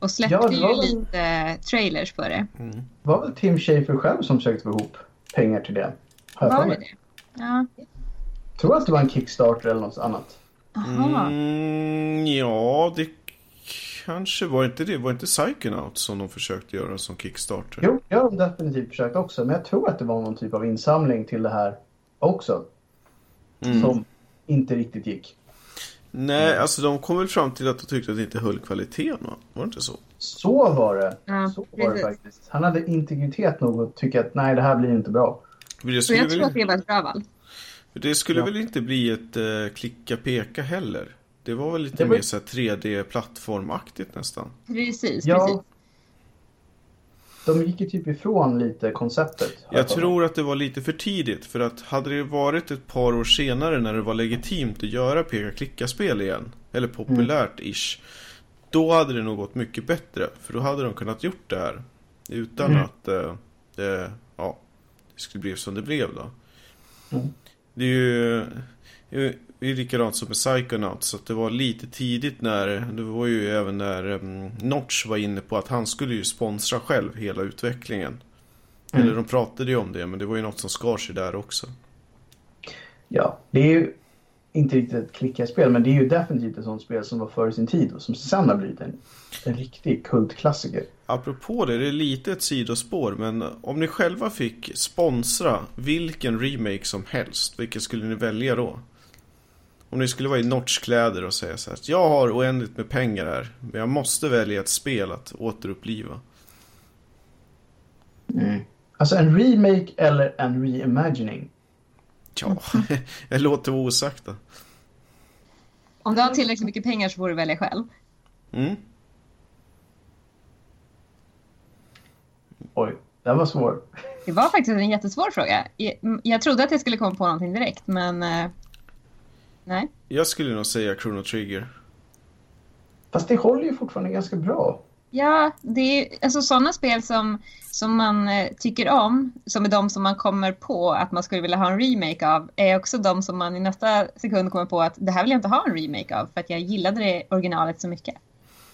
Och 0.02 0.12
släppte 0.12 0.34
Ja, 0.36 0.52
ju 0.52 0.60
väl- 0.60 0.82
lite 0.82 1.58
trailers 1.70 2.14
på 2.14 2.22
det. 2.22 2.48
Mm. 2.60 2.72
Det 2.76 2.82
var 3.04 3.22
väl 3.22 3.36
Tim 3.36 3.58
Schafer 3.60 3.98
själv 3.98 4.22
som 4.22 4.42
sökte 4.42 4.64
få 4.64 4.70
ihop 4.70 4.98
pengar 5.36 5.62
till 5.62 5.74
det? 5.74 5.94
Har 6.34 6.48
jag 6.48 6.56
för 6.58 6.64
Var 6.68 6.76
det 6.76 6.80
det? 6.80 6.88
Ja. 7.44 7.66
tror 8.62 8.78
att 8.78 8.86
det 8.86 8.92
var 8.92 9.00
en 9.00 9.10
Kickstarter 9.10 9.70
eller 9.70 9.82
något 9.82 9.98
annat. 9.98 10.38
Aha. 10.76 11.28
Mm, 11.28 12.28
ja, 12.28 12.94
det 12.96 13.10
kanske 14.06 14.46
var 14.46 14.66
inte 14.66 14.86
det. 14.86 14.98
Var 14.98 15.12
inte 15.12 15.26
Psychonaut 15.26 15.98
som 15.98 16.18
de 16.20 16.30
försökte 16.30 16.76
göra 16.76 16.98
som 16.98 17.18
Kickstarter? 17.18 17.80
Jo, 17.84 18.00
det 18.08 18.16
har 18.16 18.24
de 18.24 18.38
definitivt 18.38 18.90
försökt 18.90 19.16
också. 19.16 19.46
Men 19.46 19.56
jag 19.56 19.66
tror 19.66 19.90
att 19.90 20.00
det 20.00 20.06
var 20.06 20.22
någon 20.22 20.36
typ 20.36 20.54
av 20.54 20.66
insamling 20.66 21.26
till 21.26 21.44
det 21.44 21.50
här 21.50 21.76
också. 22.20 22.64
Mm. 23.66 23.82
Som 23.82 24.06
inte 24.46 24.76
riktigt 24.76 25.08
gick. 25.08 25.36
Nej, 26.12 26.58
alltså 26.58 26.82
de 26.82 27.00
kom 27.00 27.18
väl 27.18 27.28
fram 27.28 27.52
till 27.52 27.68
att 27.68 27.80
de 27.80 27.86
tyckte 27.86 28.12
att 28.12 28.18
det 28.18 28.24
inte 28.24 28.40
höll 28.40 28.60
kvaliteten 28.60 29.18
va? 29.22 29.36
Var 29.54 29.64
det 29.64 29.66
inte 29.66 29.82
så? 29.82 30.00
Så 30.18 30.74
var 30.74 30.96
det. 30.96 31.18
Ja, 31.26 31.50
så 31.56 31.66
var 31.72 31.78
det 31.78 31.86
precis. 31.90 32.02
faktiskt. 32.02 32.42
Han 32.50 32.64
hade 32.64 32.86
integritet 32.86 33.62
nog 33.62 33.82
att 33.82 33.96
tycka 33.96 34.20
att 34.20 34.36
nej, 34.36 34.56
det 34.56 34.62
här 34.62 34.76
blir 34.76 34.90
inte 34.92 35.10
bra. 35.12 35.42
Det 35.84 36.02
skulle, 36.02 36.20
jag 36.20 36.30
tror 36.30 36.44
att 36.44 36.52
väl, 36.56 36.60
det 36.60 36.66
var 36.66 36.76
ett 36.78 36.86
bra 36.88 37.02
val. 37.02 37.24
det 37.94 38.16
skulle 38.16 38.40
Ja. 38.40 38.46
väl 38.46 38.58
inte 38.58 38.82
bli 38.82 39.10
ett 39.12 39.38
eh, 39.38 39.74
klicka-peka 39.76 40.62
heller? 40.62 41.16
Det 41.44 41.54
var 41.54 41.72
väl 41.72 41.82
lite 41.82 41.98
Det 41.98 42.06
var- 42.06 42.16
mer 42.16 42.22
så 42.22 42.36
här 42.36 42.44
3D-plattformaktigt 42.44 44.16
nästan? 44.16 44.48
Precis, 44.68 45.26
Ja. 45.26 45.36
precis. 45.48 45.62
De 47.46 47.64
gick 47.66 47.82
ju 47.82 47.90
typ 47.90 48.08
ifrån 48.08 48.60
lite 48.60 48.92
konceptet. 48.92 49.58
Jag 49.72 49.88
tror 49.88 50.24
att 50.24 50.36
det 50.36 50.44
var 50.44 50.56
lite 50.56 50.82
för 50.82 50.92
tidigt 50.92 51.46
för 51.46 51.60
att 51.60 51.82
hade 51.82 52.10
det 52.10 52.24
varit 52.24 52.72
ett 52.72 52.88
par 52.88 53.14
år 53.14 53.24
senare 53.24 53.80
när 53.80 53.94
det 53.94 54.02
var 54.02 54.14
legitimt 54.14 54.78
att 54.78 54.90
göra 54.90 55.24
peka-klicka-spel 55.24 56.22
igen 56.22 56.52
eller 56.72 56.88
populärt-ish 56.88 58.00
då 58.70 58.92
hade 58.94 59.14
det 59.14 59.22
nog 59.24 59.38
gått 59.38 59.56
mycket 59.56 59.88
bättre 59.88 60.28
för 60.42 60.54
då 60.54 60.60
hade 60.60 60.84
de 60.84 60.94
kunnat 60.94 61.24
gjort 61.24 61.44
det 61.50 61.56
här 61.60 61.84
utan 62.30 62.72
Mm. 62.72 62.84
att 62.84 63.08
eh, 63.08 63.36
det, 63.76 64.12
ja, 64.38 64.58
det 65.16 65.22
skulle 65.22 65.42
bli 65.42 65.56
som 65.56 65.76
det 65.76 65.82
blev 65.82 66.10
då. 66.16 66.32
Mm. 67.18 67.28
Det 67.74 67.84
är 67.84 67.88
ju 69.10 69.34
det 69.62 69.70
är 69.70 69.76
likadant 69.76 70.16
som 70.16 70.28
med 70.28 70.36
Psychonauts 70.36 71.08
så 71.08 71.18
att 71.18 71.26
det 71.26 71.34
var 71.34 71.50
lite 71.50 71.88
tidigt 71.88 72.42
när 72.42 72.68
det 72.68 73.04
var 73.04 73.28
ju 73.28 73.50
även 73.50 73.78
när 73.78 74.12
um, 74.12 74.52
Notch 74.62 75.06
var 75.06 75.18
inne 75.18 75.42
på 75.42 75.58
att 75.58 75.68
han 75.68 75.88
skulle 75.88 76.16
ju 76.16 76.24
sponsra 76.24 76.80
själv 76.80 77.16
hela 77.16 77.42
utvecklingen. 77.42 78.24
Mm. 78.94 79.06
Eller 79.06 79.16
de 79.16 79.26
pratade 79.26 79.72
ju 79.72 79.78
om 79.78 79.92
det 79.92 80.08
men 80.08 80.20
det 80.20 80.26
var 80.26 80.36
ju 80.36 80.42
något 80.42 80.60
som 80.60 80.70
skar 80.70 80.98
sig 80.98 81.16
där 81.16 81.36
också. 81.36 81.68
Ja, 83.08 83.40
det 83.52 83.60
är 83.60 83.68
ju 83.68 83.94
inte 84.54 84.76
riktigt 84.76 84.96
ett 84.96 85.12
klickarspel, 85.12 85.72
men 85.72 85.84
det 85.84 85.90
är 85.90 86.02
ju 86.02 86.08
definitivt 86.08 86.58
ett 86.58 86.64
sånt 86.64 86.82
spel 86.82 87.06
som 87.06 87.20
var 87.20 87.28
före 87.28 87.52
sin 87.52 87.68
tid 87.68 87.92
och 87.92 88.02
som 88.02 88.16
sen 88.16 88.50
har 88.50 88.56
blivit 88.56 88.82
en, 88.82 88.94
en 89.46 89.54
riktig 89.54 90.06
kultklassiker. 90.06 90.84
Apropå 91.06 91.66
det, 91.66 91.78
det 91.78 91.88
är 91.88 91.92
lite 91.92 92.32
ett 92.32 92.42
sidospår 92.42 93.16
men 93.20 93.44
om 93.62 93.80
ni 93.80 93.88
själva 93.88 94.30
fick 94.30 94.72
sponsra 94.76 95.60
vilken 95.76 96.40
remake 96.40 96.86
som 96.86 97.04
helst, 97.08 97.60
vilken 97.60 97.82
skulle 97.82 98.06
ni 98.06 98.16
välja 98.16 98.56
då? 98.56 98.80
Om 99.92 100.00
ni 100.00 100.08
skulle 100.08 100.30
vara 100.30 100.40
i 100.40 100.44
Notch-kläder 100.44 101.24
och 101.24 101.34
säga 101.34 101.58
så 101.58 101.70
här, 101.70 101.80
jag 101.84 102.10
har 102.10 102.38
oändligt 102.38 102.78
med 102.78 102.90
pengar 102.90 103.26
här, 103.26 103.48
men 103.60 103.80
jag 103.80 103.90
måste 103.90 104.30
välja 104.30 104.60
ett 104.60 104.70
spel 104.70 105.12
att 105.12 105.34
återuppliva. 105.34 106.20
Alltså 108.98 109.16
en 109.16 109.40
remake 109.40 109.94
eller 109.98 110.36
en 110.38 110.62
reimagining. 110.62 111.50
Ja, 112.42 112.62
jag 113.30 113.42
låter 113.42 113.72
vara 113.72 113.82
osagt 113.82 114.26
då. 114.26 114.36
Om 116.04 116.16
du 116.16 116.22
har 116.22 116.30
tillräckligt 116.30 116.66
mycket 116.66 116.84
pengar 116.84 117.10
så 117.10 117.16
får 117.16 117.30
du 117.30 117.36
välja 117.36 117.58
själv. 117.58 117.84
Mm. 118.52 118.76
Oj, 122.74 122.96
den 123.24 123.38
var 123.38 123.46
svår. 123.46 123.82
Det 124.26 124.32
var 124.32 124.50
faktiskt 124.50 124.70
en 124.70 124.90
jättesvår 124.90 125.32
fråga. 125.32 125.68
Jag, 125.78 125.94
jag 126.24 126.42
trodde 126.42 126.64
att 126.64 126.72
jag 126.72 126.80
skulle 126.82 126.98
komma 126.98 127.16
på 127.16 127.26
någonting 127.26 127.54
direkt, 127.54 127.88
men 127.88 128.24
eh, 128.24 128.52
nej. 129.64 129.92
Jag 130.08 130.28
skulle 130.28 130.56
nog 130.56 130.66
säga 130.66 130.96
Chrono 130.96 131.24
Trigger. 131.24 131.68
Fast 133.12 133.28
det 133.28 133.36
håller 133.36 133.64
ju 133.64 133.76
fortfarande 133.76 134.12
ganska 134.12 134.36
bra. 134.36 134.82
Ja, 135.14 135.52
det 135.62 135.82
är 135.82 136.18
alltså 136.22 136.42
sådana 136.42 136.74
spel 136.74 137.04
som, 137.04 137.42
som 137.72 137.98
man 137.98 138.28
eh, 138.28 138.48
tycker 138.60 138.90
om, 138.90 139.34
som 139.46 139.66
är 139.66 139.70
de 139.70 139.90
som 139.90 140.04
man 140.04 140.16
kommer 140.16 140.52
på 140.52 140.92
att 140.92 141.12
man 141.12 141.24
skulle 141.24 141.42
vilja 141.42 141.58
ha 141.58 141.72
en 141.72 141.80
remake 141.80 142.28
av, 142.28 142.50
är 142.56 142.78
också 142.78 142.98
de 142.98 143.22
som 143.22 143.38
man 143.38 143.56
i 143.56 143.60
nästa 143.60 144.08
sekund 144.16 144.52
kommer 144.52 144.66
på 144.66 144.82
att 144.82 144.94
det 144.98 145.12
här 145.12 145.24
vill 145.24 145.32
jag 145.32 145.38
inte 145.38 145.48
ha 145.48 145.64
en 145.68 145.76
remake 145.76 146.16
av, 146.16 146.30
för 146.34 146.40
att 146.40 146.50
jag 146.50 146.60
gillade 146.60 147.00
det 147.00 147.24
originalet 147.30 147.82
så 147.82 147.88
mycket. 147.88 148.16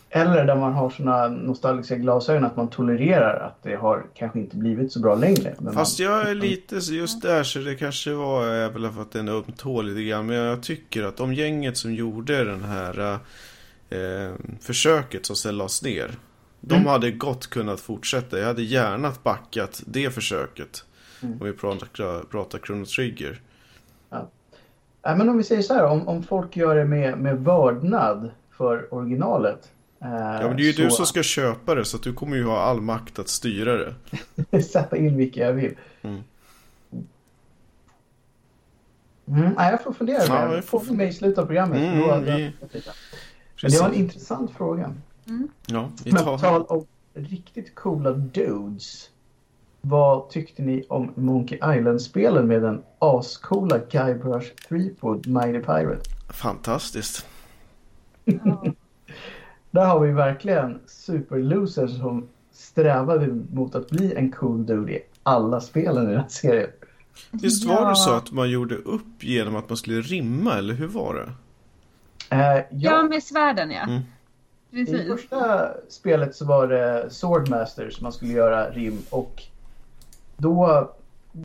Eller 0.10 0.46
där 0.46 0.56
man 0.56 0.74
har 0.74 0.89
såna 0.89 1.28
nostalgiska 1.28 1.96
glasögon 1.96 2.46
att 2.46 2.56
man 2.56 2.67
tolererar 2.67 3.39
att 3.48 3.63
det 3.63 3.76
har 3.76 4.06
kanske 4.13 4.39
inte 4.39 4.56
blivit 4.56 4.91
så 4.91 5.00
bra 5.00 5.15
längre. 5.15 5.56
Fast 5.74 6.00
man, 6.00 6.08
jag 6.08 6.30
är 6.30 6.36
lite 6.36 6.76
just 6.76 7.22
där 7.22 7.43
så 7.43 7.60
det 7.60 7.76
kanske 7.76 8.13
var 8.13 8.48
är 8.48 8.70
väl 8.70 8.86
att 8.86 9.12
den 9.12 9.28
är 9.28 9.32
ömtålig 9.32 9.93
lite 9.96 10.10
grann. 10.10 10.26
Men 10.26 10.36
jag 10.36 10.63
tycker 10.63 11.04
att 11.04 11.17
de 11.17 11.34
gänget 11.34 11.78
som 11.78 11.93
gjorde 11.93 12.43
den 12.43 12.63
här 12.63 13.20
eh, 13.89 14.34
försöket 14.62 15.26
som 15.26 15.36
sen 15.36 15.58
lades 15.58 15.84
ner. 15.84 16.12
De 16.62 16.76
Mm. 16.76 16.88
hade 16.88 17.12
gott 17.12 17.48
kunnat 17.48 17.80
fortsätta. 17.80 18.39
Jag 18.39 18.46
hade 18.48 18.63
gärna 18.63 19.12
backat 19.24 19.84
det 19.86 20.10
försöket. 20.13 20.86
Mm. 21.24 21.41
Om 21.41 21.48
vi 21.48 21.54
pratar, 21.54 22.24
pratar 22.32 22.60
Chrono 22.60 22.86
Trigger. 22.86 23.41
Nej, 25.06 25.17
men 25.17 25.30
om 25.30 25.38
vi 25.38 25.43
säger 25.43 25.62
så 25.62 25.74
här, 25.74 25.86
om, 25.86 26.08
om 26.08 26.24
folk 26.24 26.58
gör 26.58 26.76
det 26.76 26.86
med, 26.86 27.17
med 27.17 27.39
vördnad 27.43 28.30
för 28.58 28.93
originalet. 28.93 29.72
Eh, 30.02 30.10
Ja 30.10 30.48
men 30.48 30.58
det 30.58 30.64
är 30.64 30.66
ju 30.66 30.84
du 30.84 30.92
som 30.92 31.06
ska 31.06 31.24
köpa 31.24 31.76
det 31.76 31.86
så 31.86 31.98
att 31.98 32.04
du 32.04 32.14
kommer 32.14 32.38
ju 32.38 32.44
ha 32.44 32.60
all 32.62 32.82
makt 32.82 33.20
att 33.20 33.28
styra 33.30 33.78
det. 34.52 34.64
sätta 34.64 34.98
in 34.98 35.18
vilka 35.18 35.40
jag 35.40 35.54
vill. 35.54 35.76
Mm. 36.02 36.22
Mm, 39.28 39.54
nej, 39.58 39.72
jag 39.72 39.84
får 39.84 39.94
fundera. 39.94 40.24
Ja, 40.28 40.56
jag 40.56 40.64
får 40.66 40.80
får 40.80 40.94
mig 40.94 41.08
i 41.08 41.14
slutet 41.14 41.38
av 41.40 41.46
programmet. 41.46 41.78
Mm, 41.78 42.00
Då- 42.08 42.20
vi- 42.20 42.52
Men 43.62 43.72
det 43.72 43.80
var 43.80 43.88
en 43.90 43.94
intressant 43.96 44.52
fråga. 44.52 44.94
Ja, 45.66 45.90
vi 46.04 46.12
Men 46.12 46.24
på 46.24 46.38
tar... 46.38 46.38
tal 46.38 46.66
om 46.66 46.86
riktigt 47.14 47.76
coola 47.76 48.12
dudes. 48.12 49.10
Vad 49.82 50.30
tyckte 50.30 50.62
ni 50.62 50.84
om 50.90 51.12
Monkey 51.16 51.58
Island-spelen 51.78 52.48
med 52.48 52.62
den 52.62 52.84
ascoola 53.00 53.78
Guybrush 53.92 54.48
Threepwood 54.70 55.28
Mighty 55.28 55.60
Pirate? 55.60 56.02
Fantastiskt. 56.30 57.26
Där 59.78 59.86
har 59.86 60.00
vi 60.00 60.12
verkligen 60.12 60.80
superlosers 60.86 61.98
som 61.98 62.28
strävade 62.52 63.28
mot 63.54 63.76
att 63.76 63.90
bli 63.90 64.13
en 64.16 64.32
cool 64.32 64.66
dude 64.66 64.92
i 64.92 65.02
alla 65.24 65.62
spelen 65.62 66.04
i 66.04 66.12
den 66.12 66.20
här 66.20 66.28
serien. 66.30 66.70
Visst 67.32 67.66
var 67.66 67.76
Ja. 67.76 67.90
det 67.90 67.96
så 67.96 68.13
att 68.13 68.32
man 68.32 68.50
gjorde 68.50 68.76
upp 68.76 69.24
genom 69.24 69.56
att 69.56 69.70
man 69.70 69.78
skulle 69.78 70.02
rimma 70.02 70.54
eller 70.58 70.74
hur 70.74 70.88
var 70.88 71.13
det? 71.13 71.30
Eh, 72.36 72.56
Ja, 72.58 72.63
ja, 72.72 73.04
med 73.04 73.24
svärden 73.24 73.72
ja. 73.72 73.82
Mm. 73.84 74.02
I 74.72 74.86
Precis. 74.86 75.08
första 75.08 75.70
spelet 75.90 76.36
så 76.36 76.46
var 76.46 76.68
det 76.68 77.10
Swordmaster 77.10 77.90
som 77.90 78.04
man 78.04 78.13
skulle 78.13 78.32
göra 78.34 78.70
rim 78.70 78.98
och 79.10 79.44
då 80.38 80.90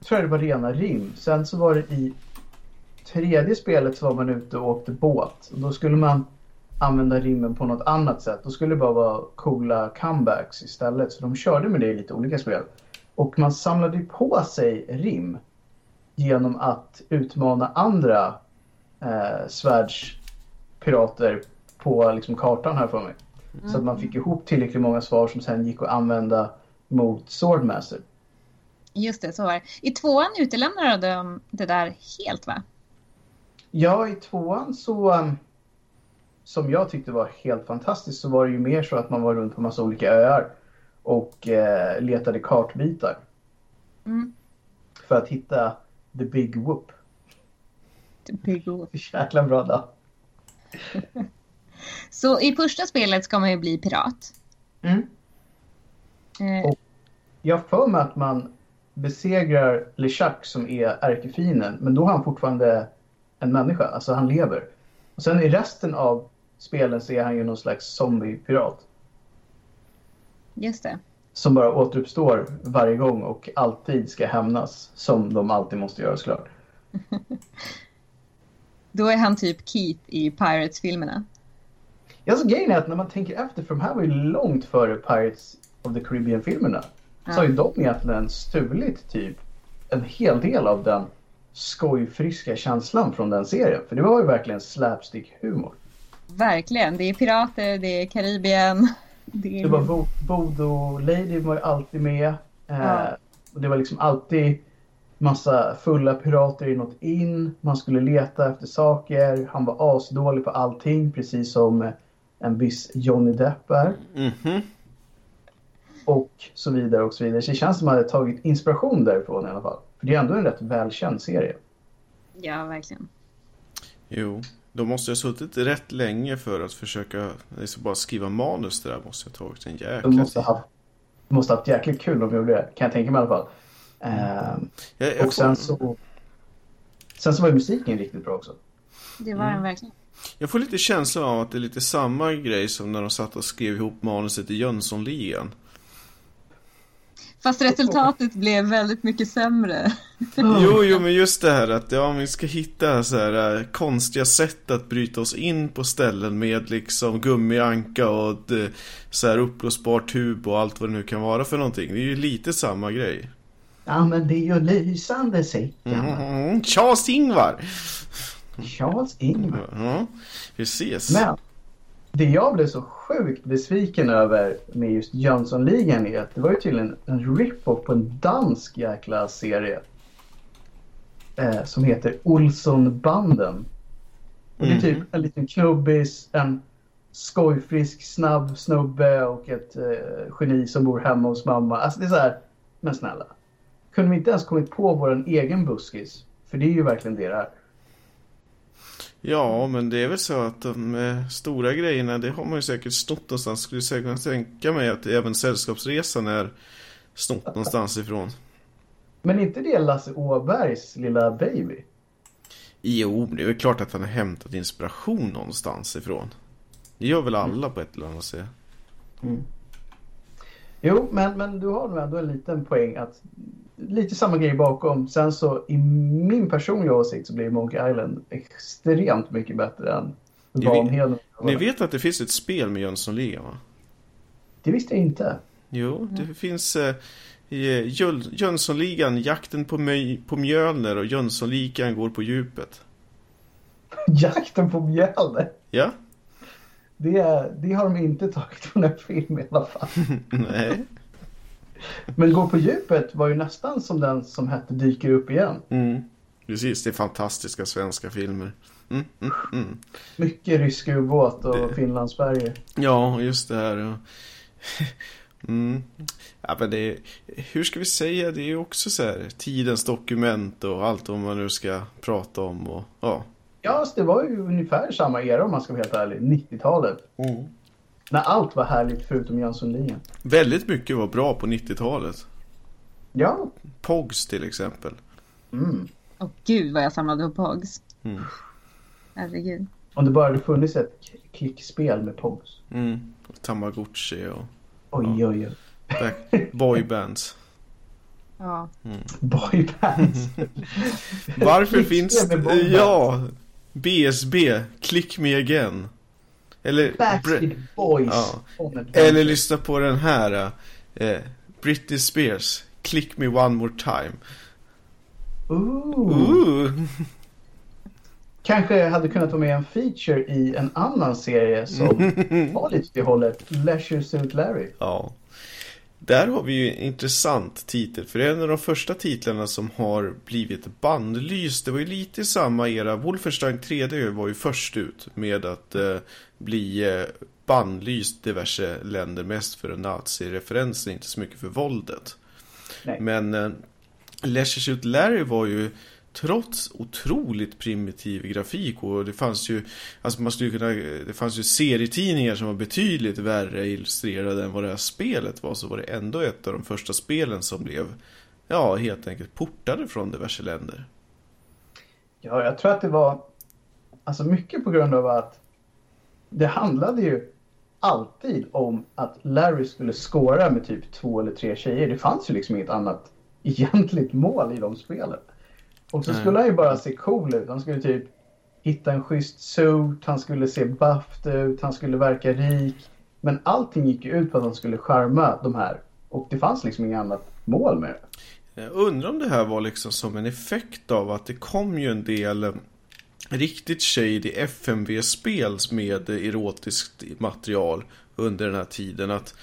tror 0.05 0.21
jag 0.21 0.25
det 0.29 0.31
var 0.31 0.39
rena 0.39 0.73
rim. 0.73 1.13
Sen 1.17 1.47
så 1.47 1.57
var 1.57 1.75
det 1.75 1.95
i 1.95 2.13
tredje 3.13 3.55
spelet 3.55 3.99
så 3.99 4.07
var 4.07 4.15
man 4.15 4.29
ute 4.29 4.57
och 4.59 4.69
åkte 4.71 4.91
båt. 4.93 5.51
Och 5.53 5.59
då 5.59 5.73
skulle 5.73 5.97
man 5.97 6.25
använda 6.83 7.21
rimmen 7.21 7.55
på 7.55 7.65
något 7.65 7.87
annat 7.87 8.23
sätt. 8.23 8.41
Då 8.45 8.51
skulle 8.51 8.75
det 8.75 8.79
bara 8.79 8.93
vara 8.93 9.23
coola 9.35 9.89
comebacks 10.01 10.63
istället. 10.63 11.13
Så 11.13 11.21
de 11.21 11.37
körde 11.37 11.69
med 11.69 11.81
det 11.81 11.87
i 11.87 11.97
lite 11.97 12.15
olika 12.15 12.39
spel. 12.39 12.63
Och 13.15 13.39
man 13.39 13.53
samlade 13.53 13.97
ju 13.97 14.07
på 14.07 14.45
sig 14.45 14.87
rim 14.89 15.39
genom 16.15 16.57
att 16.57 17.03
utmana 17.09 17.73
andra 17.75 18.35
eh, 19.01 19.49
svärdspirater 19.49 21.43
på 21.79 22.13
liksom, 22.13 22.37
kartan 22.37 22.77
här 22.77 22.87
för 22.87 23.01
mig. 23.01 23.15
Så 23.67 23.79
att 23.79 23.85
man 23.85 23.99
fick 23.99 24.15
ihop 24.15 24.47
tillräckligt 24.47 24.83
många 24.83 25.01
svar 25.01 25.29
som 25.29 25.41
sen 25.41 25.67
gick 25.67 25.83
att 25.83 25.89
använda 25.89 26.51
mot 26.89 27.31
Swordmaster. 27.31 27.99
Just 28.93 29.23
det, 29.23 29.33
så 29.33 29.43
var 29.43 29.53
det. 29.53 29.63
I 29.83 29.91
tvåan 29.91 30.31
utelämnade 30.39 31.15
de 31.15 31.41
det 31.51 31.67
där 31.67 31.95
helt 32.19 32.47
va? 32.47 32.63
Ja, 33.71 34.09
i 34.09 34.15
tvåan 34.15 34.75
så 34.75 35.15
um, 35.15 35.39
som 36.45 36.71
jag 36.71 36.89
tyckte 36.91 37.13
var 37.13 37.31
helt 37.45 37.67
fantastiskt 37.67 38.21
så 38.21 38.29
var 38.29 38.47
det 38.47 38.53
ju 38.53 38.59
mer 38.59 38.83
så 38.83 38.97
att 38.97 39.11
man 39.11 39.23
var 39.23 39.35
runt 39.35 39.55
på 39.55 39.61
massa 39.61 39.83
olika 39.83 40.13
öar 40.13 40.49
och 41.03 41.49
eh, 41.49 42.01
letade 42.03 42.39
kartbitar 42.41 43.19
Mm. 44.05 44.35
för 45.09 45.15
att 45.15 45.29
hitta 45.29 45.77
the 46.19 46.25
big 46.25 46.57
whoop. 46.57 46.93
Big 48.45 48.69
Wolf. 48.69 48.89
Jäkla 49.15 49.43
bra 49.43 49.63
då. 49.63 49.89
Så 52.11 52.41
i 52.41 52.57
första 52.57 52.87
spelet 52.87 53.25
ska 53.25 53.39
man 53.39 53.51
ju 53.51 53.57
bli 53.57 53.79
pirat. 53.79 54.35
Mm. 54.83 54.99
Eh, 56.41 56.73
Jag 57.43 57.57
har 57.57 57.63
för 57.65 57.87
mig 57.87 58.01
att 58.01 58.17
man 58.17 58.53
besegrar 58.95 59.87
LeChuck 59.97 60.45
som 60.45 60.69
är 60.69 60.89
ärkefienden, 61.05 61.79
men 61.81 61.95
då 61.95 62.03
är 62.09 62.13
han 62.13 62.25
fortfarande 62.25 62.89
en 63.39 63.53
människa, 63.53 63.85
alltså 63.85 64.13
han 64.13 64.29
lever. 64.29 64.65
Och 65.15 65.23
sen 65.23 65.41
i 65.41 65.49
resten 65.49 65.95
av 65.95 66.29
spelen 66.63 67.01
så 67.01 67.13
är 67.13 67.25
han 67.25 67.37
ju 67.37 67.45
någon 67.45 67.57
slags 67.57 67.87
zombie-pirat. 67.87 68.87
just 70.55 70.83
det. 70.83 70.99
Som 71.33 71.55
bara 71.55 71.75
återuppstår 71.75 72.47
varje 72.63 72.97
gång 72.97 73.23
och 73.23 73.49
alltid 73.57 74.11
ska 74.11 74.27
hämnas, 74.27 74.91
som 74.95 75.35
de 75.35 75.51
alltid 75.51 75.79
måste 75.79 76.03
göra 76.03 76.17
såklart. 76.17 76.49
Då 78.93 79.07
är 79.07 79.17
han 79.17 79.37
typ 79.37 79.69
Keith 79.69 80.01
i 80.07 80.31
Pirates-filmerna. 80.31 81.25
Alltså 82.27 82.47
grejen 82.47 82.71
är 82.71 82.79
att 82.79 82.89
när 82.89 82.97
man 82.97 83.09
tänker 83.09 83.45
efter, 83.45 83.63
för 83.63 83.75
de 83.75 83.81
här 83.81 83.95
var 83.95 84.03
ju 84.03 84.11
långt 84.11 84.65
före 84.65 84.97
Pirates 84.97 85.57
of 85.83 85.95
the 85.95 86.01
Caribbean-filmerna. 86.01 86.85
Så 87.27 87.33
har 87.33 87.45
ju 87.45 87.53
de 87.53 87.73
egentligen 87.77 88.29
stulit 88.29 89.09
typ 89.09 89.37
en 89.89 90.05
hel 90.05 90.41
del 90.41 90.67
av 90.67 90.83
den 90.83 91.05
skojfriska 91.53 92.57
känslan 92.57 93.13
från 93.13 93.31
den 93.31 93.47
serien. 93.47 93.83
För 93.89 93.97
det 93.97 94.03
var 94.03 94.21
ju 94.21 94.27
verkligen 94.27 94.61
slapstick-humor. 94.61 95.73
Verkligen. 96.37 96.97
Det 96.97 97.05
är 97.05 97.15
pirater, 97.15 97.79
det 97.79 98.03
är 98.03 98.07
Karibien. 98.07 98.89
Det 99.25 99.59
är... 99.59 99.63
Det 99.63 99.69
var 99.71 99.81
Vo- 99.83 100.07
Voodoo 100.29 100.99
Lady 100.99 101.39
var 101.39 101.55
ju 101.55 101.61
alltid 101.61 102.01
med. 102.01 102.29
Eh, 102.69 102.79
Ja. 102.81 103.17
och 103.55 103.61
det 103.61 103.69
var 103.69 103.77
liksom 103.77 103.99
alltid 103.99 104.59
massa 105.19 105.77
fulla 105.83 106.15
pirater 106.15 106.69
i 106.69 106.77
något 106.77 106.97
in. 107.03 107.55
Man 107.61 107.77
skulle 107.77 108.01
leta 108.01 108.51
efter 108.53 108.67
saker. 108.67 109.49
Han 109.53 109.65
var 109.65 109.97
asdålig 109.97 110.45
på 110.45 110.51
allting, 110.51 111.13
precis 111.13 111.53
som 111.53 111.83
eh, 111.83 111.91
en 112.39 112.59
viss 112.59 112.91
Johnny 112.95 113.33
Depp 113.33 113.71
är. 113.71 113.93
Mhm. 114.15 114.61
Och 116.05 116.31
så 116.55 116.71
vidare 116.71 117.03
och 117.03 117.15
så 117.15 117.25
vidare. 117.25 117.43
Så 117.43 117.51
det 117.51 117.57
känns 117.57 117.79
som 117.79 117.89
att 117.89 117.93
man 117.93 117.97
hade 117.99 118.09
tagit 118.09 118.45
inspiration 118.45 119.05
därifrån 119.05 119.47
i 119.47 119.51
alla 119.51 119.61
fall. 119.63 119.79
För 119.99 120.07
det 120.07 120.15
är 120.15 120.19
ändå 120.21 120.35
en 120.35 120.45
rätt 120.45 120.63
välkänd 120.63 121.23
serie. 121.23 121.57
Ja, 122.41 122.65
verkligen. 122.65 123.09
Jo, 124.09 124.41
de 124.73 124.89
måste 124.89 125.11
ha 125.11 125.17
suttit 125.17 125.57
rätt 125.57 125.93
länge 125.93 126.37
för 126.37 126.61
att 126.61 126.73
försöka 126.73 127.31
liksom 127.59 127.83
bara 127.83 127.95
skriva 127.95 128.29
manus 128.29 128.83
det 128.83 128.89
där 128.89 129.01
måste 129.05 129.31
ha 129.31 129.35
tagit 129.35 129.67
en 129.67 129.73
jäkla 129.73 130.01
De 130.01 130.17
måste 130.17 130.41
ha 130.41 130.55
haft, 130.55 130.69
måste 131.29 131.53
ha 131.53 131.59
haft 131.59 131.69
jäkligt 131.69 132.01
kul 132.01 132.19
när 132.19 132.27
de 132.27 132.37
gjorde 132.37 132.53
det, 132.53 132.69
kan 132.75 132.85
jag 132.85 132.93
tänka 132.93 133.11
mig 133.11 133.19
i 133.19 133.27
alla 133.27 133.29
fall. 133.29 133.49
Ehm, 134.01 134.69
Jag, 134.99 135.17
jag, 135.17 135.27
och 135.27 135.35
sen 135.35 135.57
får, 135.57 135.63
så... 135.63 135.97
Sen 137.19 137.35
så 137.35 137.43
var 137.43 137.49
ju 137.49 137.55
musiken 137.55 137.99
riktigt 137.99 138.25
bra 138.25 138.35
också. 138.35 138.53
Det 139.19 139.35
var 139.35 139.51
den 139.51 139.63
verkligen. 139.63 139.95
jag 140.39 140.51
får 140.51 140.59
lite 140.59 140.79
känslan 140.79 141.25
av 141.25 141.41
att 141.41 141.51
det 141.51 141.59
är 141.59 141.61
lite 141.61 141.81
samma 141.81 142.33
grej 142.33 142.69
som 142.69 142.93
när 142.93 143.01
de 143.01 143.11
satt 143.11 143.37
och 143.37 143.45
skrev 143.45 143.75
ihop 143.75 144.03
manuset 144.03 144.51
i 144.51 144.55
Jönssonligan. 144.55 145.55
Fast 147.43 147.63
resultatet 147.63 148.35
blev 148.35 148.65
väldigt 148.65 149.03
mycket 149.03 149.29
sämre. 149.29 149.93
Jo, 150.37 150.85
jo, 150.85 150.99
men 150.99 151.13
just 151.13 151.43
det 151.43 151.51
här 151.51 151.69
att 151.69 151.93
ja, 151.93 152.13
vi 152.13 152.27
ska 152.27 152.47
hitta 152.47 153.05
så 153.05 153.17
här 153.17 153.57
äh, 153.57 153.63
konstiga 153.63 154.25
sätt 154.25 154.71
att 154.71 154.89
bryta 154.89 155.21
oss 155.21 155.35
in 155.35 155.69
på 155.69 155.85
ställen 155.85 156.39
med 156.39 156.71
liksom 156.71 157.21
gummianka 157.21 158.09
och 158.09 158.51
äh, 158.53 158.67
så 159.11 159.29
här 159.29 159.39
uppblåsbar 159.39 160.01
tub 160.01 160.49
och 160.49 160.59
allt 160.61 160.81
vad 160.81 160.91
det 160.91 160.93
nu 160.93 161.03
kan 161.03 161.21
vara 161.21 161.45
för 161.45 161.59
någonting. 161.59 161.93
Det 161.93 162.01
är 162.01 162.05
ju 162.05 162.17
lite 162.17 162.53
samma 162.53 162.93
grej. 162.93 163.31
Ja 163.85 164.05
men 164.05 164.29
det 164.29 164.35
är 164.35 164.55
ju 164.55 164.61
lysande 164.61 165.45
säger 165.45 165.71
Mm, 165.85 166.63
Charles 166.65 167.09
Ingvar! 167.09 167.61
Charles 168.65 169.17
Ingvar. 169.19 169.69
Ja, 169.77 170.07
precis. 170.57 171.11
Men 171.11 171.37
det 172.13 172.25
jag 172.25 172.55
blev 172.55 172.67
så 172.67 172.83
sjukt 172.83 173.45
besviken 173.45 174.11
över 174.11 174.57
med 174.73 174.93
just 174.93 175.15
Jönssonligan 175.15 176.07
är 176.07 176.21
att 176.21 176.35
det 176.35 176.41
var 176.41 176.51
ju 176.51 176.61
tydligen 176.61 176.97
en 177.07 177.37
rip-off 177.37 177.85
på 177.85 177.93
en 177.93 178.19
dansk 178.21 178.79
jäkla 178.79 179.29
serie. 179.29 179.81
Eh, 181.37 181.65
som 181.65 181.85
heter 181.85 182.15
Olssonbanden. 182.23 183.65
Och 184.59 184.67
det 184.67 184.73
är 184.73 184.81
typ 184.81 184.99
Mhm. 184.99 185.07
en 185.11 185.21
liten 185.23 185.47
knubbis, 185.47 186.29
en 186.33 186.63
skojfrisk, 187.13 188.03
snabb 188.03 188.59
snubbe 188.59 189.25
och 189.25 189.49
ett 189.49 189.77
eh, 189.77 189.83
geni 190.41 190.67
som 190.67 190.85
bor 190.85 191.01
hemma 191.01 191.29
hos 191.29 191.45
mamma. 191.45 191.79
Alltså 191.79 192.01
det 192.01 192.07
är 192.07 192.09
så 192.11 192.17
här, 192.17 192.39
men 192.81 192.95
snälla. 192.95 193.27
Kunde 193.95 194.11
vi 194.11 194.17
inte 194.17 194.31
ens 194.31 194.45
kommit 194.45 194.71
på 194.71 194.95
vår 194.95 195.25
egen 195.27 195.65
buskis? 195.65 196.25
För 196.47 196.59
det 196.59 196.65
är 196.67 196.73
ju 196.73 196.83
verkligen 196.83 197.17
det 197.17 197.29
det 197.29 197.35
är. 197.35 197.49
Ja, 199.25 199.67
men 199.67 199.91
det 199.91 199.99
är 199.99 200.09
väl 200.09 200.19
så 200.19 200.41
att 200.41 200.63
de 200.63 200.95
eh, 200.95 201.29
stora 201.29 201.75
grejerna, 201.75 202.19
det 202.19 202.31
har 202.31 202.45
man 202.45 202.55
ju 202.55 202.63
säkert 202.63 202.93
snott 202.93 203.31
någonstans. 203.31 203.61
Skulle 203.61 203.83
säkert 203.83 204.05
kunna 204.05 204.17
tänka 204.17 204.73
mig 204.73 204.89
att 204.89 205.07
även 205.07 205.35
Sällskapsresan 205.35 206.27
är 206.27 206.51
snott 207.15 207.47
någonstans 207.47 207.99
ifrån. 207.99 208.31
Men 209.23 209.41
inte 209.41 209.61
det 209.61 209.79
Lasse 209.79 210.13
Åbergs 210.13 210.97
lilla 210.97 211.31
baby? 211.31 211.85
Jo, 212.81 213.27
det 213.33 213.43
är 213.43 213.47
väl 213.47 213.59
klart 213.59 213.81
att 213.81 213.93
han 213.93 214.01
har 214.01 214.09
hämtat 214.09 214.55
inspiration 214.55 215.29
någonstans 215.29 215.97
ifrån. 215.97 216.35
Det 216.99 217.07
gör 217.07 217.23
väl 217.23 217.35
alla 217.35 217.71
på 217.71 217.81
ett 217.81 217.97
eller 217.97 218.07
annat 218.07 218.25
sätt. 218.25 218.45
Jo, 220.85 221.09
men, 221.13 221.39
men 221.39 221.61
du 221.61 221.67
har 221.67 221.89
nog 221.89 221.99
ändå 221.99 222.17
en 222.17 222.27
liten 222.27 222.65
poäng 222.65 222.97
att 222.97 223.23
lite 223.77 224.15
samma 224.15 224.39
grej 224.39 224.55
bakom. 224.55 225.09
Sen 225.09 225.33
så 225.33 225.65
i 225.69 225.77
min 225.79 226.51
personliga 226.51 226.95
åsikt 226.95 227.27
så 227.27 227.35
blir 227.35 227.51
Monkey 227.51 227.91
Island 227.91 228.25
extremt 228.31 229.31
mycket 229.31 229.57
bättre 229.57 229.93
än 229.93 230.13
Vanheden. 230.53 231.19
Ni 231.43 231.57
vet 231.57 231.81
att 231.81 231.91
det 231.91 231.99
finns 231.99 232.21
ett 232.21 232.31
spel 232.31 232.71
med 232.71 232.83
Jönssonligan 232.83 233.45
va? 233.45 233.59
Det 234.63 234.73
visste 234.73 234.95
jag 234.95 235.05
inte. 235.05 235.37
Jo, 235.71 236.09
det 236.11 236.35
finns 236.35 236.77
eh, 236.77 236.95
eh, 237.49 237.87
Jöl- 237.87 238.29
Jönssonligan, 238.33 239.23
Jakten 239.23 239.65
på, 239.65 239.79
på 240.27 240.37
Mjölner 240.37 240.97
och 240.97 241.07
Jönssonligan 241.07 241.95
går 241.95 242.11
på 242.11 242.23
djupet. 242.23 242.81
Jakten 244.07 244.71
på 244.71 244.81
Mjölner. 244.81 245.51
Ja? 245.71 245.91
Det, 247.03 247.53
det 247.59 247.73
har 247.73 247.85
de 247.85 247.97
inte 247.97 248.29
tagit 248.33 248.59
från 248.59 248.85
en 248.85 248.99
film 248.99 249.39
i 249.39 249.47
alla 249.51 249.67
fall. 249.67 249.89
Nej. 250.31 250.85
Men 252.17 252.33
Gå 252.33 252.49
på 252.49 252.59
djupet 252.59 253.15
var 253.15 253.29
ju 253.29 253.35
nästan 253.35 253.81
som 253.81 254.01
den 254.01 254.25
som 254.25 254.49
hette 254.49 254.75
Dyker 254.75 255.11
upp 255.11 255.31
igen. 255.31 255.57
Mm. 255.69 256.03
Precis, 256.47 256.85
det 256.85 256.91
är 256.91 256.95
fantastiska 256.95 257.67
svenska 257.67 258.11
filmer. 258.11 258.53
Mm, 258.91 259.05
mm, 259.21 259.33
mm. 259.53 259.79
Mycket 260.17 260.61
rysk 260.61 260.89
ubåt 260.89 261.45
och 261.45 261.69
Det- 261.69 261.75
Finlandsfärger. 261.75 262.53
Ja, 262.77 263.21
just 263.21 263.49
det 263.49 263.55
här. 263.55 263.77
ja. 263.77 263.97
Mm. 265.49 265.83
Ja, 266.43 266.57
men 266.61 266.71
det 266.71 266.97
hur 267.27 267.65
ska 267.65 267.79
vi 267.79 267.85
säga, 267.85 268.31
det 268.31 268.41
är 268.41 268.45
ju 268.45 268.57
också 268.57 268.91
så 268.91 269.03
här 269.03 269.29
tidens 269.39 269.85
dokument 269.85 270.65
och 270.65 270.87
allt 270.87 271.09
vad 271.09 271.19
man 271.19 271.37
nu 271.39 271.49
ska 271.49 271.81
prata 272.01 272.41
om 272.41 272.67
och 272.69 272.85
ja. 273.01 273.25
Ja, 273.63 273.87
det 273.97 274.03
var 274.03 274.23
ju 274.25 274.41
ungefär 274.41 274.93
samma 274.93 275.23
era 275.23 275.45
om 275.45 275.51
man 275.51 275.61
ska 275.61 275.73
vara 275.73 275.83
helt 275.83 275.95
ärlig. 275.95 276.21
90-talet. 276.51 276.99
När 278.11 278.21
allt 278.21 278.57
var 278.57 278.65
härligt 278.65 279.07
förutom 279.09 279.39
Jönssonligan. 279.39 280.01
Väldigt 280.23 280.69
mycket 280.69 280.97
var 280.97 281.07
bra 281.07 281.35
på 281.35 281.47
90-talet. 281.47 282.27
Ja. 283.13 283.51
Pogs 283.81 284.27
till 284.27 284.45
exempel. 284.45 284.93
Mm. 285.53 285.89
Åh 286.19 286.29
gud 286.45 286.73
vad 286.75 286.83
jag 286.85 286.93
samlade 286.93 287.29
på 287.29 287.35
Pogs. 287.55 287.83
Mm. 288.03 288.23
Herregud. 289.15 289.67
Om 289.95 290.05
det 290.05 290.11
bara 290.11 290.27
hade 290.27 290.39
funnits 290.39 290.77
ett 290.77 291.01
klickspel 291.33 292.03
med 292.03 292.17
Pogs. 292.17 292.51
Mm. 292.71 293.13
Tamagotchi 293.41 294.27
och 294.29 294.45
Oj, 294.91 295.27
oj, 295.27 295.47
oj. 295.49 295.57
back- 295.89 296.53
boybands. 296.53 297.37
Ja. 298.39 298.69
Boybands. 299.21 300.19
Varför 301.37 301.83
finns 301.83 302.29
boybands. 302.29 302.65
Ja, 302.73 303.23
BSB, 303.73 304.61
Click 304.81 305.19
Me 305.19 305.35
Again. 305.35 305.89
Eller, 306.63 306.93
Backstreet 306.99 307.57
Boys. 307.77 308.09
Ja. 308.11 308.41
Eller 308.93 309.25
lyssna 309.25 309.57
på 309.57 309.79
den 309.79 309.97
här. 309.97 310.51
Eh, 310.95 311.19
Britney 311.61 311.99
Spears, 311.99 312.65
Click 312.83 313.17
Me 313.17 313.27
One 313.27 313.55
More 313.55 313.73
Time. 313.79 314.13
Ooh. 315.49 315.99
Ooh. 315.99 316.71
Kanske 318.43 318.89
hade 318.89 319.09
kunnat 319.09 319.31
vara 319.31 319.41
med 319.41 319.57
en 319.57 319.65
feature 319.65 320.25
i 320.25 320.55
en 320.57 320.71
annan 320.75 321.17
serie 321.17 321.67
som 321.67 321.87
var 322.53 322.71
lite 322.71 322.89
det 322.93 323.03
hållet. 323.03 323.45
Leisure 323.49 324.03
Suit 324.03 324.35
Larry. 324.35 324.67
Ja. 324.79 325.13
Där 326.07 326.27
har 326.27 326.43
vi 326.43 326.53
ju 326.53 326.71
en 326.71 326.79
intressant 326.79 327.67
titel, 327.67 328.07
för 328.07 328.19
det 328.19 328.25
är 328.25 328.31
en 328.31 328.43
av 328.43 328.49
de 328.49 328.59
första 328.59 328.95
titlarna 328.95 329.47
som 329.47 329.71
har 329.77 330.15
blivit 330.25 330.81
bandlyst. 330.81 331.65
Det 331.65 331.71
var 331.71 331.79
ju 331.79 331.87
lite 331.87 332.21
i 332.21 332.25
samma 332.25 332.69
era. 332.69 332.97
Wolfenstein 332.97 333.59
3D 333.59 334.11
var 334.11 334.29
ju 334.29 334.35
först 334.35 334.77
ut 334.77 335.09
med 335.15 335.45
att 335.45 335.75
eh, 335.75 335.97
bli 336.39 336.85
eh, 336.85 337.05
bandlyst 337.47 338.23
diverse 338.23 338.77
länder, 338.85 339.25
mest 339.25 339.55
för 339.55 339.71
en 339.71 339.83
nazireferenser, 339.83 340.91
inte 340.91 341.07
så 341.07 341.21
mycket 341.21 341.41
för 341.41 341.49
våldet. 341.49 342.17
Nej. 342.85 343.01
Men 343.01 343.35
eh, 343.35 343.51
Leisure 344.23 344.61
Suit 344.61 344.85
Larry 344.85 345.23
var 345.23 345.47
ju 345.47 345.71
trots 346.13 346.71
otroligt 346.75 347.59
primitiv 347.59 348.23
grafik 348.23 348.83
och 348.83 349.05
det 349.05 349.13
fanns 349.13 349.51
ju 349.51 349.65
Alltså 350.03 350.23
man 350.23 350.33
skulle 350.33 350.51
kunna 350.51 350.69
Det 351.07 351.17
fanns 351.17 351.39
ju 351.39 351.43
serietidningar 351.43 352.35
som 352.35 352.47
var 352.47 352.55
betydligt 352.55 353.19
värre 353.19 353.67
illustrerade 353.67 354.45
än 354.45 354.53
vad 354.53 354.63
det 354.63 354.69
här 354.69 354.77
spelet 354.77 355.43
var 355.43 355.55
Så 355.55 355.67
var 355.69 355.77
det 355.77 355.83
ändå 355.83 356.21
ett 356.21 356.47
av 356.47 356.53
de 356.53 356.65
första 356.65 356.93
spelen 356.93 357.43
som 357.43 357.65
blev 357.65 357.87
Ja, 358.49 358.77
helt 358.77 359.09
enkelt 359.09 359.35
portade 359.35 359.89
från 359.89 360.11
diverse 360.11 360.43
länder 360.43 360.85
Ja, 362.21 362.45
jag 362.45 362.59
tror 362.59 362.73
att 362.73 362.81
det 362.81 362.89
var 362.89 363.23
Alltså 364.05 364.25
mycket 364.25 364.65
på 364.65 364.71
grund 364.71 364.95
av 364.95 365.07
att 365.07 365.41
Det 366.29 366.47
handlade 366.47 367.03
ju 367.03 367.33
alltid 367.83 368.47
om 368.53 368.85
att 368.95 369.19
Larry 369.23 369.65
skulle 369.65 369.93
skåra 369.93 370.51
med 370.51 370.67
typ 370.67 370.93
två 370.93 371.21
eller 371.21 371.33
tre 371.33 371.57
tjejer. 371.57 371.89
Det 371.89 371.99
fanns 371.99 372.31
ju 372.31 372.35
liksom 372.35 372.57
inget 372.57 372.71
annat 372.71 373.13
egentligt 373.43 374.13
mål 374.13 374.53
i 374.53 374.57
de 374.57 374.77
spelen. 374.77 375.19
Och 375.93 376.05
så 376.05 376.15
skulle 376.15 376.39
han 376.39 376.47
ju 376.47 376.53
bara 376.53 376.77
se 376.77 376.97
cool 376.97 377.35
ut. 377.35 377.49
Han 377.49 377.61
skulle 377.61 377.83
typ 377.83 378.05
hitta 378.63 378.93
en 378.93 379.03
schysst 379.03 379.41
suit, 379.41 380.05
han 380.05 380.19
skulle 380.19 380.49
se 380.49 380.65
buffed 380.65 381.35
ut, 381.35 381.61
han 381.61 381.73
skulle 381.73 381.97
verka 381.97 382.33
rik. 382.33 382.91
Men 383.21 383.41
allting 383.43 383.87
gick 383.87 384.05
ju 384.05 384.11
ut 384.13 384.33
på 384.33 384.39
att 384.39 384.45
han 384.45 384.55
skulle 384.55 384.79
charma 384.79 385.39
de 385.43 385.55
här. 385.55 385.81
Och 386.09 386.29
det 386.31 386.39
fanns 386.39 386.65
liksom 386.65 386.85
inget 386.85 386.99
annat 386.99 387.33
mål 387.45 387.79
med 387.79 387.91
det. 387.91 388.63
Jag 388.63 388.73
undrar 388.73 389.11
om 389.11 389.19
det 389.19 389.29
här 389.29 389.45
var 389.45 389.61
liksom 389.61 389.93
som 389.93 390.17
en 390.17 390.27
effekt 390.27 390.91
av 390.91 391.11
att 391.11 391.27
det 391.27 391.35
kom 391.35 391.79
ju 391.79 391.91
en 391.91 392.05
del 392.05 392.45
eh, 392.45 392.53
riktigt 393.29 393.83
shady 393.83 394.33
FMV-spel 394.37 395.59
med 395.71 396.09
erotiskt 396.09 397.05
material 397.19 397.85
under 398.17 398.47
den 398.47 398.55
här 398.55 398.65
tiden. 398.65 399.11
Att 399.11 399.35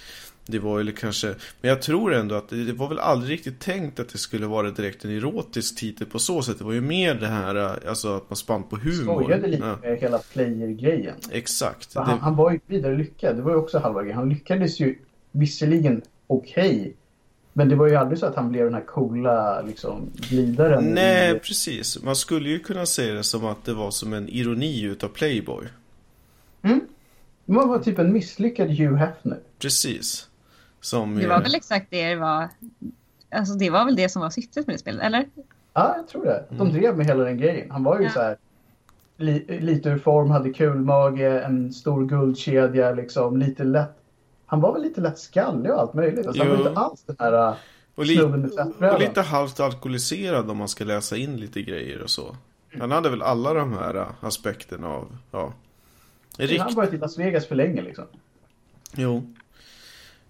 det 0.51 0.59
var 0.59 0.79
ju 0.79 0.91
kanske, 0.91 1.27
men 1.61 1.69
jag 1.69 1.81
tror 1.81 2.13
ändå 2.13 2.35
att 2.35 2.49
det 2.49 2.63
det 2.63 2.73
var 2.73 2.87
väl 2.89 2.99
aldrig 2.99 3.31
riktigt 3.33 3.59
tänkt 3.59 3.99
att 3.99 4.09
det 4.09 4.17
skulle 4.17 4.45
vara 4.47 4.71
direkt 4.71 5.05
en 5.05 5.11
erotisk 5.17 5.77
titel 5.77 6.07
på 6.07 6.19
så 6.19 6.41
sätt. 6.41 6.57
Det 6.57 6.63
var 6.63 6.73
ju 6.73 6.81
mer 6.81 7.15
det 7.15 7.27
här, 7.27 7.55
alltså 7.89 8.15
att 8.17 8.29
man 8.29 8.37
spann 8.37 8.63
på 8.63 8.75
humor. 8.75 9.21
Skojade 9.21 9.47
lite 9.47 9.63
Ja, 9.67 9.77
med 9.89 9.97
hela 9.99 10.17
player-grejen. 10.17 11.15
exakt. 11.31 11.93
För 11.93 11.99
han, 12.01 12.15
Det, 12.17 12.21
han 12.23 12.35
var 12.35 12.51
ju 12.51 12.59
vidare 12.67 12.97
lyckad. 12.97 13.35
Det 13.35 13.41
var 13.41 13.51
ju 13.51 13.57
också 13.57 13.79
halva 13.79 14.01
grejen. 14.01 14.17
Han 14.17 14.29
lyckades 14.29 14.79
ju 14.79 14.95
visserligen 15.31 16.01
okej. 16.27 16.93
men 17.53 17.69
det 17.69 17.75
var 17.75 17.87
ju 17.87 17.95
aldrig 17.95 18.19
så 18.19 18.25
att 18.25 18.35
han 18.35 18.51
blev 18.51 18.65
den 18.65 18.73
här 18.73 18.85
coola 18.85 19.61
liksom, 19.61 20.01
glidaren. 20.29 20.83
nej, 20.93 21.35
i- 21.35 21.39
precis. 21.39 22.03
Man 22.03 22.15
skulle 22.15 22.49
ju 22.49 22.59
kunna 22.59 22.85
säga 22.85 23.13
det 23.13 23.23
som 23.23 23.45
att 23.45 23.65
det 23.65 23.73
var 23.73 23.91
som 23.91 24.13
en 24.13 24.29
ironi 24.29 24.81
utav 24.83 25.07
Playboy. 25.07 25.65
Man 27.45 27.69
var 27.69 27.79
typ 27.79 27.99
en 27.99 28.13
misslyckad 28.13 28.67
Hugh 28.69 28.95
Hefner. 28.95 29.39
Precis. 29.59 30.28
Som 30.81 31.15
Det 31.15 31.21
ju- 31.21 31.27
var 31.27 31.41
väl 31.41 31.55
exakt 31.55 31.87
det 31.89 32.09
det 32.09 32.15
var. 32.15 32.49
Alltså 33.31 33.53
det 33.53 33.69
var 33.69 33.85
väl 33.85 33.95
det 33.95 34.09
som 34.09 34.21
var 34.21 34.29
syftet 34.29 34.67
med 34.67 34.73
det 34.75 34.79
spelet, 34.79 35.01
eller? 35.03 35.25
Ja, 35.73 35.93
jag 35.97 36.07
tror 36.07 36.25
det. 36.25 36.45
De 36.49 36.55
Mm. 36.67 36.73
drev 36.73 36.97
med 36.97 37.05
hela 37.05 37.23
den 37.23 37.37
grejen. 37.37 37.71
Han 37.71 37.83
var 37.83 37.97
ju 37.99 38.03
Ja. 38.05 38.09
så 38.11 38.19
här 38.21 38.37
li, 39.17 39.59
lite 39.61 39.89
ur 39.89 39.97
form, 39.97 40.29
hade 40.31 40.53
kulmage, 40.53 41.43
en 41.45 41.73
stor 41.73 42.05
guldkedja 42.05 42.91
liksom, 42.91 43.37
lite 43.37 43.63
lätt. 43.63 43.95
Han 44.45 44.61
var 44.61 44.73
väl 44.73 44.81
lite 44.81 45.01
lätt 45.01 45.19
skallig 45.19 45.71
och 45.73 45.79
allt 45.81 45.93
möjligt. 45.93 46.27
Alltså, 46.27 46.43
han 46.43 46.51
var 46.51 46.67
inte 46.67 46.79
alls 46.79 47.03
den 47.05 47.15
här... 47.19 47.33
äh, 47.49 47.55
Och, 47.95 48.05
li- 48.05 48.21
och 48.93 48.99
lite 48.99 49.21
halvt 49.21 49.59
alkoholiserad 49.59 50.49
om 50.49 50.57
man 50.57 50.67
ska 50.67 50.83
läsa 50.83 51.17
in 51.17 51.37
lite 51.37 51.61
grejer 51.61 52.01
och 52.03 52.09
så. 52.09 52.35
Han 52.79 52.91
hade 52.91 53.09
väl 53.09 53.21
alla 53.21 53.53
de 53.53 53.73
här 53.73 53.95
äh, 53.95 54.07
aspekterna 54.21 54.87
av, 54.87 55.17
ja. 55.31 55.53
Han 56.37 56.47
Rikt... 56.47 56.63
har 56.63 56.71
varit 56.71 56.93
i 56.93 56.97
Las 56.97 57.17
Vegas 57.19 57.47
för 57.47 57.55
länge 57.55 57.81
liksom. 57.81 58.05
Jo. 58.95 59.33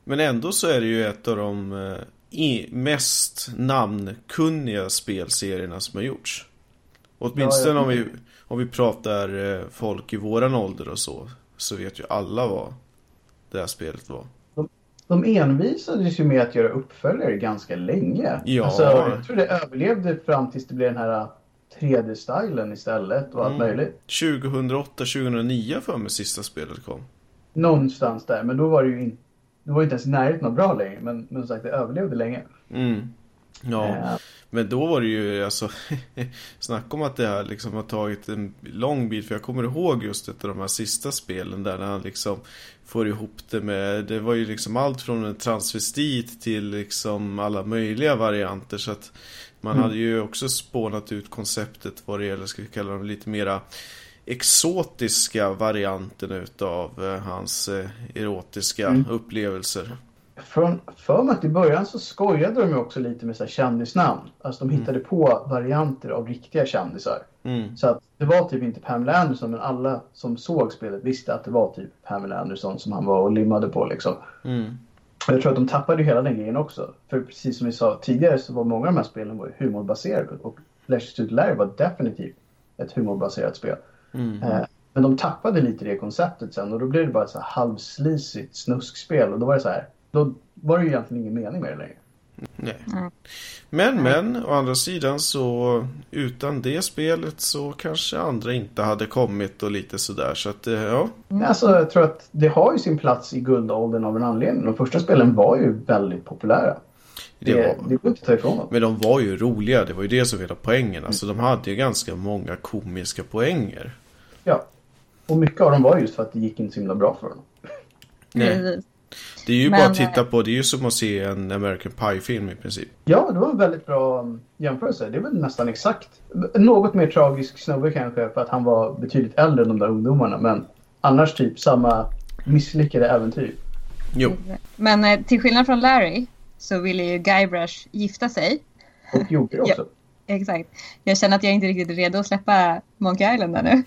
Men 0.10 0.20
ändå 0.20 0.52
så 0.52 0.68
är 0.68 0.82
det 0.82 0.88
ju 0.88 1.06
ett 1.06 1.28
av 1.28 1.38
de 1.38 1.74
eh, 2.32 2.70
mest 2.72 3.52
namnkunniga 3.58 4.90
spelserierna 4.90 5.80
som 5.80 5.98
har 5.98 6.04
gjorts. 6.04 6.46
Åtminstone 7.20 7.76
Ja, 7.76 7.82
om, 7.82 7.90
vi, 7.90 8.06
om 8.48 8.58
vi 8.60 8.66
pratar 8.66 9.56
eh, 9.56 9.62
folk 9.72 10.14
i 10.14 10.18
våran 10.18 10.56
ålder 10.56 10.90
och 10.90 11.00
så. 11.00 11.30
Så 11.58 11.76
vet 11.76 12.00
ju 12.00 12.04
alla 12.10 12.48
vad 12.48 12.74
det 13.52 13.60
här 13.60 13.68
spelet 13.68 14.10
var. 14.10 14.24
De 15.08 15.24
envisades 15.24 16.20
ju 16.20 16.24
med 16.24 16.42
att 16.42 16.56
göra 16.56 16.70
uppföljare 16.70 17.38
ganska 17.38 17.76
länge. 17.76 18.42
Ja. 18.46 18.66
Alltså, 18.66 18.84
jag 18.84 19.26
tror 19.26 19.36
det 19.36 19.48
överlevde 19.48 20.18
fram 20.26 20.52
tills 20.52 20.68
det 20.68 20.74
blev 20.74 20.94
den 20.94 21.02
här 21.02 21.28
3D-stylen 21.80 22.74
istället 22.74 23.34
och 23.36 23.46
allt 23.46 23.56
Mm. 23.56 23.68
möjligt. 23.68 24.02
2008-2009 24.08 25.80
för 25.82 25.98
mig 25.98 26.10
sista 26.10 26.44
spelet 26.44 26.86
kom. 26.86 27.02
Någonstans 27.54 28.26
där, 28.26 28.44
men 28.44 28.58
då 28.58 28.68
var 28.68 28.84
det 28.84 28.90
ju 28.90 29.02
inte 29.04 29.24
det 29.70 29.74
var 29.74 29.82
ju 29.82 29.84
inte 29.84 29.94
ens 29.94 30.06
i 30.06 30.10
närheten 30.10 30.46
av 30.46 30.54
bra 30.54 30.74
längre, 30.74 31.00
men, 31.02 31.28
men 31.30 31.42
som 31.42 31.48
sagt 31.48 31.64
det 31.64 31.70
överlevde 31.70 32.16
länge. 32.16 32.42
Mm. 32.74 33.14
Ja. 33.62 33.88
Eh, 33.88 34.16
Men 34.50 34.70
då 34.70 34.86
var 34.86 35.02
det 35.02 35.08
ju 35.08 35.44
alltså 35.44 35.70
Snacka 36.60 36.88
om 36.90 37.02
att 37.02 37.16
det 37.16 37.28
här 37.28 37.44
liksom 37.44 37.74
har 37.74 37.84
tagit 37.84 38.30
en 38.30 38.54
lång 38.62 39.10
bit 39.10 39.28
För 39.28 39.36
jag 39.36 39.42
kommer 39.42 39.64
ihåg 39.64 40.04
just 40.04 40.28
ett 40.30 40.44
av 40.44 40.50
de 40.50 40.60
här 40.60 40.68
sista 40.68 41.12
spelen 41.12 41.64
Där 41.64 41.78
han 41.78 42.02
liksom 42.02 42.40
Får 42.86 43.08
ihop 43.08 43.36
det 43.50 43.62
med 43.62 44.06
Det 44.06 44.20
var 44.20 44.34
ju 44.34 44.46
liksom 44.46 44.78
allt 44.78 45.02
från 45.02 45.26
en 45.26 45.36
transvestit 45.36 46.42
Till 46.42 46.70
liksom 46.70 47.40
alla 47.40 47.64
möjliga 47.64 48.16
varianter 48.16 48.78
Så 48.78 48.92
att 48.92 49.12
Man 49.62 49.74
Mm. 49.74 49.84
hade 49.84 49.96
ju 49.98 50.22
också 50.22 50.50
spånat 50.50 51.12
ut 51.12 51.30
konceptet 51.30 52.04
Vad 52.06 52.20
det 52.20 52.26
gäller, 52.26 52.46
ska 52.46 52.62
vi 52.62 52.68
kalla 52.68 52.92
dem 52.92 53.06
lite 53.06 53.30
mera 53.30 53.62
Exotiska 54.30 55.50
varianten 55.54 56.32
utav 56.32 57.04
eh, 57.04 57.22
hans 57.22 57.68
eh, 57.70 57.90
erotiska 58.16 58.88
Mm. 58.88 59.06
upplevelser 59.10 59.98
Från, 60.36 60.82
för 60.98 61.24
mig 61.24 61.36
att 61.36 61.44
i 61.44 61.50
början 61.50 61.86
så 61.86 62.00
skojade 62.00 62.62
de 62.62 62.70
ju 62.70 62.76
också 62.76 63.00
lite 63.00 63.26
med 63.26 63.36
så 63.36 63.44
här 63.44 63.50
kändisnamn. 63.52 64.22
Alltså 64.42 64.66
de 64.66 64.72
hittade 64.74 65.00
på 65.00 65.46
varianter 65.50 66.10
av 66.10 66.28
riktiga 66.28 66.66
kändisar. 66.66 67.20
mm. 67.44 67.78
Så 67.78 67.88
att 67.88 68.00
det 68.18 68.26
var 68.26 68.50
typ 68.50 68.64
inte 68.64 68.80
Pamela 68.80 69.14
Anderson 69.18 69.52
men 69.52 69.60
alla 69.60 70.02
som 70.14 70.38
såg 70.38 70.74
spelet 70.74 71.04
visste 71.04 71.34
att 71.34 71.44
det 71.44 71.52
var 71.52 71.74
typ 71.74 71.90
Pamela 72.04 72.40
Anderson 72.40 72.80
som 72.80 72.92
han 72.92 73.06
var 73.06 73.22
och 73.22 73.32
limmade 73.32 73.68
på 73.68 73.86
liksom. 73.86 74.16
Mm. 74.44 74.78
Och 75.28 75.34
jag 75.34 75.42
tror 75.42 75.52
att 75.52 75.58
de 75.58 75.68
tappade 75.68 76.04
hela 76.04 76.22
den 76.22 76.38
grejen 76.38 76.58
också. 76.58 76.94
För 77.10 77.22
precis 77.22 77.58
som 77.58 77.68
vi 77.68 77.74
sa 77.74 78.00
tidigare 78.02 78.38
så 78.40 78.54
var 78.54 78.64
många 78.64 78.88
av 78.88 78.94
de 78.94 78.98
här 78.98 79.04
spelen 79.04 79.42
humorbaserade. 79.58 80.30
Och 80.42 80.60
Leisure 80.86 81.12
Suit 81.12 81.32
Larry 81.32 81.56
var 81.56 81.70
definitivt 81.78 82.36
ett 82.78 82.92
humorbaserat 82.92 83.56
spel. 83.56 83.76
Mm. 84.14 84.44
Eh, 84.44 84.62
men 84.94 85.04
de 85.04 85.18
tappade 85.18 85.62
lite 85.62 85.86
det 85.86 85.98
konceptet 85.98 86.54
sen 86.54 86.74
och 86.74 86.80
då 86.80 86.86
blev 86.86 87.08
det 87.08 87.14
bara 87.14 87.24
ett 87.24 87.30
så 87.30 87.40
här 87.40 87.46
halvslisigt 87.46 88.56
snuskspel. 88.56 89.34
Och 89.34 89.40
då 89.40 89.46
var 89.46 89.54
det 89.54 89.62
så 89.62 89.70
här. 89.70 89.88
Då 90.12 90.34
var 90.54 90.78
det 90.78 90.84
ju 90.84 90.90
egentligen 90.90 91.24
ingen 91.24 91.34
mening 91.34 91.62
med 91.62 91.72
det 91.72 91.78
längre. 91.78 91.96
Nej. 92.56 92.78
Nej. 92.86 93.10
Men, 93.70 94.04
men, 94.04 94.46
å 94.46 94.54
andra 94.54 94.76
sidan 94.76 95.20
så 95.20 95.88
utan 96.12 96.62
det 96.62 96.82
spelet 96.82 97.42
så 97.42 97.72
kanske 97.72 98.20
andra 98.20 98.54
inte 98.54 98.82
hade 98.82 99.06
kommit 99.06 99.64
och 99.64 99.72
lite 99.72 99.98
sådär. 99.98 100.34
Så 100.36 100.50
att, 100.50 100.68
eh, 100.68 100.74
ja. 100.74 101.10
Men 101.28 101.44
Alltså, 101.44 101.72
jag 101.72 101.90
tror 101.90 102.04
att 102.04 102.30
det 102.32 102.48
har 102.48 102.74
ju 102.74 102.80
sin 102.80 102.98
plats 102.98 103.34
i 103.34 103.40
guldåldern 103.40 104.06
av 104.06 104.16
en 104.16 104.24
anledning. 104.24 104.66
De 104.66 104.76
första 104.76 105.00
spelen 105.00 105.36
var 105.36 105.58
ju 105.58 105.72
väldigt 105.72 106.26
populära. 106.26 106.78
Det, 107.40 107.54
Det 107.54 107.62
det, 107.62 107.68
var, 107.68 107.76
går 107.98 108.10
inte 108.10 108.22
att 108.22 108.26
ta 108.26 108.34
ifrån 108.34 108.58
dem. 108.58 108.68
men 108.72 108.82
de 108.82 108.98
var 108.98 109.20
ju 109.20 109.38
roliga, 109.38 109.86
det 109.86 109.94
var 109.94 110.02
ju 110.02 110.08
det 110.08 110.26
som 110.26 110.40
var 110.40 110.44
hela 110.44 110.56
poängen. 110.56 111.06
Alltså 111.06 111.26
de 111.26 111.40
hade 111.40 111.70
ju 111.70 111.76
ganska 111.76 112.16
många 112.16 112.56
komiska 112.56 113.24
poänger. 113.24 113.92
Ja. 114.44 114.66
Och 115.28 115.38
mycket 115.38 115.62
av 115.62 115.72
dem 115.72 115.84
var 115.84 115.98
just 116.00 116.16
för 116.16 116.24
att 116.24 116.34
det 116.34 116.40
gick 116.40 116.60
inte 116.60 116.74
så 116.74 116.80
himla 116.80 116.96
bra 116.96 117.18
för 117.20 117.30
dem. 117.30 117.38
Nej. 118.34 118.80
Det 119.46 119.54
är 119.54 119.58
ju 119.58 119.70
Men, 119.70 119.80
bara 119.80 119.90
att 119.90 119.98
titta 119.98 120.24
på, 120.24 120.42
det 120.42 120.52
är 120.52 120.54
ju 120.56 120.64
som 120.64 120.86
att 120.86 120.94
se 120.94 121.20
en 121.20 121.52
American 121.52 121.92
Pie-film 121.92 122.50
i 122.50 122.56
princip. 122.56 122.90
Ja, 123.06 123.30
det 123.34 123.40
var 123.40 123.50
en 123.50 123.58
väldigt 123.58 123.86
bra 123.86 124.22
um, 124.22 124.42
jämförelse. 124.58 125.10
Det 125.10 125.18
är 125.18 125.22
väl 125.22 125.42
nästan 125.42 125.70
exakt. 125.70 126.10
Något 126.56 126.94
mer 126.94 127.08
tragisk 127.08 127.60
snubbe 127.60 127.92
kanske 127.92 128.30
för 128.30 128.42
att 128.42 128.50
han 128.50 128.64
var 128.64 128.94
betydligt 129.00 129.40
äldre 129.40 129.64
än 129.64 129.68
de 129.68 129.80
där 129.80 129.88
ungdomarna. 129.88 130.38
Men 130.38 130.66
annars 131.02 131.34
typ 131.34 131.60
samma 131.60 132.06
misslyckade 132.46 133.10
äventyr. 133.10 133.56
Jo, 134.16 134.32
Men 134.76 135.06
eh, 135.06 135.22
till 135.22 135.42
skillnad 135.42 135.66
från 135.66 135.80
Larry 135.80 136.26
så 136.60 136.80
ville 136.80 137.04
ju 137.04 137.18
Guybrush 137.18 137.88
gifta 137.92 138.30
sig. 138.30 138.60
Och 139.14 139.32
gjorde 139.32 139.58
det 139.58 139.62
också. 139.62 139.86
Exakt. 140.28 140.70
Jag 141.04 141.18
känner 141.18 141.36
att 141.36 141.44
jag 141.44 141.54
inte 141.54 141.68
är 141.68 141.74
riktigt 141.74 141.98
redo 141.98 142.20
att 142.20 142.28
släppa 142.28 142.82
Monkey 142.98 143.34
Island 143.34 143.54
där 143.54 143.64
nu. 143.64 143.84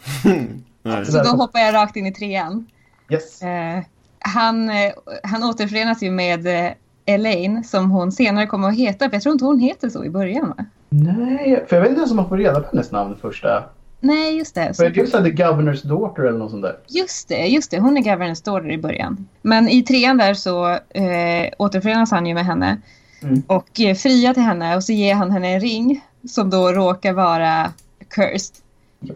Så 1.04 1.22
då 1.22 1.28
hoppar 1.28 1.60
jag 1.60 1.74
rakt 1.74 1.96
in 1.96 2.06
i 2.06 2.12
trean. 2.12 2.66
Yes. 3.10 3.42
Eh, 3.42 3.82
han, 4.18 4.70
eh, 4.70 4.92
han 5.22 5.44
återförenas 5.44 6.02
ju 6.02 6.10
med 6.10 6.46
eh, 6.46 6.72
Elaine 7.06 7.64
som 7.64 7.90
hon 7.90 8.12
senare 8.12 8.46
kommer 8.46 8.68
att 8.68 8.76
heta. 8.76 9.08
För 9.08 9.16
jag 9.16 9.22
tror 9.22 9.32
inte 9.32 9.44
hon 9.44 9.58
heter 9.58 9.88
så 9.88 10.04
i 10.04 10.10
början 10.10 10.48
va? 10.48 10.64
Nej, 10.88 11.64
för 11.68 11.76
jag 11.76 11.80
vet 11.80 11.90
inte 11.90 12.00
ens 12.00 12.10
om 12.10 12.16
man 12.16 12.28
får 12.28 12.36
reda 12.36 12.60
på 12.60 12.68
hennes 12.72 12.90
namn 12.90 13.16
första. 13.20 13.64
Nej, 14.04 14.36
just 14.36 14.54
det. 14.54 14.66
För 14.66 14.72
Så, 14.74 14.82
det 14.82 15.00
är 15.00 15.22
The 15.22 15.42
Governor's 15.42 15.86
Daughter 15.86 16.22
eller 16.22 16.38
något 16.38 16.50
sånt 16.50 16.62
där. 16.62 16.78
just 16.88 17.28
det, 17.28 17.46
just 17.46 17.70
det. 17.70 17.80
Hon 17.80 17.96
är 17.96 18.00
Governance 18.02 18.42
Daughter 18.44 18.70
i 18.70 18.78
början. 18.78 19.28
Men 19.42 19.68
i 19.68 19.82
trean 19.82 20.16
där 20.16 20.34
så 20.34 20.68
eh, 20.70 21.50
återförenas 21.58 22.10
han 22.10 22.26
ju 22.26 22.34
med 22.34 22.44
henne. 22.46 22.80
Mm. 23.22 23.42
Och 23.46 23.80
eh, 23.80 23.94
friar 23.94 24.34
till 24.34 24.42
henne 24.42 24.76
och 24.76 24.84
så 24.84 24.92
ger 24.92 25.14
han 25.14 25.30
henne 25.30 25.48
en 25.48 25.60
ring 25.60 26.04
som 26.28 26.50
då 26.50 26.72
råkar 26.72 27.12
vara 27.12 27.72
cursed. 28.08 28.56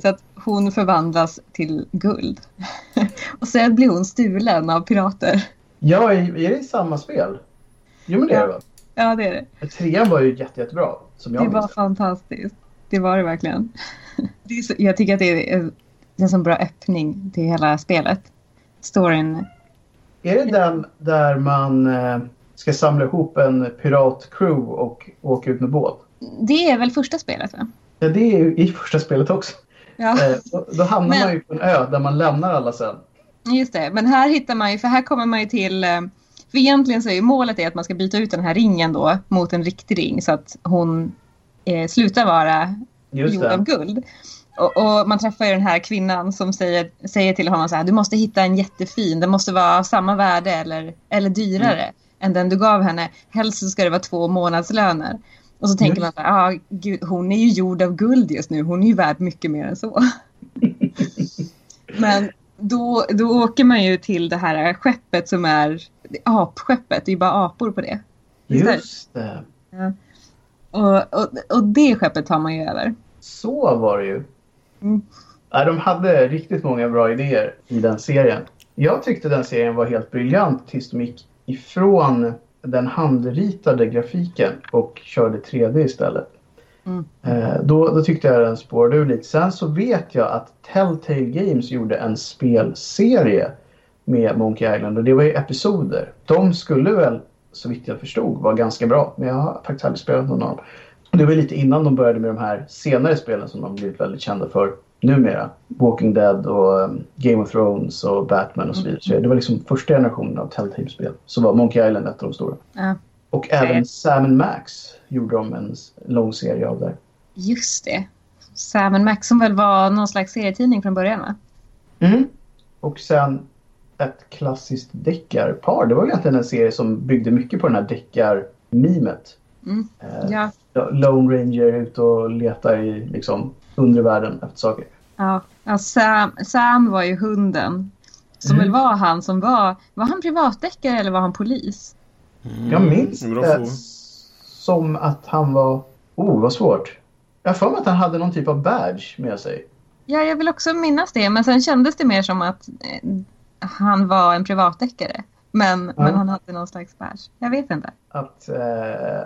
Så 0.02 0.08
att 0.08 0.22
hon 0.34 0.72
förvandlas 0.72 1.40
till 1.52 1.86
guld. 1.92 2.40
och 3.40 3.48
sen 3.48 3.74
blir 3.74 3.88
hon 3.88 4.04
stulen 4.04 4.70
av 4.70 4.80
pirater. 4.80 5.42
Ja, 5.78 6.12
är 6.12 6.48
det 6.48 6.64
samma 6.64 6.98
spel? 6.98 7.38
Jo 8.06 8.18
men 8.18 8.28
det 8.28 8.34
är 8.34 8.40
det 8.40 8.52
va? 8.52 8.60
Ja, 8.94 9.14
det 9.14 9.28
är 9.28 9.46
det. 9.60 9.66
Trean 9.68 10.10
var 10.10 10.20
ju 10.20 10.36
jätte, 10.36 10.60
jättebra. 10.60 10.88
Som 11.16 11.34
jag 11.34 11.44
Det 11.44 11.48
var 11.48 11.60
minns 11.60 11.68
det. 11.70 11.74
fantastiskt. 11.74 12.54
Det 12.90 12.98
var 12.98 13.16
det 13.16 13.22
verkligen. 13.22 13.72
Det 14.42 14.62
så, 14.62 14.74
jag 14.78 14.96
tycker 14.96 15.12
att 15.12 15.18
det 15.18 15.52
är 15.52 15.70
en 16.16 16.28
sån 16.28 16.42
bra 16.42 16.56
öppning 16.56 17.30
till 17.34 17.44
hela 17.44 17.78
spelet. 17.78 18.20
Storyn. 18.80 19.46
Är 20.22 20.34
det 20.34 20.50
den 20.50 20.86
där 20.98 21.38
man 21.38 21.86
eh, 21.86 22.18
ska 22.54 22.72
samla 22.72 23.04
ihop 23.04 23.36
en 23.36 23.70
piratcrew 23.82 24.60
och 24.72 25.10
åka 25.22 25.50
ut 25.50 25.60
med 25.60 25.70
båt? 25.70 25.94
Det 26.40 26.70
är 26.70 26.78
väl 26.78 26.90
första 26.90 27.18
spelet 27.18 27.52
va? 27.52 27.66
Ja, 27.98 28.08
det 28.08 28.20
är 28.34 28.38
ju 28.38 28.54
i 28.56 28.68
första 28.72 28.98
spelet 28.98 29.30
också. 29.30 29.56
Ja. 29.96 30.10
Eh, 30.12 30.36
då, 30.44 30.66
då 30.72 30.82
hamnar 30.84 31.08
Men- 31.08 31.20
man 31.24 31.32
ju 31.32 31.40
på 31.40 31.54
en 31.54 31.60
ö 31.60 31.86
där 31.90 31.98
man 32.00 32.18
lämnar 32.18 32.52
alla 32.52 32.72
sen. 32.72 32.96
Just 33.44 33.72
det, 33.72 33.90
men 33.92 34.06
här 34.06 34.28
hittar 34.28 34.54
man 34.54 34.72
ju, 34.72 34.78
för 34.78 34.88
här 34.88 35.02
kommer 35.02 35.26
man 35.26 35.40
ju 35.40 35.46
till, 35.46 35.84
eh, 35.84 36.00
för 36.50 36.58
egentligen 36.58 37.02
så 37.02 37.08
är 37.08 37.14
ju 37.14 37.22
målet 37.22 37.58
är 37.58 37.66
att 37.68 37.74
man 37.74 37.84
ska 37.84 37.94
byta 37.94 38.18
ut 38.18 38.30
den 38.30 38.40
här 38.44 38.54
ringen 38.54 38.92
då 38.92 39.18
mot 39.28 39.52
en 39.52 39.64
riktig 39.64 39.98
ring 39.98 40.22
så 40.22 40.32
att 40.32 40.56
hon 40.62 41.12
eh, 41.66 41.88
slutar 41.88 42.26
vara 42.26 42.74
Just 43.10 43.34
gjord 43.34 43.44
av 43.44 43.64
guld. 43.64 44.04
Och, 44.58 44.76
och 44.76 45.08
man 45.08 45.18
träffar 45.18 45.44
ju 45.44 45.52
den 45.52 45.66
här 45.66 45.78
kvinnan 45.78 46.32
som 46.32 46.52
säger, 46.52 46.90
säger 47.08 47.32
till 47.32 47.48
honom 47.48 47.68
så 47.68 47.76
här, 47.76 47.84
du 47.84 47.92
måste 47.92 48.16
hitta 48.16 48.42
en 48.42 48.56
jättefin, 48.56 49.20
den 49.20 49.30
måste 49.30 49.52
vara 49.52 49.78
av 49.78 49.82
samma 49.82 50.16
värde 50.16 50.50
eller, 50.50 50.94
eller 51.08 51.30
dyrare 51.30 51.82
Mm. 51.82 51.94
än 52.20 52.32
den 52.32 52.48
du 52.48 52.56
gav 52.56 52.82
henne. 52.82 53.10
Helst 53.30 53.58
så 53.58 53.68
ska 53.68 53.84
det 53.84 53.90
vara 53.90 54.00
två 54.00 54.28
månadslöner. 54.28 55.18
Och 55.58 55.70
så 55.70 55.76
tänker 55.76 56.02
Just 56.02 56.16
man 56.16 56.24
så 56.24 56.30
här, 56.30 56.48
ah, 56.54 56.58
gud, 56.68 57.04
hon 57.04 57.32
är 57.32 57.38
ju 57.38 57.48
gjord 57.48 57.82
av 57.82 57.94
guld 57.96 58.30
just 58.30 58.50
nu, 58.50 58.62
hon 58.62 58.82
är 58.82 58.86
ju 58.86 58.94
värd 58.94 59.20
mycket 59.20 59.50
mer 59.50 59.64
än 59.66 59.76
så. 59.76 60.02
Men 61.98 62.30
då, 62.58 63.06
då 63.08 63.44
åker 63.44 63.64
man 63.64 63.84
ju 63.84 63.96
till 63.96 64.28
det 64.28 64.36
här 64.36 64.74
skeppet 64.74 65.28
som 65.28 65.44
är 65.44 65.82
apskeppet, 66.24 67.04
det 67.04 67.08
är 67.08 67.12
ju 67.12 67.18
bara 67.18 67.44
apor 67.46 67.70
på 67.70 67.80
det. 67.80 68.00
Just 68.46 69.14
det. 69.14 69.44
Och, 70.76 71.20
och, 71.20 71.56
och 71.56 71.64
det 71.64 71.96
skeppet 71.96 72.26
tar 72.26 72.38
man 72.38 72.54
ju 72.54 72.62
över. 72.62 72.94
Så 73.20 73.76
var 73.76 73.98
det 73.98 74.04
ju. 74.04 74.22
Mm. 74.82 75.02
Ja, 75.50 75.64
de 75.64 75.78
hade 75.78 76.28
riktigt 76.28 76.64
många 76.64 76.88
bra 76.88 77.12
idéer 77.12 77.54
i 77.66 77.80
den 77.80 77.98
serien. 77.98 78.42
Jag 78.74 79.02
tyckte 79.02 79.28
den 79.28 79.44
serien 79.44 79.74
var 79.74 79.86
helt 79.86 80.10
briljant 80.10 80.68
tills 80.68 80.90
de 80.90 81.00
gick 81.00 81.26
ifrån 81.46 82.32
den 82.62 82.86
handritade 82.86 83.86
grafiken 83.86 84.52
och 84.72 85.00
körde 85.04 85.38
3D 85.38 85.84
istället. 85.84 86.28
Mm. 86.84 87.04
Eh, 87.22 87.62
då, 87.62 87.88
då 87.88 88.02
tyckte 88.02 88.28
jag 88.28 88.40
den 88.40 88.56
spårade 88.56 88.96
ur 88.96 89.06
lite. 89.06 89.24
Sen 89.24 89.52
så 89.52 89.66
vet 89.66 90.14
jag 90.14 90.32
att 90.32 90.52
Telltale 90.72 91.20
Games 91.20 91.70
gjorde 91.70 91.96
en 91.96 92.16
spelserie 92.16 93.50
med 94.04 94.38
Monkey 94.38 94.76
Island 94.76 94.98
och 94.98 95.04
det 95.04 95.14
var 95.14 95.22
ju 95.22 95.32
episoder. 95.32 96.12
De 96.24 96.54
skulle 96.54 96.92
väl, 96.92 97.20
så 97.56 97.68
vitt 97.68 97.88
jag 97.88 98.00
förstod, 98.00 98.38
vara 98.38 98.54
ganska 98.54 98.86
bra. 98.86 99.14
Men 99.16 99.28
jag 99.28 99.34
har 99.34 99.60
faktiskt 99.64 99.84
aldrig 99.84 100.00
spelat 100.00 100.28
någon 100.28 100.42
av 100.42 100.56
dem. 100.56 100.64
Det 101.10 101.26
var 101.26 101.34
lite 101.34 101.54
innan 101.54 101.84
de 101.84 101.94
började 101.94 102.20
med 102.20 102.30
de 102.30 102.38
här 102.38 102.64
senare 102.68 103.16
spelen 103.16 103.48
som 103.48 103.60
de 103.60 103.74
blivit 103.74 104.00
väldigt 104.00 104.20
kända 104.20 104.48
för 104.48 104.72
numera. 105.00 105.50
Walking 105.68 106.14
Dead 106.14 106.46
och 106.46 106.80
um, 106.80 107.04
Game 107.16 107.42
of 107.42 107.50
Thrones 107.50 108.04
och 108.04 108.26
Batman 108.26 108.70
och 108.70 108.76
så 108.76 108.84
vidare. 108.84 109.00
Så 109.00 109.20
det 109.20 109.28
var 109.28 109.34
liksom 109.34 109.64
första 109.68 109.94
generationen 109.94 110.38
av 110.38 110.48
Telltale-spel. 110.48 111.12
Så 111.26 111.40
var 111.42 111.54
Monkey 111.54 111.88
Island 111.88 112.06
ett 112.08 112.22
av 112.22 112.28
de 112.28 112.34
stora. 112.34 112.56
Ja. 112.72 112.94
Och 113.30 113.52
även 113.52 113.84
Sam 113.84 114.36
Max 114.36 114.72
gjorde 115.08 115.36
de 115.36 115.54
en 115.54 115.74
lång 116.06 116.32
serie 116.32 116.68
av 116.68 116.80
där. 116.80 116.96
Just 117.34 117.84
det. 117.84 118.04
Sam 118.54 119.04
Max 119.04 119.28
som 119.28 119.38
väl 119.38 119.52
var 119.52 119.90
någon 119.90 120.08
slags 120.08 120.32
serietidning 120.32 120.82
från 120.82 120.94
början 120.94 121.20
va? 121.20 121.34
Mm. 121.98 122.28
Och 122.80 122.98
sen 122.98 123.40
ett 123.98 124.30
klassiskt 124.30 124.88
deckarpar. 124.92 125.86
Det 125.86 125.94
var 125.94 126.04
egentligen 126.06 126.34
en 126.36 126.44
serie 126.44 126.72
som 126.72 127.06
byggde 127.06 127.30
mycket 127.30 127.60
på 127.60 127.66
den 127.66 127.76
här 127.76 127.82
deckar-mimet. 127.82 129.36
Mm. 129.66 129.88
Eh, 130.00 130.30
Ja. 130.30 130.50
Lone 130.92 131.36
Ranger 131.36 131.72
ute 131.72 132.02
och 132.02 132.30
letar 132.30 132.78
i 132.78 133.06
liksom 133.06 133.54
undervärlden 133.74 134.32
efter 134.42 134.58
saker. 134.58 134.84
ja. 135.16 135.40
ja 135.64 135.78
Sam, 135.78 136.30
Sam 136.46 136.90
var 136.90 137.02
ju 137.02 137.16
hunden. 137.16 137.90
Som 138.38 138.50
Mm. 138.56 138.62
väl 138.64 138.70
var 138.72 138.92
han 138.96 139.22
som 139.22 139.40
var... 139.40 139.76
Var 139.94 140.04
han 140.04 140.20
privatdeckare 140.20 140.98
eller 140.98 141.10
var 141.10 141.20
han 141.20 141.32
polis? 141.32 141.94
Mm, 142.44 142.70
Jag 142.72 142.82
minns 142.82 143.24
bra 143.26 143.42
det 143.42 143.66
som 144.44 144.96
att 144.96 145.26
han 145.26 145.52
var... 145.52 145.82
Oh, 146.14 146.40
vad 146.40 146.52
svårt. 146.52 146.98
Jag 147.42 147.50
har 147.50 147.54
för 147.54 147.70
mig 147.70 147.78
att 147.80 147.86
han 147.86 147.96
hade 147.96 148.18
någon 148.18 148.32
typ 148.32 148.48
av 148.48 148.62
badge 148.62 149.18
med 149.18 149.40
sig. 149.40 149.66
Ja, 150.06 150.20
jag 150.22 150.36
vill 150.36 150.48
också 150.48 150.74
minnas 150.74 151.12
det. 151.12 151.30
Men 151.30 151.44
sen 151.44 151.60
kändes 151.60 151.96
det 151.96 152.04
mer 152.04 152.22
som 152.22 152.42
att 152.42 152.68
eh, 152.68 153.10
han 153.58 154.08
var 154.08 154.34
en 154.34 154.44
privatdeckare. 154.44 155.22
Men, 155.50 155.86
men 155.96 156.14
han 156.14 156.28
hade 156.28 156.52
någon 156.52 156.66
slags 156.66 156.98
badge. 156.98 157.20
Jag 157.38 157.50
vet 157.50 157.70
inte. 157.70 157.90
Att 158.08 158.48
eh, 158.48 158.56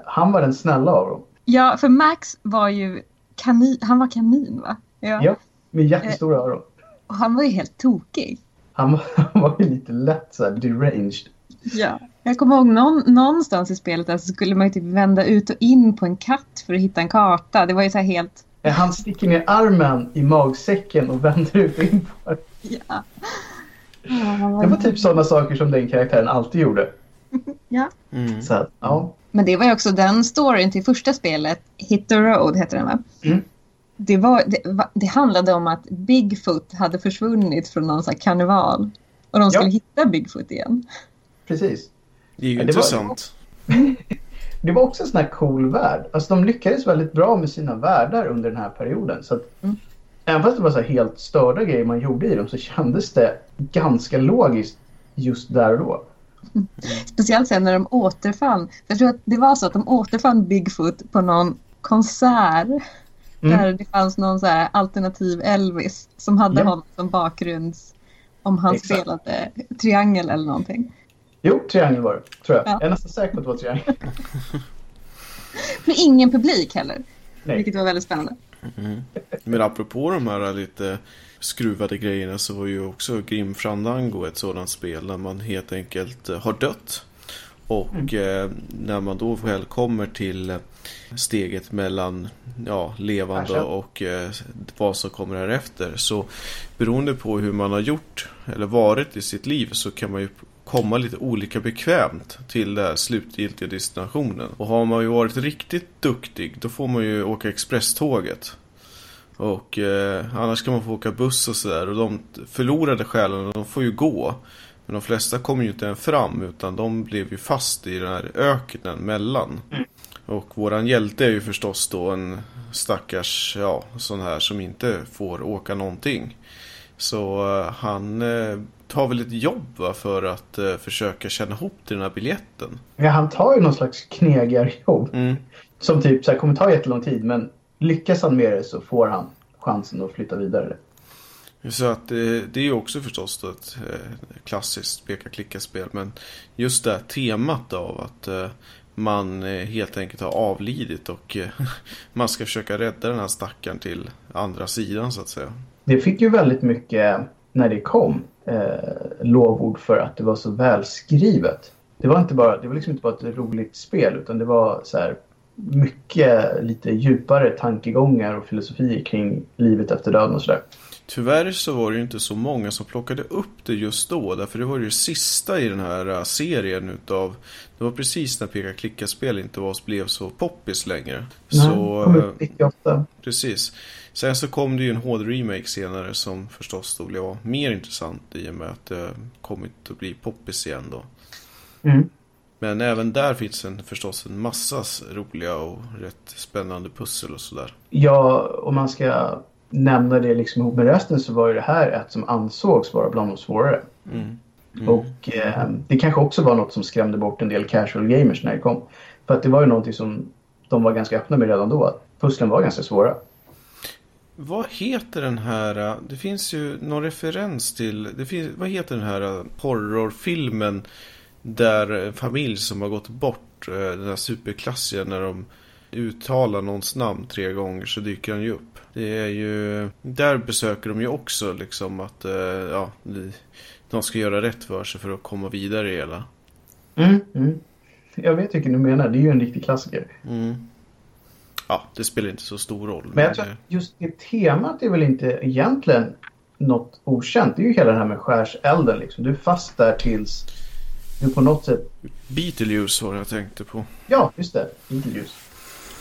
han 0.05 0.33
var 0.33 0.41
den 0.41 0.55
snälla 0.55 0.93
av 0.93 1.09
dem. 1.09 1.23
Ja, 1.45 1.77
för 1.81 1.89
Max 1.89 2.37
var 2.43 2.69
ju 2.69 3.03
kanin. 3.37 3.79
Han 3.83 3.99
var 3.99 4.11
kanin 4.11 4.61
va? 4.61 4.77
Ja. 5.01 5.21
Ja, 5.23 5.37
med 5.71 5.87
jättestora 5.87 6.37
öron. 6.37 6.63
Och 7.07 7.15
han 7.15 7.35
var 7.35 7.43
ju 7.43 7.51
helt 7.51 7.79
tokig. 7.79 8.39
Han 8.73 8.93
var, 8.93 9.03
han 9.33 9.43
var 9.43 9.57
ju 9.59 9.71
lite 9.71 9.93
lätt 9.93 10.29
så 10.31 10.45
här 10.45 10.51
deranged. 10.51 11.29
Ja. 11.63 11.99
Jag 12.23 12.39
kommer 12.39 12.57
ihåg 12.57 12.67
någon, 12.67 13.03
någonstans 13.07 13.71
i 13.71 13.77
spelet 13.77 14.07
där 14.07 14.19
så 14.19 14.33
skulle 14.33 14.55
man 14.55 14.67
ju 14.67 14.73
typ 14.73 14.85
vända 14.85 15.25
ut 15.25 15.51
och 15.51 15.57
in 15.61 15.97
på 15.97 16.07
en 16.07 16.17
katt 16.17 16.65
för 16.67 16.75
att 16.75 16.81
hitta 16.81 17.01
en 17.01 17.09
karta. 17.09 17.67
Det 17.67 17.75
var 17.75 17.83
ju 17.83 17.91
så 17.91 17.99
här 17.99 18.05
helt... 18.05 18.45
Eh, 18.63 18.73
Han 18.73 18.93
sticker 18.93 19.29
ner 19.29 19.45
armen 19.47 20.11
i 20.15 20.23
magsäcken 20.23 21.11
och 21.11 21.25
vänder 21.25 21.57
ut 21.57 21.79
och 21.79 21.85
in 21.85 22.01
på 22.01 22.31
den. 22.31 22.39
Ja. 22.63 23.05
Det 24.63 24.67
var 24.67 24.77
typ 24.77 24.99
sådana 24.99 25.25
saker 25.25 25.55
som 25.57 25.71
den 25.71 25.89
karaktären 25.89 26.29
alltid 26.29 26.61
gjorde. 26.61 26.89
ja. 27.69 27.89
Mm. 28.13 28.43
Så 28.43 28.67
ja. 28.81 29.13
Men 29.31 29.45
det 29.45 29.57
var 29.57 29.65
ju 29.65 29.73
också 29.73 29.91
den 29.91 30.25
storyn 30.25 30.71
till 30.71 30.85
första 30.85 31.13
spelet, 31.13 31.61
Hit 31.77 32.09
the 32.09 32.17
Road 32.17 32.57
heter 32.57 32.77
den 32.77 32.87
va? 32.87 32.99
Mm. 33.23 33.43
Det, 33.97 34.17
var, 34.17 34.43
det, 34.47 34.59
va- 34.65 34.91
det 34.95 35.07
handlade 35.07 35.53
om 35.53 35.67
att 35.67 35.83
Bigfoot 35.91 36.73
hade 36.73 36.99
försvunnit 36.99 37.69
från 37.69 37.87
någon 37.87 38.03
sån 38.03 38.13
här 38.15 38.19
karneval. 38.21 38.91
Och 39.31 39.41
de 39.41 39.51
skulle 39.51 39.67
Ja. 39.67 39.73
hitta 39.73 40.07
Bigfoot 40.07 40.51
igen. 40.51 40.87
Precis. 41.47 41.91
Det 42.37 42.47
är 42.47 42.51
ju 42.51 42.57
Ja, 42.59 42.65
det 42.65 42.73
var- 42.73 42.79
intressant. 42.83 43.33
Det 44.63 44.73
var 44.73 44.83
också 44.83 45.03
en 45.03 45.09
sån 45.09 45.21
här 45.21 45.29
cool 45.31 45.71
värld. 45.73 46.07
Alltså 46.13 46.35
de 46.35 46.45
lyckades 46.45 46.87
väldigt 46.87 47.13
bra 47.13 47.37
med 47.37 47.51
sina 47.51 47.75
världar 47.75 48.27
under 48.27 48.51
den 48.51 48.59
här 48.59 48.69
perioden. 48.69 49.23
Så 49.25 49.35
att, 49.35 49.43
Mm. 49.63 49.77
Även 50.31 50.43
fast 50.43 50.57
det 50.57 50.63
var 50.63 50.71
så 50.71 50.81
helt 50.81 51.19
störda 51.19 51.65
grejer 51.65 51.85
man 51.85 52.01
gjorde 52.01 52.27
i 52.27 52.35
dem 52.35 52.49
så 52.49 52.57
kändes 52.57 53.13
det 53.13 53.39
ganska 53.57 54.19
logiskt 54.19 54.79
just 55.15 55.55
där 55.55 55.73
och 55.73 55.79
då. 55.79 56.05
Speciellt 57.07 57.49
sen 57.49 57.65
när 57.65 57.73
de 57.73 57.87
återfann. 57.91 58.69
Jag 58.87 58.99
tror 58.99 59.09
att 59.09 59.21
det 59.25 59.37
var 59.37 59.55
så 59.55 59.67
att 59.67 59.73
de 59.73 59.89
återfann 59.89 60.49
Bigfoot 60.49 61.13
på 61.13 61.21
någon 61.21 61.59
konsert. 61.81 62.67
Mm. 62.67 62.83
Där 63.59 63.73
det 63.73 63.85
fanns 63.85 64.19
någon 64.19 64.41
så 64.41 64.47
här 64.47 64.69
alternativ 64.73 65.41
Elvis 65.45 66.09
som 66.17 66.39
hade 66.39 66.61
Ja. 66.61 66.65
honom 66.65 66.83
som 66.97 67.09
bakgrunds... 67.09 67.95
Om 68.43 68.59
han 68.59 68.75
Exakt. 68.75 69.01
spelade 69.01 69.51
triangel 69.81 70.31
eller 70.31 70.47
någonting. 70.47 70.93
Jo, 71.43 71.61
triangel 71.71 72.01
var 72.01 72.15
det, 72.15 72.45
tror 72.47 72.59
jag. 72.59 72.67
Ja. 72.67 72.71
Jag 72.73 72.83
är 72.83 72.91
nästan 72.91 73.11
säker 73.11 73.35
på 73.35 73.39
att 73.39 73.45
det 73.45 73.49
var 73.49 73.57
triangel. 73.57 73.83
Men 75.85 75.95
ingen 75.99 76.31
publik 76.31 76.75
heller. 76.75 77.03
Nej. 77.45 77.57
Vilket 77.57 77.75
var 77.75 77.85
väldigt 77.85 78.05
spännande. 78.05 78.37
Men 79.45 79.63
apropå 79.63 80.11
de 80.11 80.27
här 80.27 80.55
lite 80.55 80.99
skruvade 81.41 81.99
grejerna 81.99 82.39
så 82.39 82.55
var 82.55 82.67
ju 82.67 82.85
också 82.85 83.21
Grim 83.21 83.55
Fandango 83.55 84.27
ett 84.27 84.37
sådant 84.37 84.69
spel 84.69 85.07
där 85.07 85.17
man 85.17 85.41
helt 85.41 85.73
enkelt 85.73 86.29
eh, 86.29 86.39
har 86.39 86.53
dött. 86.53 87.05
Och 87.67 88.15
eh, 88.15 88.51
när 88.69 89.01
man 89.01 89.19
då 89.19 89.35
väl 89.35 89.65
kommer 89.65 90.07
till 90.07 90.51
eh, 90.51 90.57
steget 91.17 91.73
mellan 91.73 92.29
ja, 92.67 92.95
levande 92.99 93.61
och 93.61 94.03
eh, 94.03 94.31
vad 94.77 94.97
som 94.97 95.11
kommer 95.11 95.37
härefter. 95.37 95.93
Så 95.97 96.25
beroende 96.79 97.15
på 97.15 97.39
hur 97.39 97.53
man 97.53 97.73
har 97.73 97.81
gjort 97.81 98.29
eller 98.55 98.67
varit 98.67 99.17
i 99.17 99.23
sitt 99.23 99.47
liv 99.47 99.69
så 99.73 99.91
kan 99.91 100.13
man 100.13 100.21
ju 100.21 100.29
komma 100.71 100.99
lite 100.99 101.17
olika 101.17 101.61
bekvämt 101.61 102.39
till 102.49 102.75
den 102.75 102.97
slutgiltiga 102.97 103.69
destinationen. 103.69 104.49
Och 104.57 104.67
har 104.67 104.85
man 104.85 105.03
ju 105.03 105.09
varit 105.09 105.37
riktigt 105.37 106.03
duktig 106.03 106.57
då 106.61 106.69
får 106.69 106.89
man 106.89 107.03
ju 107.03 107.25
åka 107.25 107.49
expresståget. 107.49 108.57
Och 109.37 109.79
eh, 109.79 110.37
annars 110.37 110.63
kan 110.63 110.75
man 110.75 110.85
få 110.85 110.93
åka 110.93 111.13
buss 111.13 111.49
och 111.49 111.57
sådär. 111.57 111.89
Och 111.89 111.97
de 111.97 112.21
förlorade 112.47 113.05
själarna, 113.05 113.53
de 113.53 113.65
får 113.65 113.83
ju 113.83 113.93
gå. 113.93 114.35
Men 114.87 114.95
de 114.95 115.03
flesta 115.03 115.39
kommer 115.39 115.65
ju 115.65 115.71
inte 115.71 115.89
än 115.89 115.97
fram 115.97 116.43
utan 116.43 116.77
de 116.77 117.05
blev 117.05 117.33
ju 117.33 117.37
fast 117.37 117.87
i 117.87 117.99
den 117.99 118.09
här 118.09 118.31
öknen 118.35 118.99
mellan. 118.99 119.61
Och 120.27 120.47
våran 120.55 120.87
hjälte 120.87 121.25
är 121.25 121.31
ju 121.31 121.41
förstås 121.41 121.89
då 121.89 122.11
en 122.11 122.41
stackars, 122.73 123.57
ja, 123.59 123.85
sån 123.97 124.21
här 124.21 124.39
som 124.39 124.61
inte 124.61 125.01
får 125.13 125.43
åka 125.43 125.75
någonting. 125.75 126.37
Så 126.97 127.49
eh, 127.59 127.73
han 127.73 128.23
eh, 128.23 128.59
tar 128.91 129.09
väl 129.09 129.21
ett 129.21 129.33
jobb 129.33 129.67
va, 129.77 129.95
för 129.95 130.23
att 130.23 130.59
eh, 130.59 130.77
försöka 130.77 131.29
tjäna 131.29 131.55
ihop 131.55 131.79
till 131.85 131.97
den 131.97 132.03
här 132.03 132.11
biljetten. 132.15 132.79
Ja, 132.97 133.11
han 133.11 133.29
tar 133.29 133.55
ju 133.55 133.61
någon 133.61 133.75
slags 133.75 134.05
knegarjobb. 134.05 135.11
Mm. 135.13 135.37
Som 135.79 136.03
typ 136.03 136.25
så 136.25 136.31
här, 136.31 136.39
kommer 136.39 136.55
ta 136.55 136.71
jättelång 136.71 137.03
tid 137.03 137.25
men 137.25 137.51
lyckas 137.79 138.23
han 138.23 138.37
med 138.37 138.53
det 138.53 138.65
så 138.65 138.81
får 138.81 139.07
han 139.07 139.27
chansen 139.59 140.03
att 140.03 140.13
flytta 140.13 140.37
vidare. 140.37 140.77
Så 141.69 141.85
att 141.85 142.11
eh, 142.11 142.17
det 142.53 142.57
är 142.57 142.65
ju 142.65 142.73
också 142.73 143.01
förstås 143.01 143.45
ett 143.45 143.77
eh, 143.89 144.35
klassiskt 144.45 145.07
peka-klicka-spel. 145.07 145.89
Men 145.93 146.13
just 146.57 146.85
det 146.85 146.91
här 146.91 146.99
temat 146.99 147.73
av 147.73 148.01
att 148.01 148.29
man 148.95 149.43
helt 149.43 149.97
enkelt 149.97 150.21
har 150.21 150.33
avlidit 150.33 151.09
och 151.09 151.37
man 152.13 152.29
ska 152.29 152.45
försöka 152.45 152.79
rädda 152.79 153.09
den 153.09 153.19
här 153.19 153.29
stackaren 153.29 153.79
till 153.79 154.11
andra 154.33 154.67
sidan 154.67 155.13
så 155.13 155.21
att 155.21 155.29
säga. 155.29 155.53
Det 155.85 156.01
fick 156.01 156.21
ju 156.21 156.31
väldigt 156.31 156.63
mycket, 156.63 157.21
när 157.53 157.69
det 157.69 157.81
kom, 157.81 158.23
eh, 158.45 159.21
lovord 159.21 159.79
för 159.79 159.99
att 159.99 160.17
det 160.17 160.25
var 160.25 160.37
så 160.37 160.51
välskrivet. 160.51 161.73
Det 161.97 162.09
var, 162.09 162.21
inte 162.21 162.35
bara, 162.35 162.57
det 162.57 162.69
var 162.69 162.75
liksom 162.75 162.91
inte 162.91 163.03
bara 163.03 163.15
ett 163.15 163.37
roligt 163.37 163.77
spel 163.77 164.17
utan 164.17 164.39
det 164.39 164.45
var 164.45 164.81
så 164.85 164.99
här 164.99 165.17
mycket 165.55 166.65
lite 166.65 166.91
djupare 166.91 167.51
tankegångar 167.51 168.35
och 168.35 168.47
filosofier 168.47 169.05
kring 169.05 169.43
livet 169.57 169.91
efter 169.91 170.13
döden 170.13 170.35
och 170.35 170.43
sådär. 170.43 170.63
Tyvärr 171.07 171.53
så 171.53 171.73
var 171.73 171.91
det 171.91 171.97
ju 171.97 172.03
inte 172.03 172.21
så 172.21 172.35
många 172.35 172.71
som 172.71 172.87
plockade 172.87 173.23
upp 173.23 173.65
det 173.65 173.75
just 173.75 174.11
då. 174.11 174.35
Därför 174.35 174.59
det 174.59 174.65
var 174.65 174.79
ju 174.79 174.85
det 174.85 174.91
sista 174.91 175.61
i 175.61 175.69
den 175.69 175.81
här 175.81 176.07
äh, 176.07 176.23
serien 176.23 176.89
utav... 176.89 177.37
Det 177.79 177.85
var 177.85 177.91
precis 177.91 178.41
när 178.41 178.47
peka 178.47 178.73
klicka-spel 178.73 179.39
inte 179.39 179.61
var, 179.61 179.77
blev 179.85 180.07
så 180.07 180.31
poppis 180.31 180.87
längre. 180.87 181.25
Nej, 181.49 181.61
så, 181.61 182.03
kom 182.05 182.17
äh, 182.17 182.25
upp 182.25 182.41
98. 182.41 183.05
precis. 183.23 183.73
Sen 184.13 184.37
så 184.37 184.49
kom 184.49 184.77
det 184.77 184.83
ju 184.83 184.91
en 184.91 184.97
HD-remake 184.97 185.67
senare 185.67 186.15
som 186.15 186.49
förstås 186.49 186.97
då 186.99 187.05
blev 187.05 187.37
mer 187.43 187.71
intressant 187.71 188.23
i 188.33 188.51
och 188.51 188.55
med 188.55 188.69
att 188.69 188.87
det 188.87 189.11
kommit 189.41 189.91
att 189.91 189.99
bli 189.99 190.15
poppis 190.15 190.67
igen 190.67 190.85
då. 190.91 191.03
Mm. 191.89 192.09
Men 192.59 192.81
även 192.81 193.13
där 193.13 193.35
finns 193.35 193.65
en, 193.65 193.83
förstås 193.83 194.27
en 194.27 194.41
massa 194.41 194.83
roliga 195.15 195.57
och 195.57 195.79
rätt 196.01 196.23
spännande 196.27 196.89
pussel 196.89 197.35
och 197.35 197.41
sådär. 197.41 197.75
Ja, 197.91 198.51
om 198.63 198.75
man 198.75 198.89
ska 198.89 199.39
nämna 199.71 200.19
det 200.19 200.35
liksom 200.35 200.63
ihop 200.63 200.75
med 200.75 200.87
resten 200.87 201.21
så 201.21 201.33
var 201.33 201.49
ju 201.49 201.55
det 201.55 201.61
här 201.61 201.91
ett 201.91 202.13
som 202.13 202.29
ansågs 202.29 202.95
vara 202.95 203.11
bland 203.11 203.31
de 203.31 203.37
svårare. 203.37 203.81
Mm. 204.13 204.39
Mm. 204.75 204.89
Och 204.89 205.35
eh, 205.35 205.71
det 205.89 205.97
kanske 205.97 206.21
också 206.21 206.43
var 206.43 206.55
något 206.55 206.73
som 206.73 206.83
skrämde 206.83 207.19
bort 207.19 207.43
en 207.43 207.49
del 207.49 207.65
casual 207.65 208.09
gamers 208.09 208.45
när 208.45 208.53
det 208.53 208.59
kom. 208.59 208.83
För 209.27 209.35
att 209.35 209.43
det 209.43 209.49
var 209.49 209.61
ju 209.61 209.67
någonting 209.67 209.93
som 209.93 210.33
de 210.69 210.83
var 210.83 210.93
ganska 210.93 211.17
öppna 211.17 211.37
med 211.37 211.49
redan 211.49 211.69
då. 211.69 211.85
Att 211.85 212.03
pusslen 212.21 212.49
var 212.49 212.63
ganska 212.63 212.83
svåra. 212.83 213.15
Vad 214.37 214.67
heter 214.71 215.23
den 215.23 215.39
här, 215.39 215.91
äh, 215.91 215.97
det 216.09 216.17
finns 216.17 216.55
ju 216.55 216.79
någon 216.81 217.03
referens 217.03 217.75
till, 217.75 218.09
det 218.17 218.27
finns, 218.27 218.49
vad 218.57 218.69
heter 218.69 218.97
den 218.97 219.05
här 219.05 219.21
äh, 219.21 219.45
horrorfilmen 219.57 220.83
där 221.43 221.91
en 221.91 222.13
familj 222.13 222.57
som 222.57 222.83
har 222.83 222.89
gått 222.89 223.09
bort, 223.09 223.69
äh, 223.69 223.75
den 223.75 224.09
här 224.09 224.17
superklassiga 224.17 225.05
när 225.05 225.21
de 225.21 225.47
uttalar 225.93 226.63
någons 226.63 226.97
namn 226.97 227.27
tre 227.27 227.53
gånger 227.53 227.87
så 227.87 228.01
dyker 228.01 228.33
han 228.33 228.43
ju 228.43 228.51
upp. 228.51 228.79
Det 228.93 229.19
är 229.19 229.29
ju, 229.29 229.89
där 230.03 230.37
besöker 230.37 230.91
de 230.91 231.01
ju 231.01 231.07
också 231.07 231.53
liksom 231.53 232.01
att, 232.01 232.25
ja, 232.71 232.93
de 233.91 234.03
ska 234.03 234.19
göra 234.19 234.43
rätt 234.43 234.65
för 234.65 234.85
sig 234.85 235.01
för 235.01 235.11
att 235.11 235.23
komma 235.23 235.49
vidare 235.49 235.93
i 235.93 235.97
hela. 235.97 236.25
Mm, 236.95 237.21
mm. 237.35 237.61
Jag 238.15 238.35
vet 238.35 238.55
vilken 238.55 238.73
du 238.73 238.79
menar, 238.79 239.09
det 239.09 239.19
är 239.19 239.23
ju 239.23 239.31
en 239.31 239.41
riktig 239.41 239.65
klassiker. 239.65 240.07
Mm. 240.29 240.70
Ja, 241.71 241.83
det 241.95 242.05
spelar 242.05 242.29
inte 242.29 242.43
så 242.43 242.59
stor 242.59 242.87
roll. 242.87 243.11
Men 243.15 243.25
jag 243.25 243.35
tror 243.35 243.45
att 243.45 243.59
just 243.69 243.95
det 243.99 244.19
temat 244.19 244.83
är 244.83 244.89
väl 244.89 245.03
inte 245.03 245.39
egentligen 245.43 246.15
något 246.59 247.01
okänt. 247.05 247.57
Det 247.57 247.63
är 247.63 247.67
ju 247.67 247.73
hela 247.73 247.93
det 247.93 247.99
här 247.99 248.05
med 248.05 248.19
skärselden 248.19 248.99
liksom. 248.99 249.25
Du 249.25 249.31
är 249.31 249.35
fast 249.35 249.77
där 249.77 249.93
tills 249.93 250.47
du 251.21 251.31
på 251.35 251.41
något 251.41 251.65
sätt... 251.65 251.81
Beetlejuice 252.29 253.03
var 253.03 253.13
det 253.13 253.19
jag 253.19 253.29
tänkte 253.29 253.65
på. 253.65 253.85
Ja, 254.07 254.33
just 254.37 254.53
det. 254.53 254.69
Beetlejuice. 254.89 255.35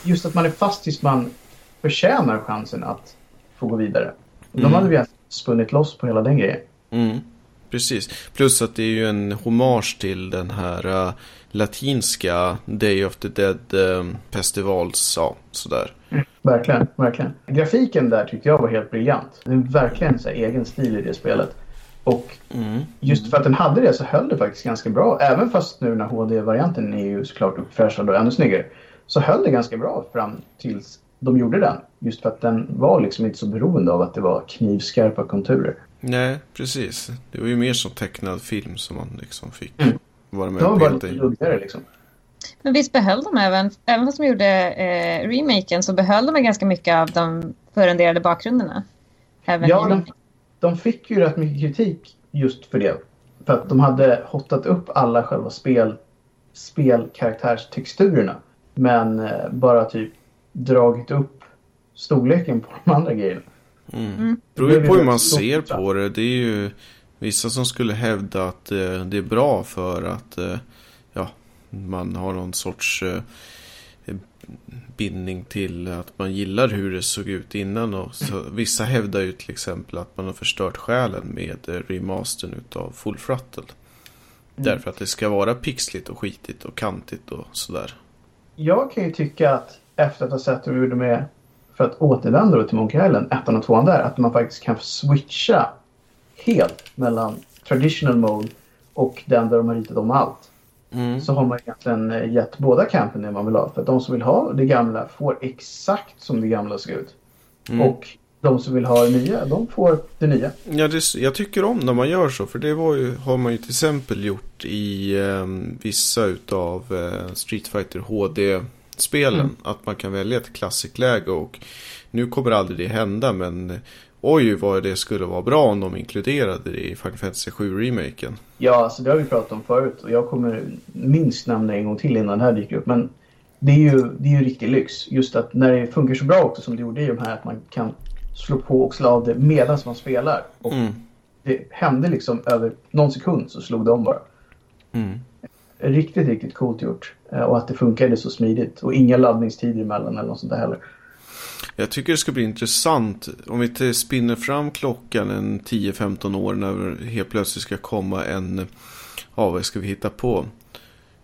Just 0.04 0.26
att 0.26 0.34
man 0.34 0.46
är 0.46 0.50
fast 0.50 0.84
tills 0.84 1.02
man 1.02 1.30
förtjänar 1.82 2.40
chansen 2.40 2.84
att 2.84 3.16
få 3.58 3.68
gå 3.68 3.76
vidare. 3.76 4.14
Mm. 4.54 4.64
De 4.64 4.74
hade 4.74 4.90
vi 4.90 5.04
spunnit 5.30 5.72
loss 5.72 5.98
på 5.98 6.08
hela 6.08 6.22
den 6.22 6.38
grejen. 6.38 6.60
Mm, 6.90 7.20
precis. 7.72 8.30
Plus 8.36 8.62
att 8.62 8.76
det 8.76 8.84
är 8.84 8.88
ju 8.88 9.06
en 9.06 9.32
hommage 9.32 9.98
till 10.00 10.30
den 10.30 10.52
här 10.52 11.08
äh, 11.08 11.14
latinska 11.52 12.58
Day 12.66 13.06
of 13.06 13.16
the 13.16 13.28
Dead 13.28 13.58
äh, 13.74 14.06
festivals, 14.32 15.14
ja, 15.18 15.36
sådär. 15.52 15.94
Verkligen, 16.42 16.88
verkligen. 16.96 17.32
Grafiken 17.48 18.10
där 18.10 18.26
tyckte 18.26 18.50
jag 18.50 18.58
var 18.58 18.68
helt 18.68 18.92
briljant. 18.92 19.42
Det 19.46 19.52
är 19.52 19.72
verkligen 19.72 20.20
så 20.20 20.30
egen 20.30 20.66
stil 20.66 20.98
i 20.98 21.02
det 21.02 21.14
spelet. 21.14 21.56
Och 22.04 22.26
Mm. 22.54 22.80
just 23.00 23.30
för 23.30 23.38
att 23.38 23.44
den 23.44 23.54
hade 23.54 23.82
det 23.82 23.94
så 23.94 24.04
höll 24.04 24.30
det 24.30 24.38
faktiskt 24.38 24.66
ganska 24.66 24.90
bra. 24.90 25.20
Även 25.22 25.50
fast 25.50 25.82
nu 25.82 25.96
när 25.96 26.06
HD-varianten 26.06 26.94
är 26.94 27.06
ju 27.06 27.26
såklart 27.26 27.58
uppfräschad 27.58 28.10
och 28.10 28.16
ännu 28.16 28.32
snyggare. 28.32 28.66
Så 29.08 29.20
höll 29.20 29.44
det 29.44 29.52
ganska 29.52 29.78
bra 29.78 30.06
fram 30.14 30.42
tills 30.62 31.00
de 31.20 31.38
gjorde 31.38 31.60
den. 31.60 31.76
Just 32.00 32.22
för 32.22 32.30
att 32.30 32.42
den 32.42 32.68
var 32.70 33.02
liksom 33.02 33.26
inte 33.26 33.38
så 33.38 33.46
beroende 33.48 33.92
av 33.92 34.02
att 34.02 34.14
det 34.14 34.22
var 34.22 34.44
knivskarpa 34.48 35.24
konturer. 35.24 35.76
Nej, 36.00 36.38
precis. 36.54 37.12
Det 37.32 37.40
var 37.42 37.48
ju 37.48 37.56
mer 37.56 37.74
som 37.74 37.92
tecknad 37.92 38.42
film 38.42 38.78
som 38.78 38.98
man 38.98 39.18
liksom 39.22 39.52
fick 39.52 39.74
Mm. 39.82 40.00
vara 40.30 40.50
med 40.52 40.64
och 40.64 40.80
peta 40.80 41.08
i. 41.08 41.12
luddigare 41.12 41.60
liksom. 41.60 41.82
Men 42.62 42.74
visst 42.74 42.92
behöll 42.92 43.24
de 43.24 43.38
även, 43.38 43.72
även 43.86 44.06
fast 44.06 44.18
de 44.18 44.28
gjorde 44.28 44.74
eh, 44.74 45.28
remaken 45.28 45.84
så 45.84 45.94
behöll 45.94 46.26
de 46.26 46.44
ganska 46.44 46.66
mycket 46.66 46.96
av 46.96 47.08
de 47.12 47.54
förrenderade 47.74 48.20
bakgrunderna. 48.20 48.84
Även 49.46 49.70
Ja, 49.70 49.88
de, 49.90 50.06
de 50.60 50.78
fick 50.78 51.10
ju 51.12 51.20
rätt 51.20 51.38
mycket 51.38 51.60
kritik 51.62 52.18
just 52.32 52.66
för 52.66 52.80
det. 52.80 52.98
För 53.46 53.54
att 53.54 53.70
de 53.70 53.80
hade 53.80 54.24
hottat 54.26 54.66
upp 54.66 54.90
alla 54.96 55.24
själva 55.24 55.50
spel, 55.50 55.96
spelkaraktärstexturerna. 56.54 58.36
Men 58.74 59.20
eh, 59.20 59.50
bara 59.52 59.86
typ 59.86 60.14
dragit 60.52 61.12
upp 61.12 61.44
storleken 61.96 62.62
på 62.62 62.68
de 62.86 62.92
andra 62.92 63.14
grejerna. 63.14 63.42
Mm. 63.94 64.14
Mm. 64.14 64.42
Det 64.54 64.62
beror 64.62 64.72
ju 64.72 64.80
Det 64.80 64.88
på 64.88 64.96
hur 64.96 65.04
man 65.04 65.20
ser 65.20 65.62
på 65.62 65.94
det. 65.94 66.10
Det 66.10 66.22
är 66.22 66.38
ju 66.38 66.72
vissa 67.20 67.50
som 67.50 67.66
skulle 67.66 67.94
hävda 67.94 68.48
att 68.48 68.72
eh, 68.72 69.06
det 69.06 69.18
är 69.18 69.22
bra 69.22 69.64
för 69.64 70.04
att 70.04 70.38
eh, 70.38 70.58
ja, 71.14 71.30
man 71.70 72.16
har 72.16 72.34
någon 72.34 72.54
sorts 72.54 73.04
eh, 73.04 73.22
bindning 74.98 75.44
till 75.44 75.88
att 75.88 76.14
man 76.18 76.34
gillar 76.34 76.68
hur 76.68 76.92
det 76.92 77.02
såg 77.02 77.28
ut 77.28 77.56
innan. 77.56 77.94
Och 77.94 78.16
så, 78.16 78.44
vissa 78.52 78.84
hävdar 78.84 79.22
ju 79.22 79.32
till 79.32 79.52
exempel 79.52 79.98
att 79.98 80.18
man 80.18 80.26
har 80.26 80.34
förstört 80.34 80.78
själen 80.78 81.28
med 81.28 81.58
remastern 81.88 82.54
utav 82.54 82.92
Full 82.92 83.18
Throttle. 83.18 83.64
Därför 84.56 84.90
att 84.90 84.98
det 84.98 85.08
ska 85.08 85.30
vara 85.30 85.56
pixligt 85.56 86.10
och 86.10 86.20
skitigt 86.20 86.66
och 86.66 86.76
kantigt 86.76 87.32
och 87.32 87.46
sådär. 87.52 87.94
Jag 88.56 88.92
kan 88.92 89.04
ju 89.04 89.12
tycka 89.12 89.54
att 89.54 89.80
efter 89.96 90.26
att 90.26 90.32
ha 90.32 90.40
sett 90.40 90.68
hur 90.68 90.74
de 90.74 90.82
gjorde 90.82 90.96
med 90.96 91.26
för 91.80 91.86
att 91.86 92.02
återvända 92.02 92.58
då 92.58 92.64
till 92.64 92.76
Monkey 92.76 93.06
Island, 93.06 93.34
ettan 93.34 93.56
och 93.56 93.64
tvåan 93.64 93.86
där, 93.86 94.00
att 94.00 94.18
man 94.18 94.32
faktiskt 94.32 94.64
kan 94.64 94.76
switcha 94.80 95.70
helt 96.46 96.84
mellan 96.96 97.36
traditional 97.68 98.18
mode 98.18 98.48
och 98.94 99.24
den 99.26 99.50
där 99.50 99.58
de 99.58 99.68
har 99.68 99.76
ritat 99.76 99.98
om 99.98 100.12
allt. 100.12 100.52
Mm. 100.92 101.22
Så 101.22 101.34
har 101.34 101.46
man 101.46 101.60
egentligen 101.60 102.12
eh, 102.12 102.34
gett 102.34 102.58
båda 102.58 102.86
campen 102.86 103.22
det 103.22 103.32
man 103.32 103.46
vill 103.46 103.56
ha. 103.56 103.72
För 103.74 103.82
att 103.82 103.88
de 103.88 104.02
som 104.02 104.14
vill 104.14 104.22
ha 104.22 104.54
det 104.54 104.66
gamla 104.66 105.08
får 105.18 105.38
exakt 105.42 106.22
som 106.22 106.42
det 106.42 106.48
gamla 106.48 106.78
ser 106.78 106.92
ut. 106.92 107.16
Mm. 107.70 107.82
Och 107.82 108.08
de 108.42 108.60
som 108.60 108.74
vill 108.74 108.86
ha 108.86 109.04
det 109.04 109.12
nya, 109.12 109.46
de 109.46 109.68
får 109.68 110.00
det 110.18 110.28
nya. 110.28 110.52
Ja, 110.70 110.88
det, 110.88 111.16
jag 111.16 111.36
tycker 111.36 111.64
om 111.64 111.80
när 111.80 111.94
man 111.94 112.10
gör 112.10 112.30
så. 112.30 112.46
För 112.46 112.60
det 112.60 112.74
var 112.74 112.96
ju, 112.96 113.16
har 113.16 113.38
man 113.38 113.52
ju 113.52 113.58
till 113.58 113.70
exempel 113.70 114.26
gjort 114.26 114.66
i 114.66 115.20
eh, 115.20 115.46
vissa 115.82 116.26
utav 116.26 116.84
eh, 116.92 117.34
Street 117.34 117.68
Fighter 117.68 118.00
HD-spelen. 119.00 119.40
Mm. 119.40 119.56
Att 119.64 119.86
man 119.86 119.96
kan 119.96 120.12
välja 120.12 120.38
ett 120.38 120.54
klassikläge 120.54 121.32
och 121.32 121.60
nu 122.12 122.28
kommer 122.28 122.52
aldrig 122.52 122.78
det 122.78 122.88
hända. 122.88 123.34
Men 123.34 123.80
oj 124.22 124.56
vad 124.56 124.84
det 124.84 124.96
skulle 124.96 125.26
vara 125.26 125.42
bra 125.42 125.64
om 125.66 125.80
de 125.80 125.98
inkluderade 125.98 126.72
det 126.72 126.90
i 126.92 126.96
Final 126.96 127.18
Fantasy 127.18 127.52
7-remaken. 127.52 128.34
Ja, 128.58 128.76
alltså 128.76 129.04
det 129.04 129.10
har 129.10 129.18
vi 129.18 129.26
pratat 129.26 129.52
om 129.52 129.64
förut 129.64 130.02
och 130.04 130.12
jag 130.12 130.30
kommer 130.30 130.64
minst 130.86 131.48
nämna 131.48 131.76
en 131.76 131.86
gång 131.86 131.98
till 131.98 132.18
innan 132.18 132.28
den 132.28 132.42
här 132.42 132.54
dyker 132.54 132.76
upp. 132.76 132.86
Men 132.86 133.10
det 133.60 133.72
är 133.72 133.78
ju, 133.78 134.10
det 134.20 134.30
är 134.30 134.40
ju 134.40 134.46
riktig 134.46 134.70
lyx. 134.70 135.12
Just 135.12 135.36
att 135.36 135.54
när 135.54 135.72
det 135.72 135.88
funkar 135.88 136.16
så 136.16 136.26
bra 136.26 136.42
också 136.44 136.62
som 136.62 136.76
det 136.76 136.82
gjorde 136.82 137.02
i 137.02 137.08
de 137.08 137.18
här 137.18 137.34
att 137.34 137.46
man 137.46 137.62
kan 137.70 137.92
slå 138.36 138.58
på 138.58 138.82
och 138.84 138.96
slå 138.96 139.10
av 139.10 139.26
det 139.26 139.36
medan 139.36 139.78
man 139.86 139.96
spelar. 139.96 140.44
Och 140.62 140.74
Mm. 140.74 140.94
det 141.44 141.68
hände 141.72 142.10
liksom 142.10 142.42
över 142.46 142.72
någon 142.92 143.12
sekund 143.12 143.52
så 143.52 143.62
slog 143.62 143.86
det 143.86 143.92
om 143.92 144.04
bara. 144.04 144.20
Mm. 144.92 145.20
Riktigt, 145.78 146.28
riktigt 146.28 146.54
coolt 146.54 146.82
gjort. 146.82 147.14
Eh, 147.32 147.42
Och 147.42 147.58
att 147.58 147.68
det 147.68 147.74
funkade 147.74 148.18
så 148.18 148.30
smidigt. 148.30 148.84
Och 148.84 148.94
inga 148.94 149.18
laddningstider 149.18 149.82
emellan 149.82 150.18
eller 150.18 150.28
något 150.28 150.40
sånt 150.40 150.52
där 150.52 150.60
heller. 150.60 150.78
Jag 151.76 151.92
tycker 151.92 152.14
det 152.14 152.18
ska 152.18 152.32
bli 152.32 152.44
intressant 152.44 153.30
om 153.48 153.60
vi 153.60 153.94
spinner 153.94 154.36
fram 154.36 154.72
klockan 154.72 155.30
en 155.30 155.60
10-15 155.60 156.36
år 156.38 156.54
när 156.54 156.96
det 157.00 157.06
helt 157.06 157.30
plötsligt 157.30 157.64
ska 157.64 157.78
komma 157.78 158.26
en, 158.26 158.68
ja 159.36 159.50
vad 159.50 159.66
ska 159.66 159.80
vi 159.80 159.88
hitta 159.88 160.10
på? 160.10 160.46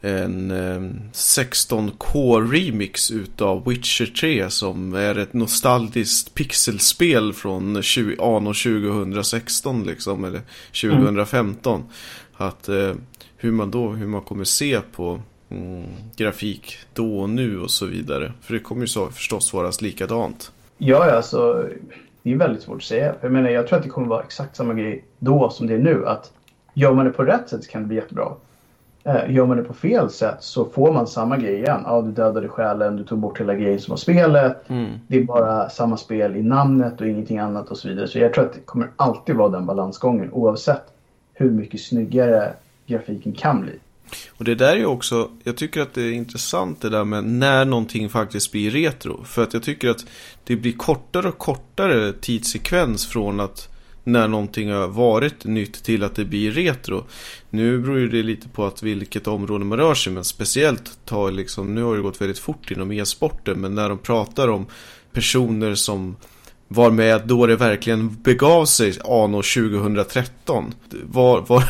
En 0.01 0.51
eh, 0.51 0.81
16K 1.13 2.51
remix 2.51 3.11
utav 3.11 3.65
Witcher 3.65 4.05
3 4.05 4.49
som 4.49 4.93
är 4.93 5.17
ett 5.17 5.33
nostalgiskt 5.33 6.33
pixelspel 6.33 7.33
från 7.33 7.81
20, 7.81 8.23
anno 8.23 8.53
2016 8.53 9.83
liksom, 9.83 10.23
eller 10.25 10.41
2015. 10.81 11.83
Att 12.33 12.69
eh, 12.69 12.93
hur 13.37 13.51
man 13.51 13.71
då, 13.71 13.89
hur 13.89 14.07
man 14.07 14.21
kommer 14.21 14.43
se 14.43 14.81
på 14.81 15.21
mm, 15.55 15.83
grafik 16.15 16.77
då 16.93 17.19
och 17.19 17.29
nu 17.29 17.59
och 17.59 17.71
så 17.71 17.85
vidare. 17.85 18.31
För 18.41 18.53
det 18.53 18.59
kommer 18.59 18.81
ju 18.81 18.87
så, 18.87 19.07
förstås 19.07 19.53
vara 19.53 19.71
likadant. 19.81 20.51
Ja, 20.77 21.11
alltså 21.11 21.69
det 22.23 22.31
är 22.31 22.35
väldigt 22.35 22.63
svårt 22.63 22.77
att 22.77 22.83
säga. 22.83 23.15
Jag 23.21 23.31
menar, 23.31 23.49
jag 23.49 23.67
tror 23.67 23.77
att 23.77 23.83
det 23.83 23.89
kommer 23.89 24.07
vara 24.07 24.23
exakt 24.23 24.55
samma 24.55 24.73
grej 24.73 25.03
då 25.19 25.49
som 25.49 25.67
det 25.67 25.73
är 25.73 25.79
nu. 25.79 26.07
Att 26.07 26.31
gör 26.73 26.93
man 26.93 27.05
det 27.05 27.11
på 27.11 27.23
rätt 27.23 27.49
sätt 27.49 27.63
så 27.63 27.71
kan 27.71 27.81
det 27.81 27.87
bli 27.87 27.95
jättebra. 27.95 28.31
Eh, 29.03 29.31
gör 29.31 29.45
man 29.45 29.57
det 29.57 29.63
på 29.63 29.73
fel 29.73 30.09
sätt 30.09 30.37
så 30.39 30.65
får 30.65 30.93
man 30.93 31.07
samma 31.07 31.37
grej 31.37 31.55
igen. 31.55 31.81
Ja, 31.85 32.01
du 32.01 32.11
dödade 32.11 32.47
själen, 32.47 32.95
du 32.95 33.03
tog 33.03 33.19
bort 33.19 33.39
hela 33.39 33.55
grejen 33.55 33.79
som 33.79 33.91
var 33.91 33.97
spelet. 33.97 34.69
Mm. 34.69 34.91
Det 35.07 35.17
är 35.17 35.23
bara 35.23 35.69
samma 35.69 35.97
spel 35.97 36.35
i 36.35 36.43
namnet 36.43 37.01
och 37.01 37.07
ingenting 37.07 37.37
annat 37.37 37.69
och 37.69 37.77
så 37.77 37.87
vidare. 37.87 38.07
Så 38.07 38.19
jag 38.19 38.33
tror 38.33 38.45
att 38.45 38.53
det 38.53 38.59
kommer 38.59 38.89
alltid 38.95 39.35
vara 39.35 39.49
den 39.49 39.65
balansgången 39.65 40.31
oavsett 40.31 40.83
hur 41.33 41.51
mycket 41.51 41.81
snyggare 41.81 42.53
grafiken 42.85 43.31
kan 43.31 43.61
bli. 43.61 43.79
Och 44.29 44.45
det 44.45 44.55
där 44.55 44.71
är 44.71 44.77
ju 44.77 44.85
också, 44.85 45.29
jag 45.43 45.57
tycker 45.57 45.81
att 45.81 45.93
det 45.93 46.01
är 46.01 46.11
intressant 46.11 46.81
det 46.81 46.89
där 46.89 47.03
med 47.03 47.23
när 47.23 47.65
någonting 47.65 48.09
faktiskt 48.09 48.51
blir 48.51 48.71
retro. 48.71 49.23
För 49.23 49.43
att 49.43 49.53
jag 49.53 49.63
tycker 49.63 49.89
att 49.89 50.05
det 50.43 50.55
blir 50.55 50.73
kortare 50.73 51.27
och 51.27 51.37
kortare 51.37 52.13
tidssekvens 52.13 53.07
från 53.07 53.39
att 53.39 53.69
när 54.03 54.27
någonting 54.27 54.71
har 54.71 54.87
varit 54.87 55.45
nytt 55.45 55.83
till 55.83 56.03
att 56.03 56.15
det 56.15 56.25
blir 56.25 56.51
retro. 56.51 57.05
Nu 57.49 57.79
beror 57.79 57.99
ju 57.99 58.09
det 58.09 58.23
lite 58.23 58.49
på 58.49 58.65
att 58.65 58.83
vilket 58.83 59.27
område 59.27 59.65
man 59.65 59.77
rör 59.77 59.93
sig 59.93 60.13
men 60.13 60.23
speciellt 60.23 61.05
tar 61.05 61.31
liksom, 61.31 61.75
nu 61.75 61.83
har 61.83 61.95
det 61.95 62.01
gått 62.01 62.21
väldigt 62.21 62.39
fort 62.39 62.71
inom 62.71 62.91
e-sporten 62.91 63.61
men 63.61 63.75
när 63.75 63.89
de 63.89 63.97
pratar 63.97 64.47
om 64.47 64.65
personer 65.13 65.75
som 65.75 66.15
var 66.67 66.91
med 66.91 67.21
då 67.25 67.45
det 67.45 67.55
verkligen 67.55 68.15
begav 68.23 68.65
sig 68.65 68.93
anno 69.03 69.41
2013. 69.41 70.73
Var, 71.03 71.41
var, 71.41 71.63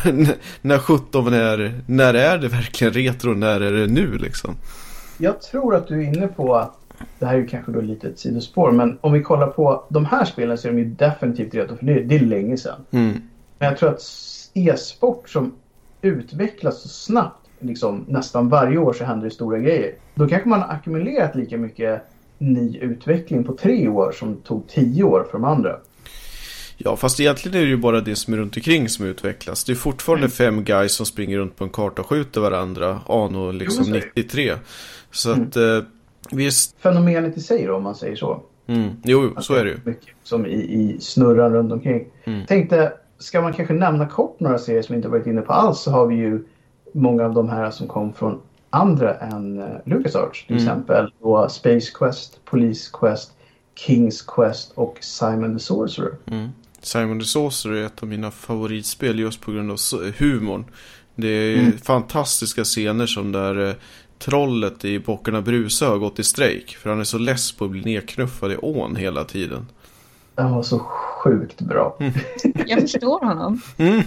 när 0.62 0.78
17 0.78 1.34
är, 1.34 1.80
när 1.86 2.14
är 2.14 2.38
det 2.38 2.48
verkligen 2.48 2.92
retro, 2.92 3.34
när 3.34 3.60
är 3.60 3.72
det 3.72 3.86
nu 3.86 4.18
liksom? 4.18 4.54
Jag 5.18 5.42
tror 5.42 5.74
att 5.74 5.88
du 5.88 6.02
är 6.02 6.06
inne 6.06 6.28
på 6.28 6.56
att 6.56 6.76
det 7.18 7.26
här 7.26 7.34
är 7.34 7.38
ju 7.38 7.46
kanske 7.46 7.72
då 7.72 7.80
lite 7.80 8.08
ett 8.08 8.18
sidospår 8.18 8.72
men 8.72 8.98
om 9.00 9.12
vi 9.12 9.22
kollar 9.22 9.46
på 9.46 9.84
de 9.88 10.04
här 10.04 10.24
spelen 10.24 10.58
så 10.58 10.68
är 10.68 10.72
de 10.72 10.78
ju 10.78 10.84
definitivt 10.84 11.54
retro 11.54 11.76
för 11.76 11.86
det, 11.86 12.02
det 12.02 12.14
är 12.14 12.20
länge 12.20 12.56
sedan. 12.56 12.80
Mm. 12.90 13.12
Men 13.58 13.68
jag 13.68 13.78
tror 13.78 13.90
att 13.90 14.02
e-sport 14.54 15.28
som 15.28 15.52
utvecklas 16.02 16.82
så 16.82 16.88
snabbt, 16.88 17.48
liksom 17.60 18.04
nästan 18.08 18.48
varje 18.48 18.78
år 18.78 18.92
så 18.92 19.04
händer 19.04 19.24
det 19.24 19.30
stora 19.30 19.58
grejer. 19.58 19.94
Då 20.14 20.28
kanske 20.28 20.48
man 20.48 20.60
har 20.60 20.68
ackumulerat 20.68 21.34
lika 21.34 21.56
mycket 21.58 22.02
ny 22.38 22.78
utveckling 22.78 23.44
på 23.44 23.52
tre 23.56 23.88
år 23.88 24.12
som 24.12 24.36
tog 24.36 24.68
tio 24.68 25.02
år 25.04 25.24
för 25.30 25.32
de 25.32 25.44
andra. 25.44 25.76
Ja, 26.78 26.96
fast 26.96 27.20
egentligen 27.20 27.56
är 27.58 27.62
det 27.62 27.68
ju 27.68 27.76
bara 27.76 28.00
det 28.00 28.16
som 28.16 28.34
är 28.34 28.38
runt 28.38 28.56
omkring 28.56 28.88
som 28.88 29.06
utvecklas. 29.06 29.64
Det 29.64 29.72
är 29.72 29.76
fortfarande 29.76 30.24
Mm. 30.24 30.30
fem 30.30 30.64
guys 30.64 30.92
som 30.92 31.06
springer 31.06 31.38
runt 31.38 31.56
på 31.56 31.64
en 31.64 31.70
karta 31.70 32.02
och 32.02 32.08
skjuter 32.08 32.40
varandra 32.40 33.00
anno 33.08 33.50
liksom 33.52 33.84
så 33.84 33.90
är 33.90 33.94
det. 34.00 34.06
93. 34.14 34.52
Så 35.10 35.32
Mm. 35.32 35.46
att 35.48 35.56
eh, 35.56 35.62
visst, 36.30 36.76
Fenomenet 36.80 37.36
i 37.36 37.40
sig 37.40 37.66
då 37.66 37.74
om 37.76 37.82
man 37.82 37.94
säger 37.94 38.16
så. 38.16 38.42
mm, 38.66 38.90
jo, 39.04 39.34
så 39.40 39.54
är 39.54 39.64
det 39.64 39.70
ju. 39.70 39.78
Mycket 39.84 40.08
som 40.22 40.46
i, 40.46 40.50
i 40.54 40.96
snurran 41.00 41.52
runt 41.52 41.72
omkring. 41.72 42.04
Mm. 42.24 42.46
Tänkte, 42.46 42.92
ska 43.18 43.40
man 43.42 43.52
kanske 43.52 43.74
nämna 43.74 44.06
kort 44.08 44.40
några 44.40 44.58
serier 44.58 44.82
som 44.82 44.92
vi 44.92 44.96
inte 44.96 45.08
varit 45.08 45.26
inne 45.26 45.40
på 45.40 45.52
alls 45.52 45.80
så 45.80 45.90
har 45.90 46.06
vi 46.06 46.14
ju 46.14 46.44
många 46.92 47.24
av 47.24 47.34
de 47.34 47.48
här 47.48 47.70
som 47.70 47.88
kom 47.88 48.12
från 48.12 48.40
andra 48.70 49.14
än 49.14 49.58
uh, 49.58 49.66
LucasArts. 49.84 50.46
Till 50.46 50.56
Mm. 50.56 50.68
exempel 50.68 51.12
då 51.22 51.48
Space 51.48 51.90
Quest, 51.94 52.44
Police 52.44 52.90
Quest, 53.00 53.32
Kings 53.74 54.22
Quest 54.22 54.72
och 54.74 54.96
Simon 55.00 55.58
the 55.58 55.64
Sorcerer. 55.64 56.14
Mm. 56.26 56.48
Simon 56.80 57.20
the 57.20 57.26
Sorcerer 57.26 57.74
är 57.74 57.86
ett 57.86 58.02
av 58.02 58.08
mina 58.08 58.30
favoritspel 58.30 59.18
just 59.18 59.40
på 59.40 59.52
grund 59.52 59.70
av 59.70 59.78
humorn. 60.18 60.64
Det 61.14 61.28
är 61.28 61.58
Mm. 61.58 61.78
fantastiska 61.78 62.64
scener 62.64 63.06
som 63.06 63.32
där 63.32 63.68
eh, 63.68 63.74
trollet 64.18 64.84
i 64.84 64.98
Bockarna 64.98 65.42
Brusa 65.42 65.88
har 65.88 65.98
gått 65.98 66.18
i 66.18 66.24
strejk. 66.24 66.76
För 66.76 66.90
han 66.90 67.00
är 67.00 67.04
så 67.04 67.18
less 67.18 67.52
på 67.52 67.64
att 67.64 67.70
bli 67.70 67.80
nedknuffad 67.82 68.52
i 68.52 68.56
ån 68.56 68.96
hela 68.96 69.24
tiden. 69.24 69.66
Den 70.34 70.52
var 70.52 70.62
så 70.62 70.78
sjukt 70.78 71.60
bra. 71.60 71.96
Jag 72.66 72.80
förstår 72.80 73.24
honom. 73.24 73.60
Mm. 73.76 74.02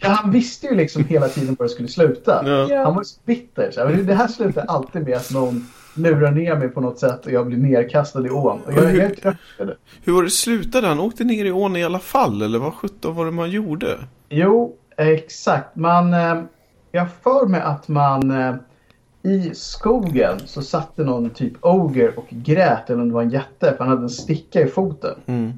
Ja, 0.00 0.08
han 0.08 0.30
visste 0.30 0.66
ju 0.66 0.74
liksom 0.74 1.04
hela 1.04 1.28
tiden 1.28 1.56
var 1.58 1.64
det 1.66 1.70
skulle 1.70 1.88
sluta. 1.88 2.42
Ja. 2.68 2.84
Han 2.84 2.94
var 2.94 3.02
så 3.02 3.20
bitter. 3.24 3.70
Så 3.70 3.80
här, 3.80 3.88
"Men 3.88 4.06
det 4.06 4.14
här 4.14 4.28
slutar 4.28 4.64
alltid 4.68 5.02
med 5.04 5.16
att 5.16 5.30
någon 5.32 5.66
lurar 5.94 6.30
ner 6.30 6.56
mig 6.56 6.68
på 6.68 6.80
något 6.80 6.98
sätt 6.98 7.26
och 7.26 7.32
jag 7.32 7.46
blir 7.46 7.58
nerkastad 7.58 8.26
i 8.26 8.30
ån. 8.30 8.60
Och 8.66 8.72
jag, 8.72 8.96
är 8.96 9.08
på 9.58 9.64
det. 9.64 9.76
Hur 10.04 10.12
var 10.12 10.22
det 10.22 10.30
slutade? 10.30 10.86
Han 10.86 11.00
åkte 11.00 11.24
ner 11.24 11.44
i 11.44 11.52
ån 11.52 11.76
i 11.76 11.84
alla 11.84 11.98
fall, 11.98 12.42
eller 12.42 12.58
vad 12.58 12.74
sjutton 12.74 13.14
var 13.14 13.24
det 13.24 13.30
man 13.30 13.50
gjorde? 13.50 13.98
Jo, 14.28 14.76
exakt. 14.96 15.76
Man, 15.76 16.14
eh, 16.14 16.42
jag 16.92 17.06
för 17.22 17.46
mig 17.46 17.60
att 17.60 17.88
man 17.88 18.30
eh, 18.30 18.54
i 19.22 19.50
skogen 19.54 20.38
så 20.44 20.62
satte 20.62 21.04
någon 21.04 21.30
typ 21.30 21.52
Ogre 21.60 22.08
och 22.16 22.26
grät 22.30 22.90
eller 22.90 23.02
om 23.02 23.08
det 23.08 23.14
var 23.14 23.22
en 23.22 23.30
jätte 23.30 23.74
för 23.76 23.78
han 23.78 23.88
hade 23.88 24.02
en 24.02 24.08
sticka 24.08 24.60
i 24.60 24.66
foten. 24.66 25.14
Mm. 25.26 25.52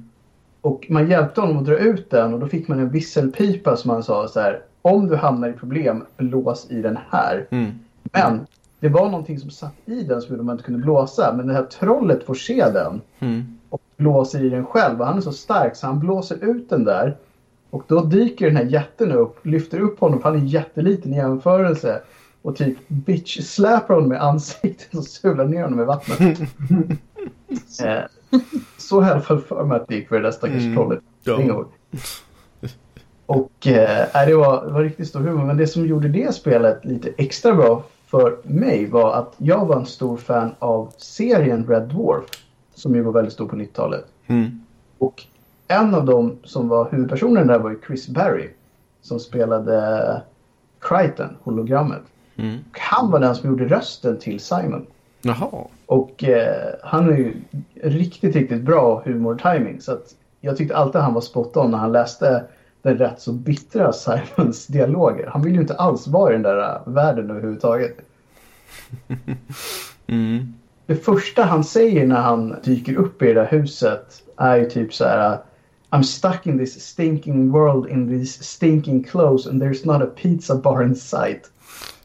Och 0.67 0.87
man 0.89 1.11
hjälpte 1.11 1.41
honom 1.41 1.59
att 1.59 1.65
dra 1.65 1.79
ut 1.79 2.11
den 2.11 2.35
och 2.35 2.41
då 2.41 2.47
fick 2.49 2.69
man 2.69 2.79
en 2.79 2.89
visselpipa 2.89 3.77
som 3.77 3.91
han 3.91 4.03
sa 4.03 4.29
så 4.29 4.41
här. 4.41 4.63
Om 4.83 5.09
du 5.09 5.17
hamnar 5.17 5.49
i 5.49 5.53
problem, 5.53 6.05
blås 6.17 6.71
i 6.71 6.83
den 6.83 6.99
här. 7.11 7.47
Mm. 7.51 7.71
Men 8.13 8.47
det 8.81 8.89
var 8.89 9.11
någonting 9.11 9.39
som 9.39 9.51
satt 9.51 9.75
i 9.85 10.03
den 10.03 10.23
som 10.23 10.31
gjorde 10.31 10.41
att 10.41 10.47
man 10.47 10.55
inte 10.55 10.65
kunde 10.65 10.81
blåsa. 10.81 11.35
Men 11.37 11.47
det 11.47 11.53
här 11.53 11.63
trollet 11.63 12.25
får 12.25 12.35
se 12.35 12.65
den 12.71 13.01
Mm. 13.19 13.59
och 13.71 13.81
blåser 13.97 14.45
i 14.45 14.49
den 14.49 14.67
själv. 14.67 15.01
Och 15.01 15.07
han 15.07 15.17
är 15.17 15.21
så 15.21 15.33
stark 15.33 15.77
så 15.77 15.87
han 15.87 15.99
blåser 15.99 16.45
ut 16.45 16.71
den 16.71 16.85
där. 16.85 17.17
Och 17.71 17.83
då 17.87 18.01
dyker 18.01 18.47
den 18.47 18.57
här 18.57 18.65
jätten 18.65 19.13
upp, 19.13 19.47
lyfter 19.47 19.81
upp 19.81 20.01
honom 20.01 20.21
för 20.21 20.29
han 20.29 20.39
är 20.39 20.45
jätteliten 20.45 21.15
i 21.15 21.17
jämförelse. 21.17 22.03
Och 22.43 22.57
typ 22.57 22.89
bitch 22.89 23.41
släpar 23.41 23.95
honom 23.95 24.13
i 24.13 24.17
ansiktet 24.17 24.95
och 24.95 25.05
sular 25.05 25.45
ner 25.45 25.63
honom 25.63 25.81
i 25.81 25.85
vattnet. 25.85 26.41
eh, 27.85 28.03
så 28.79 29.01
alla 29.01 29.21
fall 29.21 29.41
för 29.41 29.65
mig 29.65 29.77
att 29.77 29.89
det 29.89 29.95
gick 29.95 30.09
för 30.09 30.17
det 30.17 30.23
där 30.23 30.31
stackars 30.31 30.63
Mm. 30.63 30.75
trollet. 30.75 31.01
Ja. 31.25 31.65
Och 33.27 33.67
eh, 33.67 34.27
det, 34.27 34.35
var, 34.35 34.67
var 34.71 34.83
riktigt 34.83 35.09
stor 35.09 35.21
humor. 35.21 35.45
Men 35.45 35.57
det 35.57 35.67
som 35.67 35.87
gjorde 35.87 36.09
det 36.09 36.35
spelet 36.35 36.85
lite 36.85 37.11
extra 37.17 37.55
bra 37.55 37.83
för 38.07 38.39
mig 38.43 38.87
var 38.87 39.15
att 39.15 39.35
jag 39.39 39.67
var 39.67 39.77
en 39.77 39.87
stor 39.87 40.17
fan 40.17 40.55
av 40.59 40.93
serien 40.97 41.67
Red 41.69 41.83
Dwarf. 41.89 42.25
Som 42.75 42.95
ju 42.95 43.03
var 43.03 43.13
väldigt 43.13 43.33
stor 43.33 43.49
på 43.49 43.57
90-talet. 43.57 44.05
Mm. 44.27 44.61
Och 44.99 45.23
en 45.69 45.95
av 45.95 46.05
dem 46.05 46.37
som 46.45 46.69
var 46.69 46.89
huvudpersonen 46.91 47.47
där 47.47 47.59
var 47.59 47.71
ju 47.71 47.79
Chris 47.87 48.09
Berry. 48.09 48.51
Som 49.03 49.21
spelade 49.21 50.23
Crichton, 50.81 51.37
hologrammet. 51.43 52.03
Mm. 52.37 52.59
Han 52.73 53.11
var 53.11 53.21
den 53.21 53.35
som 53.35 53.51
gjorde 53.51 53.65
rösten 53.65 54.19
till 54.19 54.41
Simon. 54.41 54.87
Jaha. 55.23 55.65
Och 55.87 56.25
eh, 56.25 56.75
han 56.83 57.13
är 57.13 57.17
ju 57.17 57.35
riktigt, 57.83 58.37
riktigt 58.37 58.63
bra 58.63 59.03
humor-timing. 59.05 59.81
Så 59.81 59.93
att 59.93 60.15
jag 60.41 60.57
tyckte 60.57 60.77
alltid 60.77 61.01
han 61.01 61.15
var 61.15 61.21
spot 61.21 61.57
on 61.57 61.71
när 61.71 61.79
han 61.79 61.93
läste 61.93 62.45
den 62.83 62.99
rätt 62.99 63.21
så 63.21 63.33
bittra 63.33 63.93
Simons 63.93 64.67
dialoger. 64.67 65.27
Han 65.27 65.43
vill 65.43 65.55
ju 65.55 65.61
inte 65.61 65.75
alls 65.75 66.07
vara 66.07 66.31
i 66.31 66.33
den 66.33 66.43
där 66.43 66.59
äh, 66.59 66.93
världen 66.93 67.31
överhuvudtaget. 67.31 67.97
Mm. 70.09 70.55
Det 70.87 70.97
första 70.97 71.43
han 71.43 71.65
säger 71.65 72.07
när 72.07 72.21
han 72.21 72.57
dyker 72.65 72.95
upp 72.95 73.23
i 73.23 73.27
det 73.27 73.35
där 73.35 73.47
huset 73.47 74.23
är 74.37 74.57
ju 74.57 74.71
typ 74.71 74.95
så 74.95 75.05
här. 75.05 75.33
äh, 75.33 75.39
I'm 75.91 76.03
stuck 76.03 76.47
in 76.47 76.59
this 76.59 76.81
stinking 76.81 77.51
world 77.51 77.91
in 77.91 78.09
these 78.09 78.45
stinking 78.45 79.03
clothes 79.05 79.47
and 79.47 79.63
there's 79.63 79.87
not 79.87 80.03
a 80.03 80.11
pizza 80.17 80.55
bar 80.55 80.83
in 80.83 80.95
sight. 80.97 81.51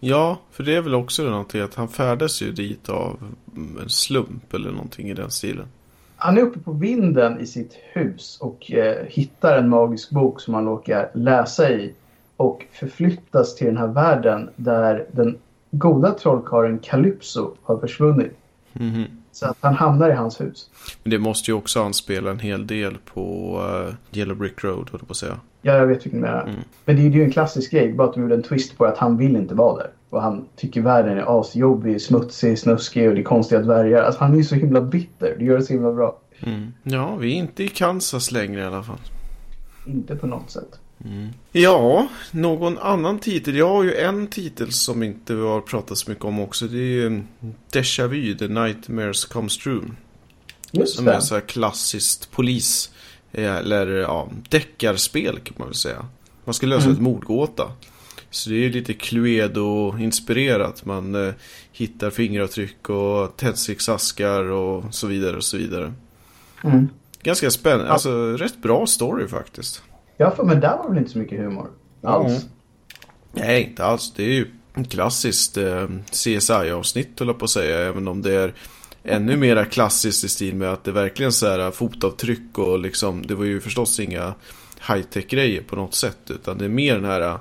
Ja, 0.04 0.38
för 0.52 0.64
det 0.64 0.76
är 0.76 0.82
väl 0.82 0.95
också 0.95 1.24
någonting 1.24 1.62
att 1.62 1.76
han 1.76 1.88
färdas 1.88 2.41
ju 2.41 2.52
dit 2.52 2.89
av 2.89 3.18
mm, 3.56 3.78
en 3.84 3.89
slump 3.89 4.54
eller 4.54 4.72
någonting 4.72 5.10
i 5.10 5.14
den 5.14 5.32
stilen. 5.32 5.68
Han 6.16 6.38
är 6.38 6.41
uppe 6.41 6.60
på 6.60 6.72
vinden 6.72 7.39
i 7.39 7.45
sitt 7.45 7.78
hus 7.93 8.38
och 8.41 8.72
eh, 8.72 9.06
hittar 9.08 9.58
en 9.58 9.70
magisk 9.70 10.10
bok 10.10 10.41
som 10.41 10.54
han 10.54 10.66
råkar 10.66 11.12
läsa 11.14 11.70
i. 11.70 11.93
Och 12.38 12.66
förflyttas 12.72 13.56
till 13.56 13.68
den 13.68 13.78
här 13.78 13.88
världen 13.88 14.49
där 14.56 15.06
den 15.12 15.38
goda 15.72 16.12
trollkarlen 16.12 16.80
Calypso 16.80 17.52
har 17.64 17.78
försvunnit. 17.78 18.38
Mhm. 18.74 19.20
Så 19.32 19.45
att 19.45 19.57
han 19.59 19.73
hamnar 19.73 20.09
i 20.09 20.13
hans 20.13 20.41
hus. 20.41 20.69
Men 21.03 21.11
det 21.11 21.19
måste 21.19 21.51
ju 21.51 21.57
också 21.57 21.84
anspela 21.84 22.32
en 22.32 22.39
hel 22.39 22.67
del 22.67 22.97
på 23.13 23.57
uh, 23.88 24.17
Yellow 24.19 24.38
Brick 24.38 24.63
Road, 24.63 24.89
höll 24.91 24.99
på 24.99 25.05
att 25.09 25.17
säga. 25.17 25.39
Ja, 25.61 25.73
jag 25.73 25.88
vet 25.88 26.05
vilken 26.05 26.21
det 26.21 26.27
är. 26.27 26.43
Mm. 26.43 26.55
Men 26.86 26.95
det 26.95 27.01
är 27.01 27.09
ju 27.09 27.23
en 27.23 27.32
klassisk 27.32 27.71
grej. 27.71 27.93
Bara 27.93 28.07
att 28.07 28.13
de 28.13 28.21
gjorde 28.21 28.36
en 28.36 28.43
twist 28.43 28.77
på 28.77 28.86
att 28.86 28.97
han 28.97 29.17
vill 29.17 29.36
inte 29.36 29.55
vara 29.55 29.77
där. 29.77 29.89
Och 30.09 30.21
han 30.21 30.45
tycker 30.55 30.82
världen 30.82 31.17
är 31.17 31.39
asjobbig, 31.39 32.01
smutsig, 32.01 32.59
snuskig 32.59 33.09
och 33.09 33.15
det 33.15 33.21
är 33.21 33.23
konstiga 33.23 33.61
dvärgar. 33.61 34.03
Alltså 34.03 34.23
han 34.23 34.34
är 34.34 34.38
ju 34.38 34.43
så 34.43 34.55
himla 34.55 34.82
bitter. 34.82 35.36
Det 35.39 35.45
gör 35.45 35.57
det 35.57 35.63
så 35.63 35.73
himla 35.73 35.91
bra. 35.91 36.17
Mm. 36.39 36.73
Ja, 36.84 37.15
vi 37.15 37.32
är 37.32 37.36
inte 37.36 37.63
i 37.63 37.67
Kansas 37.67 38.32
längre 38.32 38.61
i 38.61 38.65
alla 38.65 38.84
fall. 38.84 38.99
Inte 39.86 40.15
på 40.15 40.27
något 40.27 40.51
sätt. 40.51 40.79
Ja, 41.52 42.08
någon 42.32 42.78
annan 42.78 43.20
titel. 43.20 43.56
Jag 43.56 43.68
har 43.70 43.84
ju 43.84 43.95
en 43.95 44.28
titel 44.28 44.72
som 44.72 45.04
inte 45.04 45.36
vi 45.36 45.41
har 45.41 45.62
pratat 45.62 45.97
så 45.97 46.10
mycket 46.10 46.26
om 46.26 46.39
också. 46.39 46.68
Det 46.68 46.78
är 46.78 46.82
ju 46.82 47.22
Déjà 47.72 48.08
Vu, 48.08 48.36
The 48.38 48.47
Nightmares 48.47 49.26
Comes 49.26 49.58
True. 49.58 49.82
Just 50.72 50.95
Som 50.95 51.08
är 51.08 51.14
det. 51.14 51.22
så 51.22 51.34
här 51.36 51.41
klassiskt 51.41 52.32
polis. 52.32 52.91
eh, 53.32 53.56
Eller 53.56 53.88
ja, 53.88 54.30
deckarspel 54.49 55.39
kan 55.39 55.56
man 55.58 55.68
väl 55.68 55.76
säga. 55.76 56.06
Man 56.45 56.54
ska 56.54 56.68
lösa 56.68 56.84
Mm. 56.86 56.95
ett 56.95 57.02
mordgåta. 57.02 57.72
Så 58.30 58.49
det 58.49 58.66
är 58.66 58.70
lite 58.70 58.93
Cluedo-inspirerat. 58.93 60.86
Man 60.86 61.28
eh, 61.28 61.34
hittar 61.72 62.10
fingeravtryck 62.10 62.89
och 62.89 63.38
tändsticksaskar 63.38 64.43
och 64.43 64.84
så 64.95 65.08
vidare 65.08 65.38
och 65.38 65.43
så 65.43 65.58
vidare. 65.58 65.93
Mm. 66.64 66.88
Ganska 67.24 67.52
spännande. 67.52 67.91
Alltså 67.91 68.32
rätt 68.38 68.62
bra 68.62 68.88
story 68.88 69.28
faktiskt. 69.28 69.84
Ja, 70.22 70.32
för, 70.32 70.43
men 70.43 70.59
där 70.59 70.78
var 70.78 70.89
väl 70.89 70.97
inte 70.97 71.11
så 71.11 71.17
mycket 71.17 71.39
humor 71.39 71.67
alls. 72.03 72.28
Mm. 72.28 72.41
Nej, 73.32 73.63
inte 73.63 73.86
alls. 73.86 74.13
Det 74.15 74.24
är 74.24 74.30
ju 74.30 74.47
klassiskt 74.89 75.57
eh, 75.57 75.88
CSI-avsnitt 76.11 77.19
höll 77.19 77.28
jag 77.28 77.39
på 77.39 77.45
att 77.45 77.51
säga. 77.51 77.80
Även 77.80 78.07
om 78.07 78.22
det 78.22 78.34
är 78.34 78.53
ännu 79.03 79.38
mera 79.38 79.65
klassiskt 79.65 80.24
i 80.24 80.30
stil 80.30 80.55
med 80.55 80.74
att 80.74 80.84
det 80.84 80.91
verkligen 80.91 81.32
så 81.32 81.47
här 81.47 81.59
eh, 81.59 81.72
fotavtryck 81.72 82.57
och 82.57 82.80
liksom. 82.80 83.26
Det 83.26 83.36
var 83.36 83.45
ju 83.45 83.61
förstås 83.61 83.99
inga 83.99 84.34
high-tech 84.88 85.28
grejer 85.28 85.61
på 85.61 85.76
något 85.76 85.95
sätt. 85.95 86.19
Utan 86.30 86.57
det 86.57 86.65
är 86.65 86.69
mer 86.69 86.95
den 86.95 87.05
här 87.05 87.22
eh, 87.22 87.38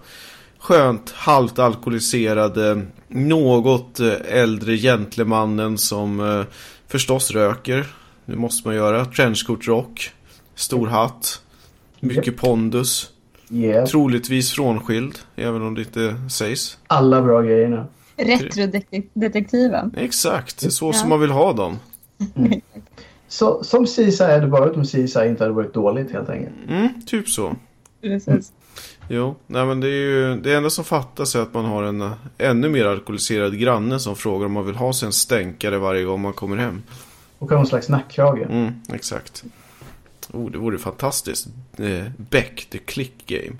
skönt 0.59 1.11
halvt 1.11 1.59
alkoholiserade, 1.59 2.83
något 3.09 4.01
eh, 4.01 4.15
äldre 4.29 4.77
gentlemannen 4.77 5.79
som 5.79 6.21
eh, 6.21 6.45
förstås 6.89 7.31
röker. 7.31 7.87
Det 8.27 8.37
måste 8.37 8.69
man 8.69 8.77
göra. 8.77 9.05
Trenchcoat-rock, 9.05 10.11
stor 10.55 10.87
hatt, 10.87 11.43
mycket 12.01 12.37
pondus. 12.37 13.13
Yeah. 13.51 13.87
Troligtvis 13.87 14.53
frånskild, 14.53 15.19
även 15.37 15.63
om 15.63 15.75
det 15.75 15.81
inte 15.81 16.15
sägs. 16.31 16.79
Alla 16.87 17.23
bra 17.23 17.43
grejerna. 17.43 17.87
Retrodetektiven. 18.17 19.95
Exakt, 19.97 20.73
så 20.73 20.93
som 20.93 21.09
man 21.09 21.21
vill 21.21 21.31
ha 21.31 21.53
dem. 21.53 21.79
Mm. 22.37 22.61
Så, 23.29 23.65
som 23.65 23.87
CSI 23.87 24.23
hade 24.23 24.47
varit 24.47 24.77
om 24.77 24.85
CSI 24.85 25.27
inte 25.29 25.45
hade 25.45 25.55
varit 25.55 25.75
dåligt 25.75 26.13
helt 26.13 26.29
enkelt. 26.29 26.55
Mm, 26.69 26.89
typ 27.07 27.29
så. 27.29 27.57
Precis. 28.03 28.53
Jo, 29.09 29.37
nej 29.47 29.67
men 29.67 29.81
det 29.81 29.89
är 29.89 29.91
ju 29.91 30.41
det 30.41 30.55
enda 30.55 30.71
som 30.71 30.85
fattas 30.85 31.35
är 31.35 31.41
att 31.41 31.55
man 31.55 31.65
har 31.65 31.83
en 31.83 32.11
ännu 32.39 32.69
mer 32.69 32.87
alkoholiserad 32.87 33.59
granne 33.59 33.99
som 33.99 34.17
frågar 34.17 34.47
om 34.47 34.53
man 34.53 34.67
vill 34.67 34.75
ha 34.75 34.93
sig 34.93 35.07
en 35.07 35.13
stänkare 35.13 35.79
varje 35.79 36.05
gång 36.05 36.21
man 36.21 36.33
kommer 36.33 36.57
hem. 36.57 36.83
Och 37.39 37.51
någon 37.51 37.67
slags 37.67 37.89
nackkrage. 37.89 38.43
Mm, 38.51 38.73
exakt. 38.93 39.45
Oh, 40.33 40.51
det 40.51 40.59
vore 40.59 40.79
fantastiskt. 40.79 41.47
Eh, 41.79 42.07
Beck, 42.17 42.67
the 42.71 42.79
click 42.79 43.27
game. 43.27 43.57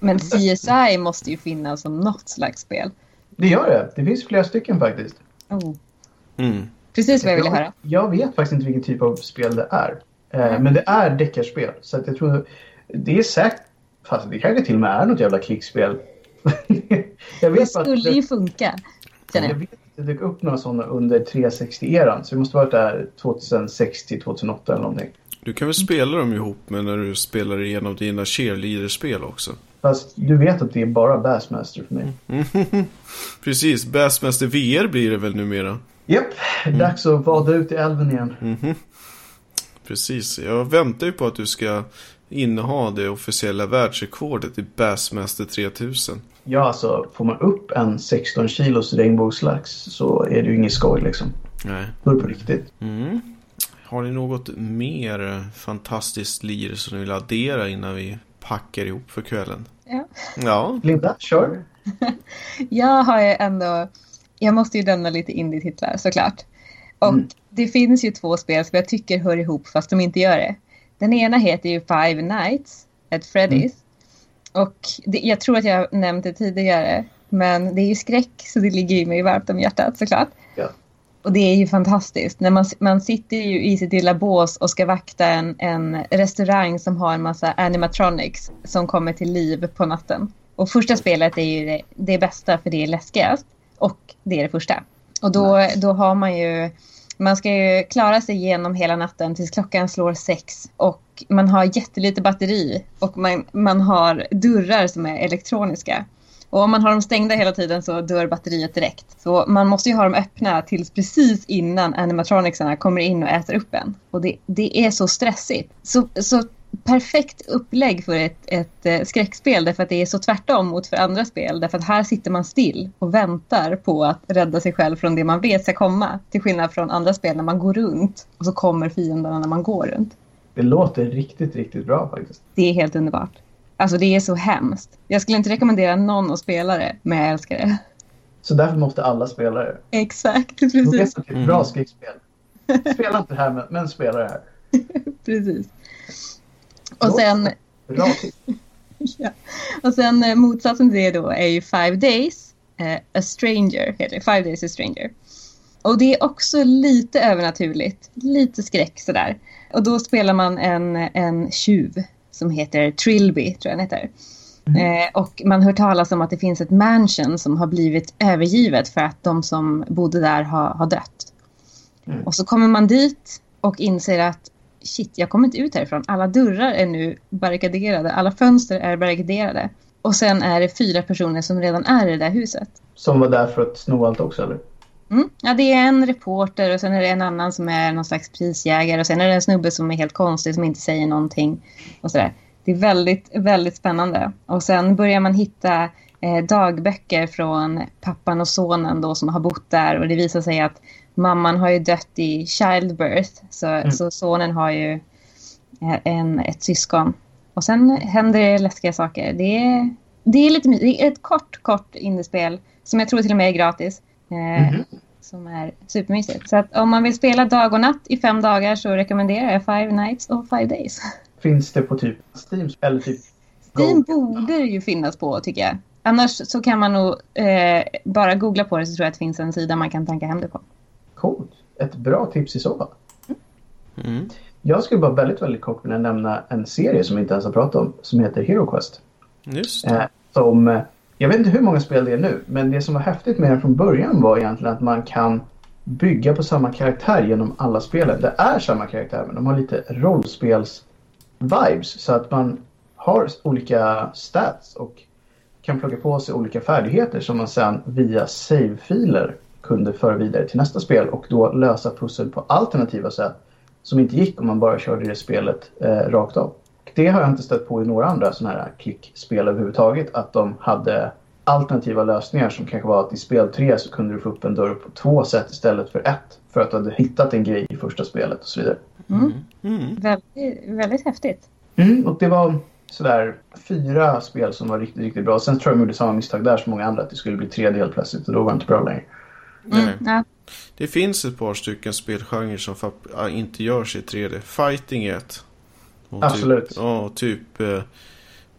Men 0.00 0.18
CSI 0.18 0.98
måste 0.98 1.30
ju 1.30 1.36
finnas 1.36 1.80
som 1.80 2.00
något 2.00 2.28
slags 2.28 2.60
spel. 2.60 2.90
Det 3.30 3.48
gör 3.48 3.66
det. 3.66 3.92
Det 3.96 4.04
finns 4.04 4.26
flera 4.26 4.44
stycken 4.44 4.80
faktiskt. 4.80 5.16
Oh. 5.48 5.74
Mm. 6.36 6.68
Precis 6.94 7.24
vad 7.24 7.32
jag 7.32 7.36
ville 7.36 7.50
höra. 7.50 7.72
Jag 7.82 8.10
vet 8.10 8.34
faktiskt 8.34 8.52
inte 8.52 8.66
vilken 8.66 8.82
typ 8.82 9.02
av 9.02 9.16
spel 9.16 9.56
det 9.56 9.68
är. 9.70 10.02
Eh, 10.30 10.60
men 10.60 10.74
det 10.74 10.84
är 10.86 11.10
deckarspel. 11.10 11.70
Så 11.80 11.96
att 11.96 12.06
jag 12.06 12.16
tror 12.16 12.46
det 12.88 13.18
är 13.18 13.22
säkert 13.22 13.62
Fast 14.04 14.30
det 14.30 14.38
kanske 14.38 14.64
till 14.64 14.74
och 14.74 14.80
med 14.80 14.90
är 14.90 15.06
något 15.06 15.20
jävla 15.20 15.38
klickspel. 15.38 15.98
jag 17.40 17.50
vet 17.50 17.60
det 17.60 17.66
skulle 17.66 18.10
ju 18.10 18.22
funka. 18.22 18.74
Jag. 19.32 19.44
jag 19.44 19.54
vet 19.54 19.72
att 19.72 19.78
det 19.96 20.02
dök 20.02 20.20
upp 20.20 20.42
några 20.42 20.58
sådana 20.58 20.82
under 20.82 21.18
360-eran. 21.18 22.22
Så 22.22 22.34
det 22.34 22.38
måste 22.38 22.56
varit 22.56 22.70
där 22.70 23.06
2006 23.22 24.06
till 24.06 24.22
2008 24.22 24.72
eller 24.72 24.82
någonting. 24.82 25.10
Du 25.44 25.52
kan 25.52 25.68
väl 25.68 25.74
spela 25.74 26.18
dem 26.18 26.32
ihop 26.32 26.70
med 26.70 26.84
när 26.84 26.96
du 26.96 27.14
spelar 27.14 27.62
igenom 27.62 27.96
dina 27.96 28.24
cheerleader-spel 28.24 29.24
också? 29.24 29.52
Fast 29.80 30.12
du 30.14 30.36
vet 30.36 30.62
att 30.62 30.72
det 30.72 30.82
är 30.82 30.86
bara 30.86 31.18
Bassmaster 31.18 31.84
för 31.88 31.94
mig. 31.94 32.12
Precis, 33.44 33.86
Bassmaster 33.86 34.46
VR 34.46 34.86
blir 34.86 35.10
det 35.10 35.16
väl 35.16 35.36
numera? 35.36 35.78
Japp, 36.06 36.24
mm. 36.66 36.78
dags 36.78 37.06
att 37.06 37.26
vada 37.26 37.52
ut 37.52 37.72
i 37.72 37.74
älven 37.74 38.10
igen. 38.10 38.36
Mm 38.40 38.56
-hmm. 38.56 38.74
Precis, 39.86 40.38
jag 40.38 40.70
väntar 40.70 41.06
ju 41.06 41.12
på 41.12 41.26
att 41.26 41.36
du 41.36 41.46
ska 41.46 41.84
inneha 42.28 42.90
det 42.90 43.08
officiella 43.08 43.66
världsrekordet 43.66 44.58
i 44.58 44.64
Bassmaster 44.76 45.44
3000. 45.44 46.20
Ja, 46.44 46.64
alltså 46.64 47.06
får 47.14 47.24
man 47.24 47.38
upp 47.38 47.70
en 47.70 47.98
16 47.98 48.48
kilos 48.48 48.92
regnbågslax 48.92 49.70
så 49.70 50.22
är 50.24 50.42
det 50.42 50.48
ju 50.48 50.56
inget 50.56 50.72
skoj 50.72 51.00
liksom. 51.00 51.32
Nej. 51.64 51.86
Då 52.02 52.10
är 52.10 52.14
det 52.14 52.20
på 52.20 52.28
riktigt. 52.28 52.72
Mm. 52.80 53.20
Har 53.92 54.02
ni 54.02 54.10
något 54.10 54.48
mer 54.56 55.44
fantastiskt 55.54 56.42
lir 56.42 56.74
som 56.74 56.98
ni 56.98 57.04
vill 57.04 57.12
addera 57.12 57.68
innan 57.68 57.94
vi 57.94 58.18
packar 58.40 58.84
ihop 58.84 59.10
för 59.10 59.22
kvällen? 59.22 59.68
Ja. 59.84 60.08
Ja. 60.36 60.80
Linda, 60.82 61.16
kör. 61.18 61.64
jag 62.68 63.02
har 63.02 63.22
ju 63.22 63.36
ändå... 63.38 63.88
Jag 64.38 64.54
måste 64.54 64.78
ju 64.78 64.84
nämna 64.84 65.10
lite 65.10 65.32
indie-titlar 65.32 65.96
såklart. 65.96 66.44
Och 66.98 67.08
mm. 67.08 67.28
det 67.48 67.68
finns 67.68 68.04
ju 68.04 68.10
två 68.10 68.36
spel 68.36 68.64
som 68.64 68.76
jag 68.76 68.88
tycker 68.88 69.18
hör 69.18 69.36
ihop 69.36 69.68
fast 69.68 69.90
de 69.90 70.00
inte 70.00 70.20
gör 70.20 70.36
det. 70.36 70.54
Den 70.98 71.12
ena 71.12 71.36
heter 71.36 71.68
ju 71.68 71.80
Five 71.80 72.22
Nights 72.22 72.86
at 73.10 73.22
Freddy's. 73.22 73.74
Mm. 74.54 74.66
Och 74.66 74.76
det, 75.04 75.18
jag 75.18 75.40
tror 75.40 75.56
att 75.56 75.64
jag 75.64 75.92
nämnt 75.92 76.24
det 76.24 76.32
tidigare. 76.32 77.04
Men 77.28 77.74
det 77.74 77.80
är 77.80 77.86
ju 77.86 77.94
skräck 77.94 78.30
så 78.36 78.58
det 78.58 78.70
ligger 78.70 78.96
ju 78.96 79.06
mig 79.06 79.22
varmt 79.22 79.50
om 79.50 79.60
hjärtat 79.60 79.98
såklart. 79.98 80.28
Ja. 80.54 80.68
Och 81.22 81.32
det 81.32 81.40
är 81.40 81.54
ju 81.54 81.66
fantastiskt. 81.66 82.40
När 82.40 82.50
man, 82.50 82.64
man 82.78 83.00
sitter 83.00 83.36
ju 83.36 83.64
i 83.64 83.76
sitt 83.76 83.92
lilla 83.92 84.14
bås 84.14 84.56
och 84.56 84.70
ska 84.70 84.86
vakta 84.86 85.26
en, 85.26 85.54
en 85.58 86.04
restaurang 86.10 86.78
som 86.78 86.96
har 86.96 87.14
en 87.14 87.22
massa 87.22 87.52
animatronics 87.52 88.50
som 88.64 88.86
kommer 88.86 89.12
till 89.12 89.32
liv 89.32 89.66
på 89.66 89.86
natten. 89.86 90.32
Och 90.56 90.68
första 90.68 90.96
spelet 90.96 91.38
är 91.38 91.42
ju 91.42 91.66
det, 91.66 91.82
det 91.94 92.18
bästa 92.18 92.58
för 92.58 92.70
det 92.70 92.82
är 92.82 92.86
läskigast. 92.86 93.46
Och 93.78 94.14
det 94.22 94.38
är 94.38 94.42
det 94.42 94.48
första. 94.48 94.82
Och 95.22 95.32
då, 95.32 95.68
då 95.76 95.92
har 95.92 96.14
man 96.14 96.38
ju 96.38 96.70
man 97.16 97.36
ska 97.36 97.50
ju 97.50 97.84
klara 97.84 98.20
sig 98.20 98.34
igenom 98.34 98.74
hela 98.74 98.96
natten 98.96 99.34
tills 99.34 99.50
klockan 99.50 99.88
slår 99.88 100.14
sex. 100.14 100.70
Och 100.76 101.24
man 101.28 101.48
har 101.48 101.76
jättelite 101.76 102.20
batteri 102.22 102.84
och 102.98 103.18
man, 103.18 103.44
man 103.52 103.80
har 103.80 104.26
dörrar 104.30 104.86
som 104.86 105.06
är 105.06 105.18
elektroniska. 105.18 106.04
Och 106.52 106.60
om 106.60 106.70
man 106.70 106.82
har 106.82 106.90
dem 106.90 107.02
stängda 107.02 107.34
hela 107.34 107.52
tiden 107.52 107.82
så 107.82 108.00
dör 108.00 108.26
batteriet 108.26 108.74
direkt. 108.74 109.20
Så 109.20 109.44
man 109.48 109.68
måste 109.68 109.88
ju 109.88 109.94
ha 109.94 110.04
dem 110.04 110.14
öppna 110.14 110.62
tills 110.62 110.90
precis 110.90 111.44
innan 111.46 111.94
animatronicsarna 111.94 112.76
kommer 112.76 113.00
in 113.00 113.22
och 113.22 113.28
äter 113.28 113.54
upp 113.54 113.74
en. 113.74 113.94
Och 114.10 114.20
det, 114.20 114.36
det 114.46 114.78
är 114.78 114.90
så 114.90 115.08
stressigt. 115.08 115.72
Så, 115.82 116.08
så 116.20 116.42
perfekt 116.84 117.48
upplägg 117.48 118.04
för 118.04 118.14
ett, 118.14 118.38
ett 118.46 118.86
eh, 118.86 119.02
skräckspel 119.02 119.64
därför 119.64 119.82
att 119.82 119.88
det 119.88 120.02
är 120.02 120.06
så 120.06 120.18
tvärtom 120.18 120.66
mot 120.66 120.86
för 120.86 120.96
andra 120.96 121.24
spel. 121.24 121.60
Därför 121.60 121.78
att 121.78 121.84
här 121.84 122.02
sitter 122.02 122.30
man 122.30 122.44
still 122.44 122.90
och 122.98 123.14
väntar 123.14 123.76
på 123.76 124.04
att 124.04 124.20
rädda 124.26 124.60
sig 124.60 124.72
själv 124.72 124.96
från 124.96 125.14
det 125.14 125.24
man 125.24 125.40
vet 125.40 125.62
ska 125.62 125.72
komma. 125.72 126.18
Till 126.30 126.40
skillnad 126.40 126.72
från 126.72 126.90
andra 126.90 127.14
spel 127.14 127.36
när 127.36 127.44
man 127.44 127.58
går 127.58 127.74
runt 127.74 128.26
och 128.38 128.44
så 128.44 128.52
kommer 128.52 128.88
fienderna 128.88 129.38
när 129.38 129.48
man 129.48 129.62
går 129.62 129.86
runt. 129.86 130.16
Det 130.54 130.62
låter 130.62 131.04
riktigt, 131.04 131.56
riktigt 131.56 131.86
bra 131.86 132.08
faktiskt. 132.08 132.42
Det 132.54 132.68
är 132.68 132.72
helt 132.72 132.96
underbart. 132.96 133.38
Alltså 133.82 133.98
det 133.98 134.14
är 134.16 134.20
så 134.20 134.34
hemskt. 134.34 134.98
Jag 135.08 135.22
skulle 135.22 135.36
inte 135.36 135.50
rekommendera 135.50 135.96
någon 135.96 136.30
att 136.30 136.38
spela 136.38 136.78
det, 136.78 136.96
men 137.02 137.18
jag 137.18 137.28
älskar 137.28 137.58
det. 137.58 137.78
Så 138.42 138.54
därför 138.54 138.76
måste 138.76 139.04
alla 139.04 139.26
spela 139.26 139.60
det? 139.60 139.76
Exakt, 139.90 140.58
precis. 140.58 140.90
Det 140.90 141.32
är 141.32 141.40
ett 141.40 141.46
bra 141.46 141.64
skräckspel. 141.64 142.14
Spela 142.94 143.18
inte 143.18 143.34
det 143.34 143.40
här, 143.40 143.50
men, 143.50 143.64
men 143.70 143.88
spela 143.88 144.18
det 144.18 144.28
här. 144.28 144.40
precis. 145.24 145.66
Och 146.98 147.14
sen... 147.14 147.48
ja. 149.18 149.30
Och 149.82 149.94
sen 149.94 150.24
eh, 150.24 150.34
motsatsen 150.34 150.90
till 150.90 151.00
det 151.00 151.10
då 151.10 151.30
är 151.30 151.46
ju 151.46 151.60
Five 151.60 151.96
Days, 151.96 152.54
uh, 152.80 153.18
A 153.18 153.22
Stranger 153.22 153.96
heter 153.98 154.16
det. 154.16 154.20
Five 154.20 154.42
Days 154.42 154.62
A 154.62 154.68
Stranger. 154.68 155.10
Och 155.82 155.98
det 155.98 156.14
är 156.14 156.24
också 156.24 156.64
lite 156.64 157.20
övernaturligt, 157.20 158.10
lite 158.14 158.62
skräck 158.62 159.00
sådär. 159.00 159.38
Och 159.72 159.82
då 159.82 159.98
spelar 159.98 160.34
man 160.34 160.58
en, 160.58 160.96
en 160.96 161.50
tjuv 161.50 161.94
som 162.32 162.50
heter 162.50 162.90
Trilby, 162.90 163.54
tror 163.54 163.70
jag 163.70 163.78
den 163.78 163.80
heter. 163.80 164.10
Mm. 164.66 165.02
Eh, 165.02 165.08
och 165.14 165.42
man 165.44 165.62
hör 165.62 165.72
talas 165.72 166.12
om 166.12 166.22
att 166.22 166.30
det 166.30 166.36
finns 166.36 166.60
ett 166.60 166.70
mansion 166.70 167.38
som 167.38 167.56
har 167.56 167.66
blivit 167.66 168.14
övergivet 168.18 168.88
för 168.88 169.00
att 169.00 169.16
de 169.22 169.42
som 169.42 169.84
bodde 169.88 170.20
där 170.20 170.42
har, 170.42 170.68
har 170.68 170.86
dött. 170.86 171.32
Mm. 172.04 172.22
Och 172.22 172.34
så 172.34 172.44
kommer 172.44 172.68
man 172.68 172.86
dit 172.86 173.42
och 173.60 173.80
inser 173.80 174.18
att 174.18 174.50
shit, 174.82 175.12
jag 175.14 175.30
kommer 175.30 175.44
inte 175.44 175.58
ut 175.58 175.74
härifrån. 175.74 176.02
Alla 176.06 176.26
dörrar 176.26 176.72
är 176.72 176.86
nu 176.86 177.18
barrikaderade, 177.30 178.12
alla 178.12 178.32
fönster 178.32 178.80
är 178.80 178.96
barrikaderade. 178.96 179.70
Och 180.02 180.14
sen 180.14 180.42
är 180.42 180.60
det 180.60 180.78
fyra 180.78 181.02
personer 181.02 181.40
som 181.40 181.60
redan 181.60 181.84
är 181.84 182.08
i 182.08 182.10
det 182.10 182.16
där 182.16 182.30
huset. 182.30 182.68
Som 182.94 183.20
var 183.20 183.28
där 183.28 183.46
för 183.46 183.62
att 183.62 183.78
sno 183.78 184.04
allt 184.04 184.20
också, 184.20 184.42
eller? 184.42 184.58
Mm. 185.12 185.28
Ja, 185.42 185.54
det 185.54 185.72
är 185.72 185.88
en 185.88 186.06
reporter 186.06 186.74
och 186.74 186.80
sen 186.80 186.92
är 186.92 187.00
det 187.00 187.08
en 187.08 187.22
annan 187.22 187.52
som 187.52 187.68
är 187.68 187.92
någon 187.92 188.04
slags 188.04 188.28
prisjägare 188.28 189.00
och 189.00 189.06
sen 189.06 189.20
är 189.20 189.28
det 189.28 189.34
en 189.34 189.42
snubbe 189.42 189.70
som 189.70 189.90
är 189.90 189.96
helt 189.96 190.12
konstig 190.12 190.54
som 190.54 190.64
inte 190.64 190.80
säger 190.80 191.06
någonting 191.06 191.62
och 192.00 192.10
sådär. 192.10 192.32
Det 192.64 192.72
är 192.72 192.76
väldigt, 192.76 193.30
väldigt 193.34 193.76
spännande. 193.76 194.32
Och 194.46 194.62
sen 194.62 194.96
börjar 194.96 195.20
man 195.20 195.34
hitta 195.34 195.88
eh, 196.20 196.44
dagböcker 196.48 197.26
från 197.26 197.80
pappan 198.00 198.40
och 198.40 198.48
sonen 198.48 199.00
då 199.00 199.14
som 199.14 199.28
har 199.28 199.40
bott 199.40 199.70
där 199.70 200.00
och 200.00 200.08
det 200.08 200.16
visar 200.16 200.40
sig 200.40 200.60
att 200.60 200.80
mamman 201.14 201.56
har 201.56 201.70
ju 201.70 201.78
dött 201.78 202.10
i 202.14 202.46
childbirth 202.46 203.42
så, 203.50 203.66
mm. 203.66 203.90
så 203.90 204.10
sonen 204.10 204.50
har 204.50 204.70
ju 204.70 205.00
en, 206.04 206.40
ett 206.40 206.62
syskon. 206.62 207.14
Och 207.54 207.64
sen 207.64 207.90
händer 207.90 208.40
det 208.40 208.58
läskiga 208.58 208.92
saker. 208.92 209.32
Det 209.32 209.56
är, 209.56 209.94
det 210.24 210.38
är, 210.38 210.50
lite, 210.50 210.68
det 210.68 211.02
är 211.02 211.08
ett 211.08 211.22
kort, 211.22 211.62
kort 211.62 211.94
indiespel 211.94 212.60
som 212.84 212.98
jag 212.98 213.08
tror 213.08 213.22
till 213.22 213.30
och 213.30 213.36
med 213.36 213.48
är 213.48 213.52
gratis. 213.52 214.02
Eh, 214.32 214.68
mm. 214.68 214.84
Som 215.20 215.46
är 215.46 215.72
supermysigt. 215.86 216.48
Så 216.48 216.56
att 216.56 216.76
om 216.76 216.88
man 216.88 217.02
vill 217.02 217.14
spela 217.14 217.44
dag 217.44 217.72
och 217.72 217.80
natt 217.80 218.00
i 218.04 218.16
fem 218.16 218.40
dagar 218.40 218.74
så 218.74 218.90
rekommenderar 218.90 219.52
jag 219.52 219.64
Five 219.64 219.92
Nights 219.92 220.30
och 220.30 220.48
Five 220.48 220.66
Days. 220.66 221.00
Finns 221.38 221.72
det 221.72 221.82
på 221.82 221.98
typ 221.98 222.16
Steam 222.50 222.68
eller 222.80 223.00
typ 223.00 223.20
Steam 223.74 224.02
borde 224.02 224.52
ju 224.52 224.80
finnas 224.80 225.16
på 225.16 225.40
tycker 225.40 225.60
jag. 225.60 225.76
Annars 226.02 226.30
så 226.30 226.60
kan 226.60 226.78
man 226.78 226.92
nog 226.92 227.16
eh, 227.34 227.84
bara 228.04 228.34
googla 228.34 228.64
på 228.64 228.78
det 228.78 228.86
så 228.86 228.96
tror 228.96 229.04
jag 229.04 229.08
att 229.08 229.14
det 229.14 229.18
finns 229.18 229.40
en 229.40 229.52
sida 229.52 229.76
man 229.76 229.90
kan 229.90 230.06
tanka 230.06 230.26
hem 230.26 230.40
det 230.40 230.48
på. 230.48 230.60
Coolt. 231.14 231.50
Ett 231.80 231.96
bra 231.96 232.26
tips 232.26 232.56
i 232.56 232.60
så 232.60 232.78
fall. 232.78 232.88
Mm. 234.04 234.28
Jag 234.62 234.84
skulle 234.84 235.00
bara 235.00 235.12
väldigt, 235.12 235.42
väldigt 235.42 235.60
kort 235.60 235.84
vilja 235.84 235.98
nämna 235.98 236.44
en 236.48 236.66
serie 236.66 237.04
som 237.04 237.16
vi 237.16 237.22
inte 237.22 237.34
ens 237.34 237.44
har 237.44 237.52
pratat 237.52 237.74
om 237.74 237.92
som 238.02 238.20
heter 238.20 238.42
Hero 238.42 238.66
Quest. 238.66 239.00
Just 239.44 239.86
eh, 239.86 240.02
som 240.32 240.68
eh, 240.68 240.80
jag 241.22 241.28
vet 241.28 241.38
inte 241.38 241.50
hur 241.50 241.60
många 241.60 241.80
spel 241.80 242.04
det 242.04 242.12
är 242.12 242.18
nu, 242.18 242.40
men 242.46 242.70
det 242.70 242.82
som 242.82 242.94
var 242.94 243.00
häftigt 243.00 243.38
med 243.38 243.50
den 243.50 243.60
från 243.60 243.74
början 243.74 244.20
var 244.20 244.38
egentligen 244.38 244.74
att 244.74 244.80
man 244.80 245.02
kan 245.02 245.40
bygga 245.84 246.34
på 246.34 246.42
samma 246.42 246.72
karaktär 246.72 247.22
genom 247.22 247.54
alla 247.58 247.80
spelen. 247.80 248.20
Det 248.20 248.34
är 248.38 248.58
samma 248.58 248.86
karaktär, 248.86 249.24
men 249.26 249.34
de 249.34 249.46
har 249.46 249.56
lite 249.56 249.84
rollspels-vibes. 249.88 251.98
Så 251.98 252.12
att 252.12 252.30
man 252.30 252.58
har 252.96 253.28
olika 253.42 254.10
stats 254.14 254.76
och 254.76 255.02
kan 255.60 255.80
plocka 255.80 255.96
på 255.96 256.20
sig 256.20 256.34
olika 256.34 256.60
färdigheter 256.60 257.20
som 257.20 257.36
man 257.36 257.48
sen 257.48 257.80
via 257.84 258.26
save-filer 258.26 259.36
kunde 259.60 259.92
föra 259.92 260.16
vidare 260.16 260.48
till 260.48 260.58
nästa 260.58 260.80
spel 260.80 261.08
och 261.08 261.26
då 261.28 261.52
lösa 261.52 261.90
pussel 261.90 262.30
på 262.30 262.40
alternativa 262.40 263.10
sätt 263.10 263.34
som 263.82 263.98
inte 263.98 264.16
gick 264.16 264.40
om 264.40 264.46
man 264.46 264.60
bara 264.60 264.78
körde 264.78 265.04
det 265.04 265.14
spelet 265.14 265.70
eh, 265.80 266.10
rakt 266.10 266.36
av. 266.36 266.52
Det 266.94 267.08
har 267.08 267.20
jag 267.20 267.30
inte 267.30 267.42
stött 267.42 267.68
på 267.68 267.82
i 267.82 267.86
några 267.86 268.06
andra 268.06 268.32
sådana 268.32 268.58
här 268.58 268.72
klickspel 268.78 269.48
överhuvudtaget. 269.48 270.14
Att 270.14 270.32
de 270.32 270.54
hade 270.60 271.12
alternativa 271.44 272.04
lösningar 272.04 272.50
som 272.50 272.66
kanske 272.66 272.88
var 272.88 273.00
att 273.00 273.12
i 273.12 273.16
spel 273.16 273.48
3 273.48 273.78
så 273.78 273.90
kunde 273.90 274.14
du 274.14 274.20
få 274.20 274.28
upp 274.28 274.44
en 274.44 274.54
dörr 274.54 274.74
på 274.74 274.90
två 274.90 275.24
sätt 275.24 275.50
istället 275.50 275.90
för 275.90 276.08
ett. 276.08 276.38
För 276.52 276.60
att 276.60 276.70
du 276.70 276.76
hade 276.76 276.94
hittat 276.94 277.34
en 277.34 277.44
grej 277.44 277.66
i 277.70 277.76
första 277.76 278.04
spelet 278.04 278.40
och 278.40 278.46
så 278.46 278.60
vidare. 278.60 278.76
Mm. 279.10 279.32
Mm. 279.62 279.94
Väldigt, 279.94 280.64
väldigt 280.66 281.04
häftigt. 281.04 281.48
Mm, 281.76 282.06
och 282.06 282.16
det 282.20 282.28
var 282.28 282.58
sådär 282.90 283.34
fyra 283.68 284.20
spel 284.20 284.52
som 284.52 284.68
var 284.68 284.78
riktigt, 284.78 285.02
riktigt 285.02 285.24
bra. 285.24 285.38
Sen 285.38 285.58
tror 285.58 285.72
jag 285.72 285.78
de 285.78 285.80
gjorde 285.80 285.94
samma 285.94 286.12
misstag 286.12 286.44
där 286.44 286.56
som 286.56 286.70
många 286.70 286.84
andra. 286.84 287.02
Att 287.02 287.10
det 287.10 287.16
skulle 287.16 287.36
bli 287.36 287.46
tre 287.46 287.70
del 287.70 287.92
plötsligt 287.92 288.28
och 288.28 288.34
då 288.34 288.42
var 288.42 288.50
det 288.50 288.54
inte 288.54 288.66
bra 288.66 288.84
längre. 288.84 289.04
Mm, 289.72 289.88
ja. 290.00 290.24
Det 290.76 290.86
finns 290.86 291.24
ett 291.24 291.38
par 291.38 291.54
stycken 291.54 291.92
spelgenrer 291.92 292.56
som 292.56 292.74
inte 293.30 293.64
gör 293.64 293.84
sig 293.84 294.00
i 294.00 294.04
3D. 294.04 294.40
Fighting 294.40 295.04
är 295.04 295.16
ett. 295.16 295.44
Och 296.12 296.24
Absolut. 296.24 296.68
Typ, 296.68 296.76
ja, 296.76 297.10
typ 297.14 297.60
eh, 297.60 297.82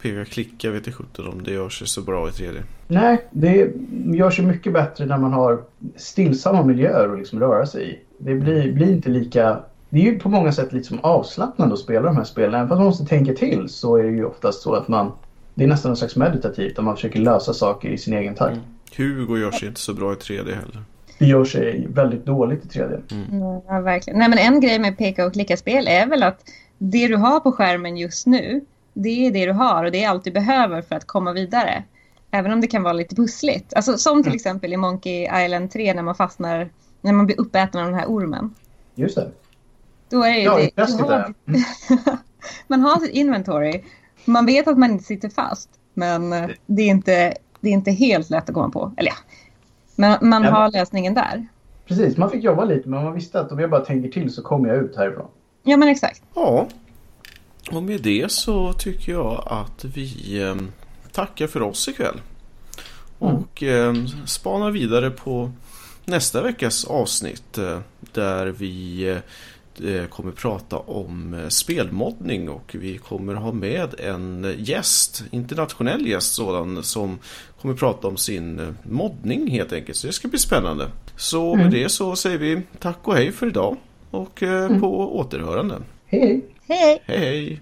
peka 0.02 0.26
klicka 0.26 0.72
vet 0.72 0.88
jag 0.88 0.96
inte 1.00 1.22
om 1.22 1.44
det 1.44 1.52
gör 1.52 1.70
sig 1.70 1.88
så 1.88 2.02
bra 2.02 2.28
i 2.28 2.32
3D. 2.32 2.62
Nej, 2.88 3.28
det 3.32 3.72
gör 4.06 4.30
sig 4.30 4.46
mycket 4.46 4.74
bättre 4.74 5.06
när 5.06 5.18
man 5.18 5.34
har 5.34 5.62
stillsamma 5.96 6.64
miljöer 6.64 7.10
att 7.14 7.20
liksom 7.20 7.40
röra 7.40 7.66
sig 7.66 7.92
i. 7.92 8.00
Det 8.18 8.36
blir, 8.36 8.74
blir 8.74 8.92
inte 8.92 9.10
lika... 9.10 9.60
Det 9.90 10.00
är 10.00 10.04
ju 10.04 10.20
på 10.20 10.30
många 10.30 10.52
sätt 10.52 10.74
lite 10.74 10.88
som 10.88 11.00
avslappnande 11.00 11.74
att 11.74 11.80
spela 11.80 12.02
de 12.02 12.18
här 12.18 12.24
spelen. 12.24 12.54
Även 12.54 12.68
fast 12.68 12.78
man 12.78 12.88
måste 12.88 13.06
tänka 13.06 13.34
till 13.34 13.70
så 13.70 13.98
är 13.98 14.04
det 14.04 14.12
ju 14.12 14.26
oftast 14.26 14.62
så 14.62 14.74
att 14.74 14.88
man... 14.88 15.12
Det 15.54 15.64
är 15.64 15.68
nästan 15.68 15.92
en 15.92 15.98
slags 15.98 16.16
meditativt 16.16 16.76
där 16.76 16.84
man 16.84 16.96
försöker 16.96 17.20
lösa 17.20 17.54
saker 17.54 17.90
i 17.90 17.98
sin 17.98 18.14
egen 18.14 18.36
takt. 18.36 18.54
Mm. 18.54 18.64
Hugo 18.98 19.38
gör 19.38 19.52
sig 19.52 19.68
inte 19.68 19.80
så 19.80 19.94
bra 19.94 20.14
i 20.14 20.16
3D 20.16 20.46
heller. 20.46 20.84
Det 21.20 21.26
gör 21.26 21.46
sig 21.46 21.88
väldigt 21.90 22.26
dåligt 22.26 22.66
i 22.66 22.80
3D. 22.80 23.02
Mm. 23.12 23.62
Ja, 23.68 23.82
verkligen. 23.82 24.20
Nej, 24.20 24.30
men 24.30 24.38
en 24.38 24.62
grej 24.62 24.80
med 24.80 24.98
peka 24.98 25.26
och 25.26 25.34
klicka-spel 25.34 25.88
är 25.88 26.08
väl 26.08 26.24
att 26.24 26.44
det 26.86 27.08
du 27.08 27.16
har 27.16 27.40
på 27.40 27.52
skärmen 27.52 27.98
just 27.98 28.28
nu, 28.28 28.66
det 28.94 29.28
är 29.28 29.32
det 29.32 29.46
du 29.46 29.52
har 29.52 29.86
och 29.86 29.92
det 29.92 30.04
är 30.04 30.10
allt 30.10 30.24
du 30.24 30.32
behöver 30.32 30.82
för 30.82 30.96
att 30.96 31.08
komma 31.08 31.34
vidare. 31.34 31.84
Även 32.32 32.52
om 32.52 32.62
det 32.62 32.68
kan 32.68 32.84
vara 32.84 32.94
lite 32.94 33.16
pussligt. 33.16 33.74
Alltså, 33.74 33.98
som 33.98 34.24
till 34.24 34.30
mm. 34.30 34.36
exempel 34.36 34.74
i 34.74 34.78
Monkey 34.78 35.28
Island 35.46 35.72
3 35.72 35.94
när 35.94 36.04
man 36.04 36.16
fastnar, 36.16 36.70
när 37.02 37.14
man 37.14 37.26
blir 37.26 37.40
uppäten 37.40 37.82
av 37.82 37.88
den 37.88 37.96
här 37.96 38.06
ormen. 38.06 38.56
Just 38.96 39.16
det. 39.16 39.32
Då 40.10 40.24
är 40.24 40.34
det 40.34 40.42
ja, 40.42 40.58
det. 40.76 41.02
Har, 41.02 41.34
man 42.68 42.82
har 42.82 43.00
sitt 43.00 43.12
inventory. 43.12 43.84
Man 44.26 44.46
vet 44.46 44.68
att 44.68 44.78
man 44.78 44.92
inte 44.92 45.04
sitter 45.04 45.30
fast. 45.30 45.70
Men 45.94 46.30
det 46.66 46.82
är 46.82 46.88
inte, 46.88 47.34
det 47.60 47.70
är 47.70 47.74
inte 47.74 47.92
helt 47.92 48.30
lätt 48.30 48.50
att 48.50 48.56
komma 48.56 48.70
på. 48.70 48.94
Eller 48.98 49.12
ja, 49.12 49.16
men 49.96 50.30
man 50.30 50.44
ja, 50.44 50.52
har 50.52 50.72
lösningen 50.72 51.14
där. 51.14 51.48
Precis, 51.86 52.18
man 52.18 52.30
fick 52.30 52.44
jobba 52.44 52.66
lite 52.66 52.90
men 52.90 53.04
man 53.04 53.14
visste 53.14 53.40
att 53.40 53.52
om 53.52 53.60
jag 53.60 53.70
bara 53.70 53.86
tänker 53.86 54.10
till 54.10 54.34
så 54.34 54.42
kommer 54.42 54.70
jag 54.70 54.78
ut 54.78 54.96
härifrån. 54.98 55.28
Ja 55.64 55.78
men 55.78 55.90
exakt. 55.90 56.22
Ja. 56.36 56.68
Och 57.72 57.84
med 57.84 58.02
det 58.02 58.32
så 58.32 58.74
tycker 58.74 59.12
jag 59.12 59.44
att 59.46 59.86
vi 59.86 60.40
eh, 60.42 60.56
tackar 61.12 61.48
för 61.48 61.62
oss 61.62 61.88
ikväll. 61.88 62.22
Mm. 63.22 63.36
Och 63.36 63.64
eh, 63.64 63.94
spanar 64.26 64.72
vidare 64.72 65.10
på 65.10 65.52
nästa 66.06 66.42
veckas 66.42 66.86
avsnitt 66.86 67.58
eh, 67.58 67.80
där 68.14 68.48
vi 68.48 69.06
eh, 69.84 70.06
kommer 70.06 70.32
prata 70.32 70.78
om 70.78 71.46
spelmoddning 71.50 72.50
och 72.50 72.76
vi 72.80 72.98
kommer 72.98 73.34
ha 73.34 73.52
med 73.52 74.00
en 74.00 74.56
gäst, 74.58 75.24
internationell 75.32 76.08
gäst 76.08 76.34
sådan, 76.34 76.84
som 76.84 77.20
kommer 77.62 77.76
prata 77.76 78.08
om 78.08 78.18
sin 78.18 78.78
moddning 78.84 79.52
helt 79.52 79.74
enkelt. 79.74 79.98
Så 79.98 80.08
det 80.08 80.14
ska 80.14 80.28
bli 80.28 80.40
spännande. 80.40 80.92
Så 81.18 81.56
med 81.56 81.66
mm. 81.66 81.74
det 81.74 81.90
så 81.90 82.16
säger 82.16 82.38
vi 82.38 82.62
tack 82.80 83.08
och 83.08 83.16
hej 83.16 83.32
för 83.32 83.48
idag 83.48 83.78
och 84.14 84.44
mm. 84.44 84.82
på 84.82 85.18
återhörande. 85.18 85.76
Hej 86.06 86.46
hej! 86.68 87.02
Hej 87.06 87.18
hej! 87.18 87.62